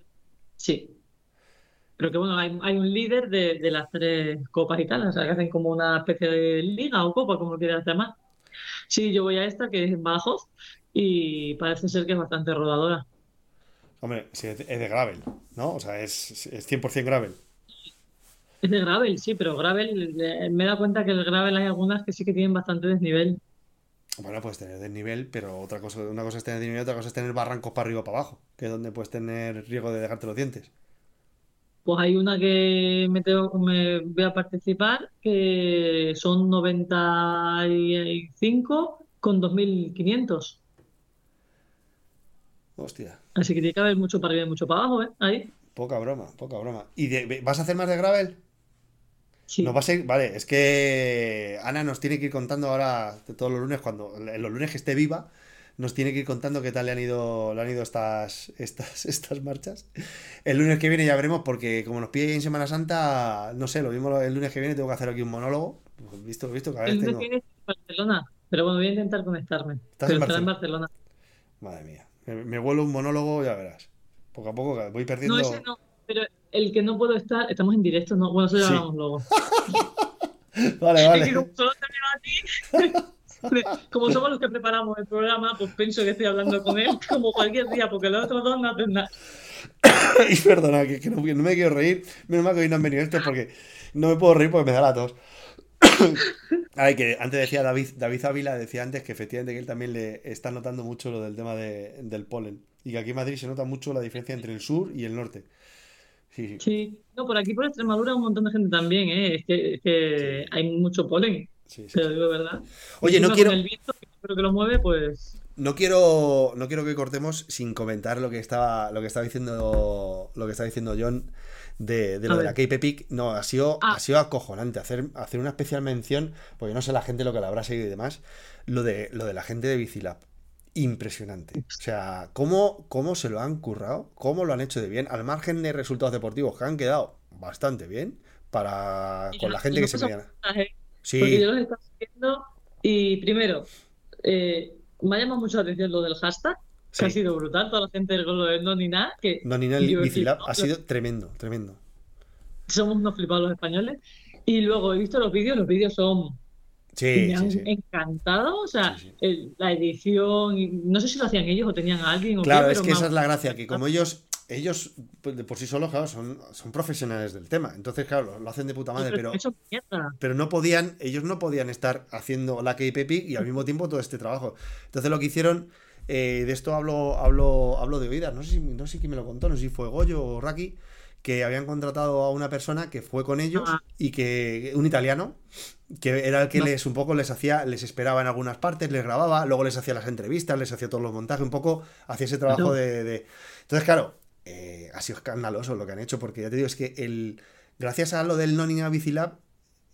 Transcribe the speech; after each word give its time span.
Sí. 0.56 0.99
Pero 2.00 2.12
que 2.12 2.16
bueno, 2.16 2.38
hay, 2.38 2.78
un 2.78 2.90
líder 2.90 3.28
de, 3.28 3.70
las 3.70 3.90
tres 3.90 4.38
copas 4.50 4.80
y 4.80 4.86
tal, 4.86 5.06
o 5.06 5.12
sea, 5.12 5.24
que 5.24 5.32
hacen 5.32 5.50
como 5.50 5.68
una 5.68 5.98
especie 5.98 6.30
de 6.30 6.62
liga 6.62 7.04
o 7.04 7.12
copa, 7.12 7.36
como 7.36 7.58
quieras 7.58 7.84
llamar. 7.84 8.14
Sí, 8.88 9.12
yo 9.12 9.24
voy 9.24 9.36
a 9.36 9.44
esta, 9.44 9.68
que 9.68 9.84
es 9.84 10.02
Bajos, 10.02 10.46
y 10.94 11.56
parece 11.56 11.90
ser 11.90 12.06
que 12.06 12.12
es 12.12 12.18
bastante 12.18 12.54
rodadora. 12.54 13.04
Hombre, 14.00 14.28
sí, 14.32 14.46
es 14.46 14.66
de 14.66 14.88
gravel, 14.88 15.18
¿no? 15.56 15.74
O 15.74 15.80
sea, 15.80 16.00
es, 16.00 16.46
es 16.46 16.66
100% 16.66 17.04
gravel. 17.04 17.34
Es 18.62 18.70
de 18.70 18.80
gravel, 18.80 19.18
sí, 19.18 19.34
pero 19.34 19.54
gravel, 19.58 20.14
me 20.52 20.64
he 20.64 20.66
dado 20.66 20.78
cuenta 20.78 21.04
que 21.04 21.10
el 21.10 21.22
gravel 21.22 21.54
hay 21.54 21.66
algunas 21.66 22.02
que 22.06 22.14
sí 22.14 22.24
que 22.24 22.32
tienen 22.32 22.54
bastante 22.54 22.86
desnivel. 22.86 23.38
Bueno, 24.16 24.40
puedes 24.40 24.56
tener 24.56 24.78
desnivel, 24.78 25.26
pero 25.26 25.60
otra 25.60 25.82
cosa, 25.82 26.00
una 26.00 26.22
cosa 26.22 26.38
es 26.38 26.44
tener 26.44 26.60
desnivel, 26.60 26.80
otra 26.80 26.94
cosa 26.94 27.08
es 27.08 27.14
tener 27.14 27.34
barrancos 27.34 27.72
para 27.72 27.88
arriba 27.88 28.00
o 28.00 28.04
para 28.04 28.20
abajo, 28.20 28.40
que 28.56 28.64
es 28.64 28.70
donde 28.70 28.90
puedes 28.90 29.10
tener 29.10 29.68
riesgo 29.68 29.92
de 29.92 30.00
dejarte 30.00 30.26
los 30.26 30.36
dientes. 30.36 30.70
Pues 31.84 31.98
hay 32.00 32.16
una 32.16 32.38
que 32.38 33.06
me, 33.10 33.22
tengo, 33.22 33.58
me 33.58 34.00
voy 34.00 34.24
a 34.24 34.32
participar, 34.34 35.10
que 35.20 36.12
son 36.14 36.48
95 36.50 39.06
con 39.20 39.40
2.500. 39.40 40.60
Hostia. 42.76 43.18
Así 43.34 43.54
que 43.54 43.60
tiene 43.60 43.74
que 43.74 43.80
haber 43.80 43.96
mucho 43.96 44.20
para 44.20 44.32
arriba 44.32 44.46
y 44.46 44.48
mucho 44.48 44.66
para 44.66 44.80
abajo, 44.80 45.02
¿eh? 45.02 45.08
Ahí. 45.18 45.50
Poca 45.74 45.98
broma, 45.98 46.26
poca 46.36 46.58
broma. 46.58 46.84
¿Y 46.96 47.08
de- 47.08 47.40
vas 47.42 47.58
a 47.58 47.62
hacer 47.62 47.76
más 47.76 47.88
de 47.88 47.96
gravel? 47.96 48.36
Sí. 49.46 49.62
No 49.64 49.72
va 49.72 49.80
a 49.80 49.82
ser, 49.82 50.04
vale, 50.04 50.36
es 50.36 50.46
que 50.46 51.58
Ana 51.64 51.82
nos 51.82 51.98
tiene 51.98 52.20
que 52.20 52.26
ir 52.26 52.30
contando 52.30 52.68
ahora 52.68 53.16
todos 53.36 53.50
los 53.50 53.60
lunes, 53.60 53.80
cuando 53.80 54.14
en 54.16 54.40
los 54.40 54.52
lunes 54.52 54.70
que 54.70 54.76
esté 54.76 54.94
viva, 54.94 55.32
nos 55.76 55.94
tiene 55.94 56.12
que 56.12 56.20
ir 56.20 56.24
contando 56.26 56.62
qué 56.62 56.72
tal 56.72 56.86
le 56.86 56.92
han 56.92 56.98
ido, 56.98 57.54
le 57.54 57.62
han 57.62 57.70
ido 57.70 57.82
estas, 57.82 58.52
estas, 58.58 59.04
estas 59.06 59.42
marchas. 59.42 59.86
El 60.44 60.58
lunes 60.58 60.78
que 60.78 60.88
viene 60.88 61.04
ya 61.06 61.16
veremos, 61.16 61.42
porque 61.44 61.84
como 61.86 62.00
nos 62.00 62.10
pide 62.10 62.34
en 62.34 62.42
Semana 62.42 62.66
Santa, 62.66 63.52
no 63.54 63.66
sé, 63.66 63.82
lo 63.82 63.90
mismo 63.90 64.18
el 64.20 64.34
lunes 64.34 64.52
que 64.52 64.60
viene 64.60 64.74
tengo 64.74 64.88
que 64.88 64.94
hacer 64.94 65.08
aquí 65.08 65.22
un 65.22 65.30
monólogo. 65.30 65.80
Visto, 66.24 66.50
visto, 66.50 66.72
cada 66.74 66.86
El 66.86 66.98
vez 66.98 67.06
lunes 67.06 67.06
tengo. 67.08 67.18
que 67.20 67.28
viene 67.28 67.36
en 67.44 67.66
Barcelona, 67.66 68.24
pero 68.48 68.64
bueno, 68.64 68.78
voy 68.78 68.86
a 68.86 68.90
intentar 68.90 69.24
conectarme. 69.24 69.74
¿Estás 69.92 70.08
pero 70.10 70.24
en 70.24 70.38
en 70.40 70.46
Barcelona? 70.46 70.86
Madre 71.60 71.84
mía, 71.84 72.06
me, 72.26 72.44
me 72.44 72.58
vuelo 72.58 72.84
un 72.84 72.92
monólogo, 72.92 73.44
ya 73.44 73.54
verás. 73.54 73.88
Poco 74.32 74.48
a 74.50 74.54
poco 74.54 74.90
voy 74.92 75.04
perdiendo. 75.04 75.36
No, 75.36 75.42
ese 75.42 75.60
no, 75.60 75.78
pero 76.06 76.22
el 76.52 76.72
que 76.72 76.82
no 76.82 76.96
puedo 76.96 77.14
estar, 77.16 77.50
estamos 77.50 77.74
en 77.74 77.82
directo, 77.82 78.16
no, 78.16 78.32
bueno, 78.32 78.46
eso 78.46 78.56
ya 78.58 78.64
Sí. 78.66 78.68
hablamos 78.72 78.94
luego. 78.94 79.22
Vale, 80.80 81.00
que 81.02 81.08
vale. 81.08 81.34
como 81.34 81.48
solo 81.56 81.70
te 81.72 81.86
veo 81.92 82.90
a 82.92 82.98
ti, 83.00 83.14
como 83.90 84.10
somos 84.10 84.30
los 84.30 84.38
que 84.38 84.48
preparamos 84.48 84.98
el 84.98 85.06
programa, 85.06 85.54
pues 85.58 85.74
pienso 85.74 86.02
que 86.02 86.10
estoy 86.10 86.26
hablando 86.26 86.62
con 86.62 86.78
él 86.78 86.98
como 87.08 87.32
cualquier 87.32 87.68
día, 87.68 87.88
porque 87.88 88.10
los 88.10 88.24
otros 88.24 88.44
dos 88.44 88.60
no 88.60 88.70
hacen 88.70 88.92
nada. 88.92 89.10
Y 90.28 90.36
perdona, 90.36 90.86
que, 90.86 91.00
que 91.00 91.10
no, 91.10 91.20
me 91.22 91.54
quiero 91.54 91.74
reír. 91.74 92.04
Menos 92.28 92.44
mal 92.44 92.54
que 92.54 92.60
hoy 92.62 92.68
no 92.68 92.76
han 92.76 92.82
venido 92.82 93.02
estos 93.02 93.22
porque 93.22 93.50
no 93.94 94.08
me 94.08 94.16
puedo 94.16 94.34
reír 94.34 94.50
porque 94.50 94.66
me 94.70 94.72
da 94.72 94.80
la 94.80 94.94
tos. 94.94 95.14
Ay, 96.76 96.96
que 96.96 97.16
antes 97.20 97.40
decía 97.40 97.62
David, 97.62 97.88
David 97.96 98.24
Ávila, 98.24 98.56
decía 98.58 98.82
antes 98.82 99.02
que 99.02 99.12
efectivamente 99.12 99.52
que 99.52 99.58
él 99.58 99.66
también 99.66 99.92
le 99.92 100.22
está 100.24 100.50
notando 100.50 100.84
mucho 100.84 101.10
lo 101.10 101.20
del 101.22 101.36
tema 101.36 101.54
de- 101.56 102.00
del 102.02 102.26
polen. 102.26 102.64
Y 102.84 102.92
que 102.92 102.98
aquí 102.98 103.10
en 103.10 103.16
Madrid 103.16 103.36
se 103.36 103.46
nota 103.46 103.64
mucho 103.64 103.92
la 103.92 104.00
diferencia 104.00 104.34
entre 104.34 104.54
el 104.54 104.60
sur 104.60 104.90
y 104.94 105.04
el 105.04 105.14
norte. 105.14 105.44
Sí, 106.30 106.48
sí. 106.48 106.58
Sí, 106.60 107.00
no, 107.16 107.26
por 107.26 107.36
aquí 107.36 107.54
por 107.54 107.66
Extremadura 107.66 108.14
un 108.14 108.22
montón 108.22 108.44
de 108.44 108.52
gente 108.52 108.68
también, 108.70 109.08
¿eh? 109.10 109.34
Es 109.36 109.44
que, 109.46 109.74
es 109.74 109.82
que 109.82 110.46
hay 110.50 110.70
mucho 110.78 111.08
polen, 111.08 111.49
sí, 111.70 111.88
sí. 111.88 111.94
te 111.94 112.04
lo 112.04 112.10
digo 112.10 112.22
de 112.28 112.38
verdad. 112.38 112.60
Oye, 113.00 113.20
no 113.20 113.30
quiero, 113.30 113.52
el 113.52 113.62
viento, 113.62 113.92
que 113.98 114.08
creo 114.20 114.36
que 114.36 114.42
lo 114.42 114.52
mueve, 114.52 114.78
pues 114.78 115.40
no 115.56 115.74
quiero, 115.74 116.52
no 116.56 116.68
quiero 116.68 116.84
que 116.84 116.94
cortemos 116.94 117.44
sin 117.48 117.74
comentar 117.74 118.18
lo 118.18 118.30
que 118.30 118.38
estaba, 118.38 118.90
lo 118.92 119.00
que 119.00 119.06
estaba 119.06 119.24
diciendo, 119.24 120.30
lo 120.34 120.46
que 120.46 120.52
estaba 120.52 120.64
diciendo 120.66 120.96
John 120.98 121.32
de, 121.78 122.18
de 122.18 122.28
lo 122.28 122.36
de 122.36 122.44
la. 122.44 122.50
Cape 122.50 122.76
Epic. 122.76 123.06
No, 123.10 123.32
ha 123.32 123.42
sido, 123.42 123.78
Ah. 123.82 123.94
ha 123.96 124.00
sido 124.00 124.18
acojonante 124.18 124.78
hacer, 124.78 125.06
hacer 125.14 125.40
una 125.40 125.50
especial 125.50 125.82
mención, 125.82 126.34
porque 126.58 126.74
no 126.74 126.82
sé 126.82 126.92
la 126.92 127.02
gente 127.02 127.24
lo 127.24 127.32
que 127.32 127.40
la 127.40 127.48
habrá 127.48 127.62
seguido 127.62 127.86
y 127.86 127.90
demás, 127.90 128.20
lo 128.66 128.82
de, 128.82 129.10
lo 129.12 129.24
de 129.24 129.34
la 129.34 129.42
gente 129.42 129.68
de 129.68 129.76
Bicilab. 129.76 130.18
Impresionante. 130.74 131.60
O 131.60 131.64
sea, 131.68 132.30
cómo, 132.32 132.86
cómo 132.88 133.14
se 133.14 133.28
lo 133.28 133.40
han 133.40 133.56
currado, 133.60 134.10
cómo 134.14 134.44
lo 134.44 134.52
han 134.52 134.60
hecho 134.60 134.80
de 134.80 134.88
bien, 134.88 135.08
al 135.10 135.24
margen 135.24 135.62
de 135.62 135.72
resultados 135.72 136.12
deportivos 136.12 136.56
que 136.56 136.64
han 136.64 136.76
quedado 136.76 137.18
bastante 137.30 137.86
bien 137.86 138.18
para 138.50 139.30
Y 139.32 139.38
con 139.38 139.52
la 139.52 139.60
gente 139.60 139.80
que 139.80 139.88
se 139.88 139.98
pasa 139.98 140.06
mediana. 140.06 140.32
Porque 141.20 141.40
yo 141.40 141.52
los 141.52 141.60
estoy 141.60 141.76
siguiendo 141.98 142.44
y 142.82 143.16
primero, 143.18 143.64
eh, 144.22 144.72
me 145.02 145.16
ha 145.16 145.18
llamado 145.20 145.40
mucho 145.40 145.56
la 145.58 145.62
atención 145.62 145.90
lo 145.90 146.02
del 146.02 146.14
hashtag, 146.14 146.56
que 146.96 147.06
ha 147.06 147.10
sido 147.10 147.36
brutal, 147.36 147.70
toda 147.70 147.82
la 147.82 147.88
gente 147.88 148.22
con 148.24 148.38
lo 148.38 148.44
de 148.44 148.62
no 148.62 148.74
ni 148.74 148.88
nada, 148.88 149.12
que 149.20 149.40
No, 149.44 149.56
ni 149.58 149.68
nada, 149.68 150.38
ha 150.46 150.54
sido 150.54 150.84
tremendo, 150.84 151.30
tremendo. 151.36 151.74
somos 152.68 152.96
unos 152.96 153.14
flipados 153.16 153.42
los 153.44 153.52
españoles. 153.52 153.98
Y 154.46 154.60
luego 154.62 154.94
he 154.94 154.98
visto 154.98 155.18
los 155.18 155.30
vídeos, 155.32 155.56
los 155.56 155.66
vídeos 155.66 155.94
son 155.94 156.38
Sí, 156.94 157.26
me 157.28 157.34
han 157.36 157.50
sí. 157.50 157.62
encantado, 157.64 158.60
o 158.60 158.66
sea, 158.66 158.96
el- 159.20 159.54
la 159.58 159.72
edición, 159.72 160.56
no 160.90 161.00
sé 161.00 161.08
si 161.08 161.18
lo 161.18 161.26
hacían 161.26 161.44
ellos 161.44 161.68
o 161.68 161.72
tenían 161.72 162.00
a 162.00 162.10
alguien 162.12 162.38
o 162.38 162.42
qué, 162.42 162.46
Claro, 162.46 162.70
es 162.70 162.80
que 162.82 162.90
esa 162.90 163.06
es 163.06 163.12
la 163.12 163.22
gracia, 163.22 163.54
que 163.54 163.66
como 163.66 163.86
ellos, 163.86 164.24
ellos 164.50 164.92
pues, 165.22 165.40
por 165.44 165.56
sí 165.58 165.66
solos, 165.66 165.90
claro, 165.90 166.06
son, 166.06 166.38
son 166.52 166.72
profesionales 166.72 167.32
del 167.32 167.48
tema. 167.48 167.72
Entonces, 167.74 168.06
claro, 168.06 168.32
lo, 168.32 168.40
lo 168.40 168.50
hacen 168.50 168.66
de 168.66 168.74
puta 168.74 168.92
madre, 168.92 169.12
pero, 169.14 169.32
pero 170.18 170.34
no 170.34 170.48
podían, 170.48 170.96
ellos 171.00 171.24
no 171.24 171.38
podían 171.38 171.70
estar 171.70 172.06
haciendo 172.10 172.62
la 172.62 172.74
KPP 172.76 173.10
y 173.12 173.36
al 173.36 173.44
mismo 173.44 173.64
tiempo 173.64 173.88
todo 173.88 174.00
este 174.00 174.18
trabajo. 174.18 174.54
Entonces 174.86 175.10
lo 175.10 175.18
que 175.18 175.26
hicieron, 175.26 175.68
eh, 176.08 176.44
de 176.46 176.52
esto 176.52 176.74
hablo, 176.74 177.16
hablo, 177.18 177.78
hablo 177.78 178.00
de 178.00 178.08
oídas, 178.08 178.34
no 178.34 178.42
sé, 178.42 178.50
si, 178.52 178.60
no 178.60 178.86
sé 178.86 178.98
quién 178.98 179.10
me 179.10 179.16
lo 179.16 179.24
contó, 179.24 179.48
no 179.48 179.54
sé 179.56 179.62
si 179.62 179.68
fue 179.68 179.88
Goyo 179.88 180.22
o 180.24 180.40
Raki, 180.40 180.76
que 181.22 181.44
habían 181.44 181.66
contratado 181.66 182.22
a 182.22 182.30
una 182.30 182.48
persona 182.48 182.88
que 182.88 183.02
fue 183.02 183.24
con 183.24 183.40
ellos 183.40 183.64
Ah. 183.66 183.82
y 183.98 184.10
que, 184.10 184.72
un 184.74 184.86
italiano, 184.86 185.36
que 186.00 186.26
era 186.26 186.40
el 186.42 186.48
que 186.48 186.60
No. 186.60 186.64
les 186.64 186.86
un 186.86 186.94
poco 186.94 187.14
les 187.14 187.30
hacía, 187.30 187.66
les 187.66 187.82
esperaba 187.82 188.22
en 188.22 188.26
algunas 188.26 188.56
partes, 188.56 188.90
les 188.90 189.04
grababa, 189.04 189.44
luego 189.44 189.62
les 189.64 189.76
hacía 189.76 189.92
las 189.92 190.06
entrevistas, 190.06 190.58
les 190.58 190.72
hacía 190.72 190.88
todos 190.88 191.02
los 191.02 191.12
montajes, 191.12 191.44
un 191.44 191.50
poco 191.50 191.82
hacía 192.06 192.24
ese 192.24 192.38
trabajo 192.38 192.62
No. 192.62 192.72
de, 192.72 193.04
de- 193.04 193.26
Entonces, 193.62 193.84
claro, 193.84 194.14
eh, 194.50 194.90
ha 194.94 195.00
sido 195.02 195.18
escandaloso 195.18 195.74
lo 195.74 195.86
que 195.86 195.92
han 195.92 195.98
hecho, 196.00 196.18
porque 196.18 196.42
ya 196.42 196.50
te 196.50 196.56
digo, 196.56 196.66
es 196.66 196.76
que 196.76 196.94
el 196.98 197.40
gracias 197.78 198.12
a 198.12 198.22
lo 198.24 198.36
del 198.36 198.56
Nottingham 198.56 198.92
Bicilab 198.92 199.38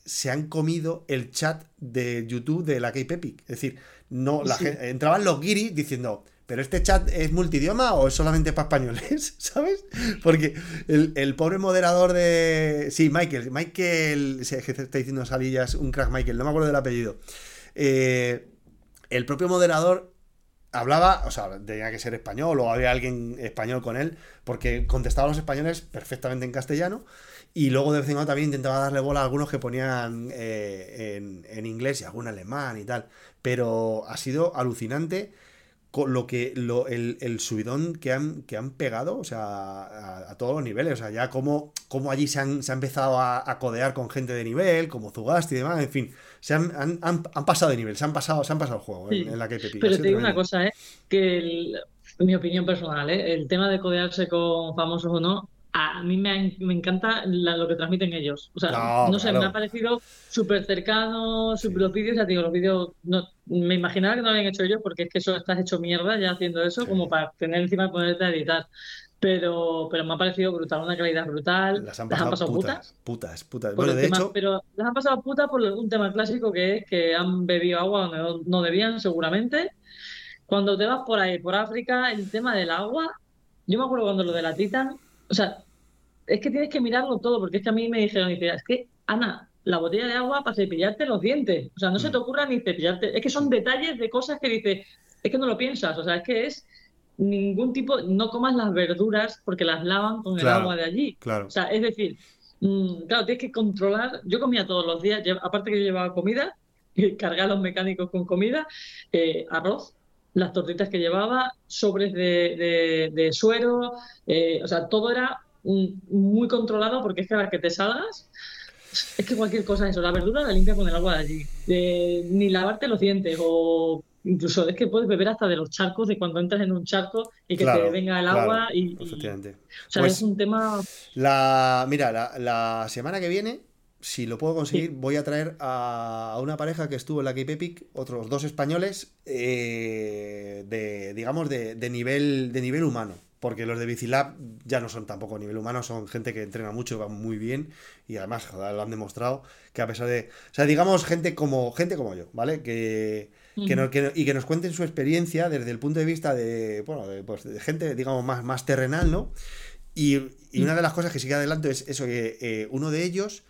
se 0.05 0.31
han 0.31 0.47
comido 0.49 1.05
el 1.09 1.31
chat 1.31 1.65
de 1.79 2.25
YouTube 2.29 2.65
de 2.65 2.81
la 2.81 2.89
Cape 2.93 3.15
Epic. 3.15 3.41
Es 3.43 3.47
decir, 3.61 3.79
no, 4.09 4.43
la 4.45 4.57
Sí. 4.57 4.65
gen- 4.65 4.79
entraban 4.81 5.25
los 5.25 5.41
guiris 5.41 5.75
diciendo, 5.75 6.25
¿pero 6.47 6.63
este 6.63 6.81
chat 6.83 7.09
es 7.11 7.33
multidioma 7.33 7.93
o 7.95 8.07
es 8.09 8.15
solamente 8.15 8.53
para 8.53 8.67
españoles? 8.67 9.35
¿Sabes? 9.39 9.85
Porque 10.23 10.55
el, 10.89 11.13
el 11.17 11.35
pobre 11.35 11.59
moderador 11.59 12.13
de. 12.13 12.89
Sí, 12.93 13.11
Michael. 13.11 13.51
Michael. 13.51 14.41
se- 14.45 14.63
que 14.63 14.71
está 14.73 14.99
diciendo 14.99 15.27
Salillas, 15.27 15.75
un 15.75 15.91
crack 15.91 16.11
Michael, 16.11 16.39
no 16.39 16.45
me 16.45 16.51
acuerdo 16.51 16.69
del 16.69 16.77
apellido. 16.77 17.19
Eh, 17.75 18.49
el 19.11 19.27
propio 19.27 19.49
moderador 19.49 20.13
hablaba, 20.81 21.23
o 21.27 21.31
sea, 21.31 21.59
tenía 21.65 21.91
que 21.91 21.99
ser 21.99 22.15
español 22.15 22.61
o 22.61 22.71
había 22.71 22.91
alguien 22.91 23.37
español 23.39 23.83
con 23.83 23.97
él, 23.97 24.17
porque 24.45 24.87
contestaba 24.87 25.27
a 25.27 25.29
los 25.29 25.39
españoles 25.39 25.81
perfectamente 25.81 26.45
en 26.45 26.53
castellano. 26.53 27.05
Y 27.55 27.71
luego 27.71 27.93
de 27.93 28.01
vez 28.01 28.09
en 28.09 28.17
cuando 28.17 28.29
también 28.29 28.47
intentaba 28.47 28.79
darle 28.79 29.01
bola 29.01 29.21
a 29.21 29.25
algunos 29.25 29.49
que 29.49 29.59
ponían 29.59 30.29
eh, 30.33 31.17
en, 31.17 31.47
en 31.49 31.67
inglés 31.67 32.01
y 32.01 32.05
algún 32.05 32.29
alemán 32.29 32.79
y 32.79 32.85
tal. 32.85 33.07
Pero 33.41 34.05
ha 34.07 34.17
sido 34.17 34.55
alucinante 34.57 35.33
con 35.97 36.13
lo 36.13 36.27
que 36.27 36.53
lo, 36.57 36.89
el, 36.89 37.17
el 37.23 37.41
subidón 37.41 37.95
que 37.95 38.13
han, 38.13 38.43
que 38.43 38.59
han 38.59 38.71
pegado, 38.73 39.17
o 39.19 39.25
sea, 39.25 39.41
a, 39.85 40.31
a 40.31 40.37
todos 40.37 40.53
los 40.55 40.63
niveles. 40.63 40.93
O 40.93 40.97
sea, 40.97 41.11
ya 41.11 41.31
como, 41.31 41.73
como 41.89 42.11
allí 42.11 42.27
se 42.27 42.39
han, 42.39 42.63
se 42.63 42.71
ha 42.71 42.75
empezado 42.75 43.19
a, 43.19 43.51
a 43.51 43.59
codear 43.59 43.95
con 43.95 44.11
gente 44.11 44.35
de 44.35 44.45
nivel, 44.45 44.89
como 44.89 45.11
Zugasti 45.11 45.55
y 45.55 45.59
demás, 45.59 45.83
en 45.83 45.89
fin, 45.89 46.15
se 46.41 46.53
han, 46.53 46.71
han, 46.77 46.99
han- 47.01 47.23
han 47.35 47.45
pasado 47.47 47.71
de 47.71 47.79
nivel, 47.79 47.97
se 47.97 48.05
han 48.05 48.13
pasado, 48.13 48.45
se 48.45 48.53
han 48.53 48.59
pasado 48.59 48.79
el 48.81 48.85
juego 48.85 49.11
en, 49.11 49.25
Sí. 49.25 49.31
en 49.31 49.39
la 49.39 49.49
KPP. 49.49 49.77
Ha 49.77 49.81
Pero 49.81 49.93
sido 49.95 50.03
te 50.03 50.09
digo 50.09 50.21
una 50.21 50.35
cosa, 50.35 50.67
¿eh? 50.67 50.73
Que 51.09 51.39
el- 51.39 51.77
mi 52.19 52.35
opinión 52.35 52.67
personal, 52.67 53.09
¿eh? 53.09 53.33
El 53.33 53.49
tema 53.49 53.71
de 53.71 53.81
codearse 53.81 54.29
con 54.29 54.75
famosos 54.77 55.11
o 55.13 55.21
no, 55.21 55.49
a 55.79 56.03
mí 56.03 56.17
me, 56.17 56.57
me 56.61 56.73
encanta 56.75 57.25
la- 57.27 57.57
lo 57.57 57.69
que 57.69 57.75
transmiten 57.75 58.13
ellos. 58.13 58.51
O 58.55 58.61
sea, 58.61 58.71
No, 58.71 59.09
no 59.09 59.19
sé, 59.19 59.29
claro. 59.29 59.41
me 59.41 59.47
ha 59.47 59.53
parecido 59.53 60.01
súper 60.31 60.65
cercano, 60.65 61.57
súper- 61.57 61.83
los 61.83 61.93
vídeos, 61.93 62.17
ya 62.17 62.25
te 62.25 62.31
digo, 62.31 62.43
los 62.43 62.53
vídeos, 62.53 62.91
no, 63.03 63.29
me 63.47 63.75
imaginaba 63.75 64.15
que 64.15 64.21
no 64.23 64.29
lo 64.29 64.31
habían 64.33 64.47
hecho 64.47 64.63
ellos 64.63 64.81
porque 64.83 65.05
es 65.05 65.09
que 65.11 65.19
eso 65.19 65.37
estás 65.37 65.59
hecho 65.61 65.79
mierda 65.79 66.19
ya 66.19 66.31
haciendo 66.33 66.63
eso, 66.63 66.83
Sí. 66.83 66.87
como 66.89 67.09
para 67.09 67.31
tener 67.39 67.61
encima 67.61 67.91
ponerte 67.93 68.25
a 68.25 68.31
editar. 68.31 68.67
Pero, 69.19 69.89
pero 69.91 70.05
me 70.05 70.13
ha 70.15 70.19
parecido 70.19 70.53
brutal, 70.53 70.83
una 70.83 70.97
calidad 70.97 71.27
brutal. 71.27 71.85
Las 71.85 71.99
han 72.01 72.09
Las 72.11 72.21
han 72.21 72.31
pasado 72.31 72.31
pasado 72.31 72.53
putas. 72.53 72.95
putas, 73.03 73.45
putas, 73.45 73.45
putas. 73.45 73.75
Bueno, 73.75 73.95
de 73.95 74.03
tema, 74.03 74.17
hecho, 74.19 74.31
pero 74.33 74.63
las 74.77 74.87
han 74.89 74.95
pasado 74.95 75.23
putas 75.23 75.49
por 75.49 75.63
un 75.63 75.89
tema 75.89 76.13
clásico 76.13 76.53
que 76.53 76.77
es 76.79 76.85
que 76.87 77.15
han 77.15 77.47
bebido 77.47 77.79
agua 77.81 78.03
donde 78.03 78.19
no, 78.19 78.41
no 78.47 78.63
debían, 78.63 79.01
seguramente. 79.01 79.71
Cuando 80.45 80.77
te 80.77 80.87
vas 80.87 81.01
por 81.07 81.19
ahí, 81.19 81.39
por 81.39 81.55
África, 81.55 82.13
el 82.13 82.31
tema 82.31 82.55
del 82.55 82.71
agua, 82.71 83.11
yo 83.67 83.79
me 83.79 83.85
acuerdo 83.87 84.05
cuando 84.05 84.23
lo 84.23 84.33
de 84.33 84.43
la 84.43 84.55
Titan, 84.55 84.97
o 85.29 85.35
sea, 85.35 85.59
es 86.27 86.41
que 86.41 86.51
tienes 86.51 86.69
que 86.71 86.81
mirarlo 86.81 87.19
todo, 87.19 87.39
porque 87.41 87.59
es 87.59 87.63
que 87.63 87.69
a 87.69 87.73
mí 87.73 87.89
me 87.89 88.01
dijeron, 88.01 88.31
es 88.31 88.65
que, 88.65 88.89
Ana, 89.07 89.49
la 89.65 89.79
botella 89.79 90.07
de 90.07 90.15
agua 90.15 90.43
para 90.45 90.55
cepillarte 90.55 91.07
los 91.07 91.21
dientes, 91.21 91.71
o 91.77 91.79
sea, 91.81 91.91
no 91.91 91.99
se 91.99 92.09
Mm. 92.09 92.13
te 92.13 92.17
ocurra 92.19 92.47
ni 92.47 92.61
cepillarte, 92.61 93.17
es 93.17 93.23
que 93.23 93.31
son 93.31 93.49
detalles 93.49 93.99
de 93.99 94.09
cosas 94.11 94.39
que 94.41 94.49
dices, 94.49 94.87
es 95.23 95.31
que 95.31 95.39
no 95.39 95.47
lo 95.47 95.57
piensas, 95.57 95.97
o 95.99 96.05
sea, 96.05 96.17
es 96.17 96.23
que 96.23 96.47
es 96.47 96.67
ningún 97.19 97.73
tipo, 97.73 98.01
no 98.03 98.29
comas 98.29 98.55
las 98.55 98.73
verduras 98.73 99.41
porque 99.45 99.65
las 99.65 99.83
lavan 99.85 100.23
con 100.23 100.39
el 100.39 100.47
agua 100.49 100.77
de 100.77 100.85
allí. 100.85 101.17
claro. 101.19 101.47
O 101.47 101.51
sea, 101.51 101.65
es 101.65 101.81
decir, 101.83 102.17
mm, 102.61 103.07
claro, 103.09 103.25
tienes 103.27 103.41
que 103.41 103.51
controlar. 103.53 104.21
Yo 104.25 104.39
comía 104.39 104.67
todos 104.67 104.87
los 104.87 105.01
días, 105.03 105.23
aparte 105.43 105.71
que 105.71 105.79
yo 105.79 105.85
llevaba 105.85 106.13
comida, 106.15 106.55
cargaba 107.19 107.45
a 107.45 107.55
los 107.55 107.61
mecánicos 107.61 108.11
con 108.11 108.25
comida, 108.27 108.67
eh, 109.13 109.47
arroz, 109.51 109.95
las 110.35 110.53
tortitas 110.53 110.89
que 110.91 110.99
llevaba, 110.99 111.51
sobres 111.67 112.13
de, 112.13 112.21
de- 112.57 113.11
de 113.15 113.33
suero, 113.33 113.93
eh, 114.27 114.61
o 114.63 114.69
sea, 114.69 114.87
todo 114.89 115.11
era 115.11 115.29
mm, 115.31 115.46
muy 115.67 116.49
controlado 116.49 117.03
porque 117.03 117.23
es 117.23 117.29
que 117.29 117.35
a 117.35 117.39
la 117.39 117.51
que 117.51 117.59
te 117.59 117.71
salgas, 117.71 118.29
Es 119.19 119.27
que 119.27 119.37
cualquier 119.37 119.65
cosa, 119.65 119.89
eso, 119.89 120.01
la 120.01 120.13
verdura 120.13 120.43
la 120.43 120.53
limpia 120.53 120.75
con 120.75 120.89
el 120.89 120.95
agua 120.95 121.19
de 121.19 121.19
allí. 121.19 121.47
ni 122.31 122.49
lavarte 122.49 122.89
los 122.89 123.01
dientes 123.01 123.39
o 123.41 124.03
incluso 124.27 124.69
es 124.69 124.77
que 124.77 124.87
puedes 124.89 125.09
beber 125.09 125.29
hasta 125.29 125.47
de 125.47 125.57
los 125.57 125.71
charcos, 125.71 126.09
de 126.09 126.19
cuando 126.19 126.41
entras 126.41 126.61
en 126.61 126.73
un 126.73 126.85
charco 126.85 127.33
y 127.49 127.57
que 127.57 127.65
te 127.65 127.91
venga 127.91 128.21
el 128.21 128.29
agua. 128.29 128.69
Y, 128.73 129.01
efectivamente. 129.01 129.57
o 129.89 129.91
sea, 129.91 130.03
pues 130.03 130.15
es 130.15 130.23
un 130.23 130.37
tema. 130.37 130.81
La, 131.15 131.87
mira, 131.89 132.39
la, 132.39 132.87
semana 132.89 133.21
que 133.21 133.29
viene, 133.29 133.61
si 134.01 134.27
lo 134.27 134.37
puedo 134.39 134.55
conseguir, 134.55 134.91
voy 134.91 135.17
a 135.17 135.25
traer 135.25 135.57
a, 135.61 136.39
una 136.43 136.57
pareja 136.57 136.89
que 136.89 136.97
estuvo 136.97 137.21
en 137.21 137.27
la 137.27 137.35
Cape 137.35 137.53
Epic, 137.53 137.87
otros 137.93 138.29
dos 138.29 138.45
españoles, 138.45 139.15
eh, 139.25 140.65
de, 140.69 141.15
digamos, 141.15 141.49
de, 141.49 141.91
nivel, 141.91 142.53
de 142.53 142.61
nivel 142.61 142.85
humano. 142.85 143.15
Porque 143.47 143.65
los 143.65 143.79
de 143.79 143.87
Bicilab 143.87 144.35
ya 144.65 144.81
no 144.81 144.89
son 144.89 145.07
tampoco 145.07 145.39
nivel 145.39 145.57
humano, 145.57 145.81
son 145.85 146.09
gente 146.09 146.35
que 146.35 146.43
entrena 146.43 146.73
mucho, 146.73 146.99
va 146.99 147.07
muy 147.07 147.39
bien 147.39 147.69
y 148.09 148.17
además 148.17 148.45
joder, 148.45 148.75
lo 148.75 148.83
han 148.83 148.91
demostrado 148.91 149.45
que 149.73 149.83
a 149.83 149.87
pesar 149.87 150.09
de, 150.09 150.31
o 150.51 150.55
sea, 150.55 150.65
digamos 150.65 151.05
gente 151.05 151.37
como 151.37 151.71
gente 151.71 151.95
como 151.95 152.17
yo, 152.17 152.29
¿vale? 152.33 152.63
Que, 152.63 153.31
y 153.55 154.25
que 154.25 154.35
nos 154.35 154.47
cuenten 154.47 154.73
su 154.73 154.83
experiencia 154.83 155.49
desde 155.49 155.71
el 155.71 155.79
punto 155.79 156.01
de 156.01 156.07
vista 156.07 156.35
de, 156.35 156.83
bueno, 156.83 157.07
de, 157.07 157.23
pues, 157.23 157.45
gente, 157.61 157.95
digamos, 157.95 158.25
más, 158.25 158.43
más 158.43 158.67
terrenal, 158.67 159.13
¿no? 159.13 159.33
Y, 159.95 160.17
una 160.61 160.75
de 160.75 160.83
las 160.83 160.93
cosas 160.93 161.13
que 161.13 161.21
sigue 161.21 161.35
adelante 161.35 161.71
es 161.71 161.87
eso, 161.87 162.05
que 162.05 162.39
eh, 162.41 162.67
uno 162.73 162.91
de 162.91 163.05
ellos 163.05 163.45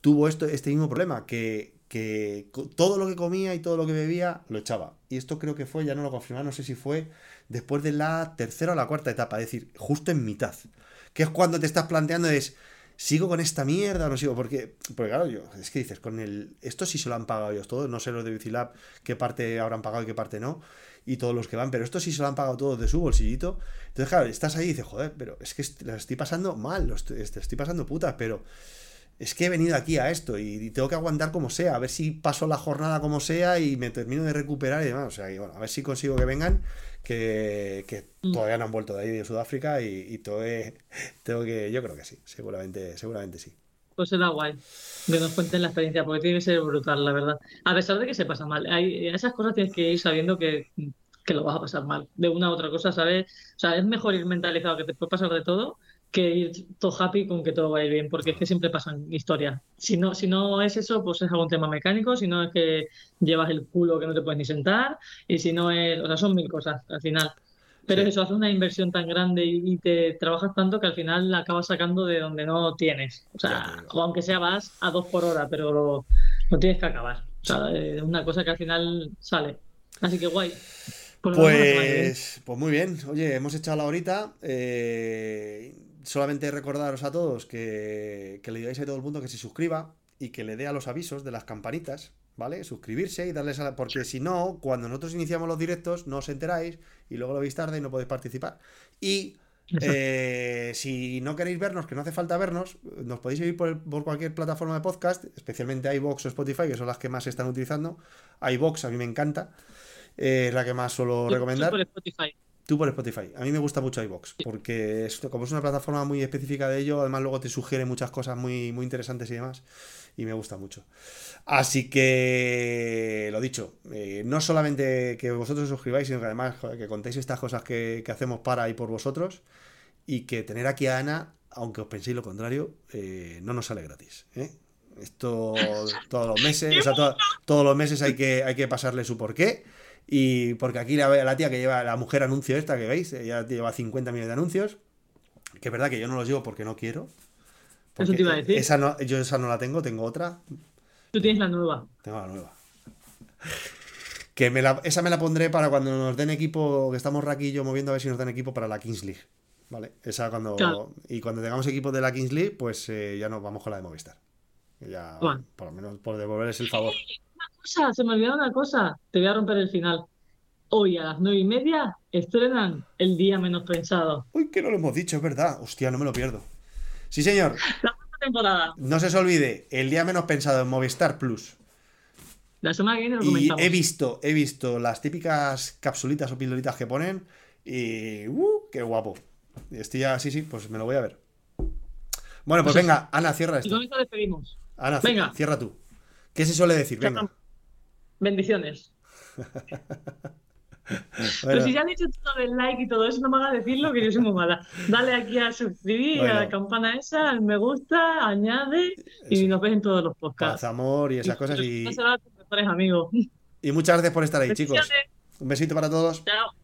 tuvo 0.00 0.28
esto, 0.28 0.46
este 0.46 0.70
mismo 0.70 0.88
problema, 0.88 1.26
que, 1.26 1.74
que 1.88 2.46
todo 2.76 2.98
lo 2.98 3.08
que 3.08 3.16
comía 3.16 3.52
y 3.56 3.58
todo 3.58 3.76
lo 3.76 3.84
que 3.84 3.94
bebía 3.94 4.42
lo 4.48 4.58
echaba. 4.58 4.94
Y 5.08 5.16
esto 5.16 5.40
creo 5.40 5.56
que 5.56 5.66
fue, 5.66 5.84
ya 5.84 5.96
no 5.96 6.04
lo 6.04 6.12
confirmaba, 6.12 6.44
no 6.44 6.52
sé 6.52 6.62
si 6.62 6.76
fue 6.76 7.08
después 7.48 7.82
de 7.82 7.92
la 7.92 8.34
tercera 8.36 8.72
o 8.72 8.74
la 8.74 8.86
cuarta 8.86 9.10
etapa, 9.10 9.38
es 9.38 9.46
decir, 9.46 9.70
justo 9.76 10.10
en 10.10 10.24
mitad. 10.24 10.54
Que 11.12 11.24
es 11.24 11.30
cuando 11.30 11.60
te 11.60 11.66
estás 11.66 11.86
planteando 11.86 12.28
es, 12.28 12.56
¿sigo 12.96 13.28
con 13.28 13.40
esta 13.40 13.64
mierda 13.64 14.06
o 14.06 14.08
no 14.08 14.16
sigo? 14.16 14.34
Porque, 14.34 14.76
porque 14.96 15.10
claro, 15.10 15.26
yo, 15.26 15.40
es 15.60 15.70
que 15.70 15.80
dices, 15.80 16.00
con 16.00 16.18
el. 16.20 16.56
Esto 16.62 16.86
sí 16.86 16.98
se 16.98 17.08
lo 17.08 17.14
han 17.14 17.26
pagado 17.26 17.52
ellos 17.52 17.68
todos. 17.68 17.88
No 17.88 18.00
sé 18.00 18.10
los 18.10 18.24
de 18.24 18.30
Bicilab 18.30 18.72
qué 19.02 19.16
parte 19.16 19.60
habrán 19.60 19.82
pagado 19.82 20.02
y 20.02 20.06
qué 20.06 20.14
parte 20.14 20.40
no. 20.40 20.60
Y 21.06 21.18
todos 21.18 21.34
los 21.34 21.48
que 21.48 21.56
van, 21.56 21.70
pero 21.70 21.84
esto 21.84 22.00
sí 22.00 22.12
se 22.12 22.22
lo 22.22 22.28
han 22.28 22.34
pagado 22.34 22.56
todos 22.56 22.80
de 22.80 22.88
su 22.88 23.00
bolsillito. 23.00 23.58
Entonces, 23.88 24.08
claro, 24.08 24.26
estás 24.26 24.56
ahí 24.56 24.64
y 24.64 24.68
dices, 24.68 24.86
joder, 24.86 25.12
pero 25.16 25.36
es 25.40 25.54
que 25.54 25.62
las 25.84 25.98
estoy 25.98 26.16
pasando 26.16 26.56
mal, 26.56 26.86
los, 26.86 27.10
estoy 27.10 27.58
pasando 27.58 27.84
putas, 27.84 28.14
pero 28.16 28.42
es 29.18 29.34
que 29.34 29.46
he 29.46 29.48
venido 29.48 29.76
aquí 29.76 29.98
a 29.98 30.10
esto 30.10 30.38
y, 30.38 30.70
tengo 30.70 30.88
que 30.88 30.94
aguantar 30.94 31.32
como 31.32 31.50
sea, 31.50 31.76
a 31.76 31.78
ver 31.78 31.90
si 31.90 32.10
paso 32.10 32.46
la 32.46 32.56
jornada 32.56 33.00
como 33.00 33.20
sea 33.20 33.58
y 33.58 33.76
me 33.76 33.90
termino 33.90 34.24
de 34.24 34.32
recuperar 34.32 34.82
y 34.82 34.86
demás. 34.86 35.06
O 35.06 35.10
sea, 35.10 35.26
bueno, 35.38 35.54
a 35.54 35.60
ver 35.60 35.68
si 35.68 35.82
consigo 35.82 36.16
que 36.16 36.24
vengan 36.24 36.62
que, 37.02 38.06
mm. 38.22 38.32
todavía 38.32 38.58
no 38.58 38.64
han 38.64 38.72
vuelto 38.72 38.94
de 38.94 39.02
ahí 39.02 39.08
de 39.10 39.24
Sudáfrica 39.24 39.80
y, 39.82 40.18
todo 40.18 40.42
tengo 41.22 41.44
que, 41.44 41.70
yo 41.70 41.82
creo 41.82 41.96
que 41.96 42.04
sí, 42.04 42.18
seguramente, 42.24 42.96
seguramente 42.96 43.38
sí. 43.38 43.54
Pues 43.94 44.08
será 44.08 44.28
guay 44.28 44.54
que 45.06 45.20
nos 45.20 45.32
cuenten 45.32 45.62
la 45.62 45.68
experiencia, 45.68 46.04
porque 46.04 46.20
tiene 46.20 46.38
que 46.38 46.44
ser 46.44 46.60
brutal, 46.62 47.04
la 47.04 47.12
verdad. 47.12 47.38
A 47.64 47.74
pesar 47.74 47.98
de 48.00 48.06
que 48.06 48.14
se 48.14 48.24
pasa 48.24 48.44
mal, 48.44 48.66
hay, 48.66 49.06
esas 49.06 49.32
cosas 49.34 49.54
tienes 49.54 49.72
que 49.72 49.92
ir 49.92 50.00
sabiendo 50.00 50.36
que, 50.36 50.72
que 51.24 51.34
lo 51.34 51.44
vas 51.44 51.56
a 51.56 51.60
pasar 51.60 51.84
mal. 51.84 52.08
De 52.16 52.28
una 52.28 52.50
u 52.50 52.54
otra 52.54 52.70
cosa, 52.70 52.90
¿sabes? 52.90 53.26
O 53.54 53.58
sea, 53.58 53.76
es 53.76 53.84
mejor 53.84 54.14
ir 54.14 54.26
mentalizado 54.26 54.76
que 54.76 54.84
te 54.84 54.94
puede 54.94 55.10
pasar 55.10 55.30
de 55.30 55.44
todo 55.44 55.78
que 56.14 56.30
ir 56.30 56.52
todo 56.78 56.94
happy 57.02 57.26
con 57.26 57.42
que 57.42 57.50
todo 57.50 57.70
va 57.70 57.80
a 57.80 57.84
ir 57.84 57.90
bien, 57.90 58.08
porque 58.08 58.30
es 58.30 58.36
que 58.36 58.46
siempre 58.46 58.70
pasan 58.70 59.12
historias. 59.12 59.60
Si 59.76 59.96
no, 59.96 60.14
si 60.14 60.28
no 60.28 60.62
es 60.62 60.76
eso, 60.76 61.02
pues 61.02 61.20
es 61.22 61.30
algún 61.32 61.48
tema 61.48 61.66
mecánico, 61.66 62.16
si 62.16 62.28
no 62.28 62.44
es 62.44 62.52
que 62.52 62.86
llevas 63.18 63.50
el 63.50 63.66
culo 63.66 63.98
que 63.98 64.06
no 64.06 64.14
te 64.14 64.22
puedes 64.22 64.38
ni 64.38 64.44
sentar, 64.44 64.96
y 65.26 65.40
si 65.40 65.52
no 65.52 65.72
es, 65.72 66.00
o 66.00 66.06
sea, 66.06 66.16
son 66.16 66.36
mil 66.36 66.48
cosas 66.48 66.82
al 66.88 67.00
final. 67.00 67.32
Pero 67.84 68.02
eso, 68.02 68.22
hace 68.22 68.32
una 68.32 68.48
inversión 68.48 68.92
tan 68.92 69.08
grande 69.08 69.44
y, 69.44 69.76
te 69.78 70.14
trabajas 70.14 70.54
tanto 70.54 70.78
que 70.78 70.86
al 70.86 70.94
final 70.94 71.32
la 71.32 71.38
acabas 71.38 71.66
sacando 71.66 72.06
de 72.06 72.20
donde 72.20 72.46
no 72.46 72.76
tienes. 72.76 73.26
O 73.34 73.40
sea, 73.40 73.84
o 73.90 74.00
aunque 74.00 74.22
sea 74.22 74.38
vas 74.38 74.72
a 74.80 74.92
dos 74.92 75.08
por 75.08 75.24
hora, 75.24 75.48
pero 75.48 75.72
lo, 75.72 76.58
tienes 76.60 76.78
que 76.78 76.86
acabar. 76.86 77.24
O 77.42 77.44
sea, 77.44 77.72
es 77.72 78.00
una 78.00 78.24
cosa 78.24 78.44
que 78.44 78.50
al 78.50 78.56
final 78.56 79.10
sale. 79.18 79.58
Así 80.00 80.18
que 80.18 80.28
guay. 80.28 80.52
Pues, 81.20 81.36
pues, 81.36 82.42
pues, 82.44 82.58
muy 82.58 82.70
bien. 82.70 82.98
Oye, 83.10 83.34
hemos 83.34 83.54
echado 83.54 83.78
la 83.78 83.84
horita. 83.84 84.32
Eh, 84.42 85.74
solamente 86.04 86.50
recordaros 86.50 87.02
a 87.02 87.10
todos 87.10 87.46
que, 87.46 88.40
le 88.44 88.58
digáis 88.58 88.78
a 88.78 88.86
todo 88.86 88.96
el 88.96 89.02
mundo 89.02 89.20
que 89.20 89.28
se 89.28 89.38
suscriba 89.38 89.94
y 90.18 90.30
que 90.30 90.44
le 90.44 90.56
dé 90.56 90.66
a 90.66 90.72
los 90.72 90.86
avisos 90.86 91.24
de 91.24 91.30
las 91.30 91.44
campanitas, 91.44 92.12
¿vale? 92.36 92.64
Suscribirse 92.64 93.26
y 93.26 93.32
darles 93.32 93.58
a 93.58 93.64
la... 93.64 93.76
Porque 93.76 94.04
si 94.04 94.20
no, 94.20 94.58
cuando 94.60 94.88
nosotros 94.88 95.14
iniciamos 95.14 95.48
los 95.48 95.58
directos, 95.58 96.06
no 96.06 96.18
os 96.18 96.28
enteráis 96.28 96.78
y 97.10 97.16
luego 97.16 97.34
lo 97.34 97.40
veis 97.40 97.54
tarde 97.54 97.78
y 97.78 97.80
no 97.80 97.90
podéis 97.90 98.08
participar. 98.08 98.58
Y 99.00 99.36
eh, 99.80 100.72
si 100.74 101.20
no 101.20 101.36
queréis 101.36 101.58
vernos, 101.58 101.86
que 101.86 101.94
no 101.94 102.02
hace 102.02 102.12
falta 102.12 102.36
vernos, 102.36 102.78
nos 102.82 103.20
podéis 103.20 103.38
seguir 103.40 103.56
por, 103.56 104.04
cualquier 104.04 104.34
plataforma 104.34 104.74
de 104.74 104.80
podcast, 104.80 105.24
especialmente 105.36 105.94
iBox 105.94 106.26
o 106.26 106.28
Spotify, 106.28 106.68
que 106.68 106.76
son 106.76 106.86
las 106.86 106.98
que 106.98 107.08
más 107.08 107.24
se 107.24 107.30
están 107.30 107.46
utilizando. 107.46 107.98
iBox 108.40 108.84
a 108.84 108.90
mí 108.90 108.96
me 108.96 109.04
encanta, 109.04 109.52
eh, 110.16 110.46
es 110.48 110.54
la 110.54 110.64
que 110.64 110.74
más 110.74 110.92
suelo 110.92 111.28
recomendar. 111.28 111.72
Tú 112.66 112.78
por 112.78 112.88
Spotify. 112.88 113.30
A 113.36 113.42
mí 113.42 113.52
me 113.52 113.58
gusta 113.58 113.82
mucho 113.82 114.02
iBox, 114.02 114.36
porque 114.42 115.08
como 115.30 115.44
es 115.44 115.52
una 115.52 115.60
plataforma 115.60 116.04
muy 116.04 116.22
específica 116.22 116.68
de 116.68 116.78
ello, 116.78 117.00
además 117.00 117.20
luego 117.20 117.38
te 117.38 117.50
sugiere 117.50 117.84
muchas 117.84 118.10
cosas 118.10 118.38
muy, 118.38 118.72
muy 118.72 118.84
interesantes 118.84 119.30
y 119.30 119.34
demás, 119.34 119.62
y 120.16 120.24
me 120.24 120.32
gusta 120.32 120.56
mucho. 120.56 120.82
Así 121.44 121.90
que, 121.90 123.28
lo 123.32 123.40
dicho, 123.42 123.74
eh, 123.92 124.22
no 124.24 124.40
solamente 124.40 125.18
que 125.18 125.30
vosotros 125.30 125.64
os 125.64 125.68
suscribáis, 125.68 126.06
sino 126.06 126.20
que 126.20 126.26
además 126.26 126.54
que 126.78 126.86
contéis 126.86 127.16
estas 127.16 127.38
cosas 127.38 127.62
que, 127.62 128.02
hacemos 128.08 128.40
para 128.40 128.66
y 128.70 128.74
por 128.74 128.88
vosotros, 128.88 129.42
y 130.06 130.22
que 130.22 130.42
tener 130.42 130.66
aquí 130.66 130.86
a 130.86 130.98
Ana, 130.98 131.34
aunque 131.50 131.82
os 131.82 131.88
penséis 131.88 132.16
lo 132.16 132.22
contrario, 132.22 132.74
eh, 132.94 133.40
no 133.42 133.52
nos 133.52 133.66
sale 133.66 133.82
gratis. 133.82 134.24
¿eh? 134.36 134.50
Esto 135.02 135.54
todos 136.08 136.28
los 136.28 136.42
meses, 136.42 136.78
o 136.78 136.94
sea, 136.94 137.14
todos 137.44 137.64
los 137.64 137.76
meses 137.76 138.00
hay 138.00 138.14
que, 138.14 138.42
hay 138.42 138.54
que 138.54 138.68
pasarle 138.68 139.04
su 139.04 139.18
porqué. 139.18 139.64
Y 140.06 140.54
porque 140.54 140.78
aquí 140.78 140.96
la, 140.96 141.08
la 141.08 141.36
tía 141.36 141.50
que 141.50 141.58
lleva 141.58 141.82
la 141.82 141.96
mujer 141.96 142.22
anuncio 142.22 142.56
esta 142.56 142.76
que 142.76 142.86
veis, 142.86 143.12
ella 143.12 143.46
lleva 143.46 143.72
50 143.72 144.12
millones 144.12 144.28
de 144.28 144.32
anuncios. 144.32 144.78
Que 145.60 145.68
es 145.68 145.72
verdad 145.72 145.88
que 145.88 146.00
yo 146.00 146.08
no 146.08 146.16
los 146.16 146.26
llevo 146.26 146.42
porque 146.42 146.64
no 146.64 146.76
quiero. 146.76 147.08
Eso 147.96 148.12
te 148.12 148.22
iba 148.22 148.32
a 148.32 148.36
decir. 148.36 148.58
Esa 148.58 148.76
no, 148.76 148.98
yo 149.00 149.18
esa 149.18 149.38
no 149.38 149.48
la 149.48 149.58
tengo, 149.58 149.80
tengo 149.80 150.02
otra. 150.02 150.40
Tú 151.10 151.20
tienes 151.20 151.38
la 151.38 151.48
nueva. 151.48 151.86
Tengo 152.02 152.20
la 152.20 152.26
nueva. 152.26 152.52
Que 154.34 154.50
me 154.50 154.62
la, 154.62 154.80
esa 154.82 155.00
me 155.00 155.10
la 155.10 155.18
pondré 155.18 155.48
para 155.48 155.70
cuando 155.70 155.92
nos 155.92 156.16
den 156.16 156.30
equipo, 156.30 156.90
que 156.90 156.96
estamos 156.96 157.24
yo 157.38 157.62
moviendo 157.62 157.92
a 157.92 157.94
ver 157.94 158.02
si 158.02 158.08
nos 158.08 158.18
dan 158.18 158.28
equipo 158.28 158.52
para 158.52 158.66
la 158.66 158.80
Kings 158.80 159.04
League. 159.04 159.20
¿Vale? 159.70 159.92
Esa 160.02 160.28
cuando. 160.28 160.92
Y 161.08 161.20
cuando 161.20 161.40
tengamos 161.40 161.66
equipo 161.68 161.92
de 161.92 162.00
la 162.00 162.12
Kings 162.12 162.32
League, 162.32 162.50
pues 162.50 162.88
eh, 162.88 163.16
ya 163.18 163.28
nos 163.28 163.42
vamos 163.42 163.62
con 163.62 163.70
la 163.70 163.76
de 163.76 163.84
Movistar. 163.84 164.16
Ya, 164.80 165.18
por 165.20 165.68
lo 165.68 165.72
menos 165.72 165.98
por 166.00 166.16
devolverles 166.16 166.60
el 166.60 166.68
favor 166.68 166.92
se 167.64 168.04
me 168.04 168.14
olvidó 168.14 168.34
una 168.34 168.52
cosa. 168.52 168.98
Te 169.10 169.18
voy 169.18 169.28
a 169.28 169.34
romper 169.34 169.56
el 169.58 169.68
final. 169.68 170.04
Hoy 170.68 170.98
a 170.98 171.04
las 171.04 171.20
nueve 171.20 171.38
y 171.38 171.44
media 171.44 171.96
estrenan 172.10 172.84
El 172.98 173.16
Día 173.16 173.38
Menos 173.38 173.64
Pensado. 173.64 174.26
Uy, 174.32 174.50
que 174.50 174.62
no 174.62 174.70
lo 174.70 174.76
hemos 174.76 174.94
dicho, 174.94 175.16
es 175.16 175.22
verdad. 175.22 175.60
Hostia, 175.62 175.90
no 175.90 175.98
me 175.98 176.04
lo 176.04 176.12
pierdo. 176.12 176.42
Sí, 177.08 177.22
señor. 177.22 177.56
La 177.82 177.96
temporada. 178.20 178.74
No 178.76 178.98
se 178.98 179.06
os 179.06 179.14
olvide, 179.14 179.68
El 179.70 179.90
Día 179.90 180.04
Menos 180.04 180.24
Pensado 180.24 180.62
en 180.62 180.68
Movistar 180.68 181.18
Plus. 181.18 181.56
La 182.60 182.72
semana 182.72 182.96
que 182.96 183.08
viene 183.08 183.16
lo 183.16 183.38
y 183.38 183.50
he 183.58 183.68
visto, 183.68 184.20
he 184.22 184.32
visto 184.32 184.78
las 184.78 185.02
típicas 185.02 185.76
capsulitas 185.80 186.32
o 186.32 186.38
pildoritas 186.38 186.76
que 186.76 186.86
ponen 186.86 187.26
y... 187.62 188.26
¡Uh! 188.26 188.70
¡Qué 188.72 188.82
guapo! 188.82 189.14
Estoy 189.70 190.00
ya, 190.00 190.18
sí, 190.18 190.30
sí, 190.30 190.42
pues 190.42 190.70
me 190.70 190.78
lo 190.78 190.86
voy 190.86 190.96
a 190.96 191.02
ver. 191.02 191.18
Bueno, 192.46 192.64
pues, 192.64 192.72
pues 192.72 192.76
venga, 192.76 193.10
Ana, 193.12 193.34
cierra 193.34 193.58
esto. 193.58 193.82
Y 193.82 193.88
con 193.88 193.98
despedimos. 193.98 194.58
Ana, 194.78 194.98
venga. 195.00 195.32
cierra 195.34 195.58
tú. 195.58 195.76
¿Qué 196.32 196.46
se 196.46 196.54
suele 196.54 196.74
decir? 196.74 196.98
Venga. 196.98 197.30
Bendiciones. 198.20 198.92
Pero 201.42 201.62
si 201.62 201.72
ya 201.72 201.80
han 201.80 201.88
hecho 201.88 202.04
todo 202.22 202.42
el 202.42 202.56
like 202.56 202.82
y 202.82 202.88
todo 202.88 203.06
eso, 203.06 203.20
no 203.20 203.30
me 203.30 203.38
hagas 203.38 203.54
decirlo 203.54 203.92
que 203.92 204.04
yo 204.04 204.12
soy 204.12 204.20
muy 204.20 204.32
mala. 204.32 204.66
Dale 204.88 205.14
aquí 205.14 205.38
a 205.38 205.52
suscribir, 205.52 206.22
a 206.22 206.40
la 206.40 206.48
campana 206.48 206.96
esa, 206.96 207.30
al 207.30 207.40
me 207.40 207.56
gusta, 207.56 208.26
añade 208.26 208.94
y 209.30 209.46
nos 209.46 209.60
ves 209.60 209.72
en 209.72 209.82
todos 209.82 210.04
los 210.04 210.16
podcasts. 210.16 210.62
Paz, 210.62 210.64
amor 210.64 211.12
y 211.12 211.18
esas 211.18 211.36
cosas. 211.36 211.58
Y... 211.60 211.86
amigos. 212.66 213.08
y 213.62 213.72
muchas 213.72 213.96
gracias 213.96 214.12
por 214.12 214.24
estar 214.24 214.42
ahí, 214.42 214.52
chicos. 214.52 214.78
Un 215.40 215.48
besito 215.48 215.74
para 215.74 215.88
todos. 215.88 216.24
Chao. 216.24 216.63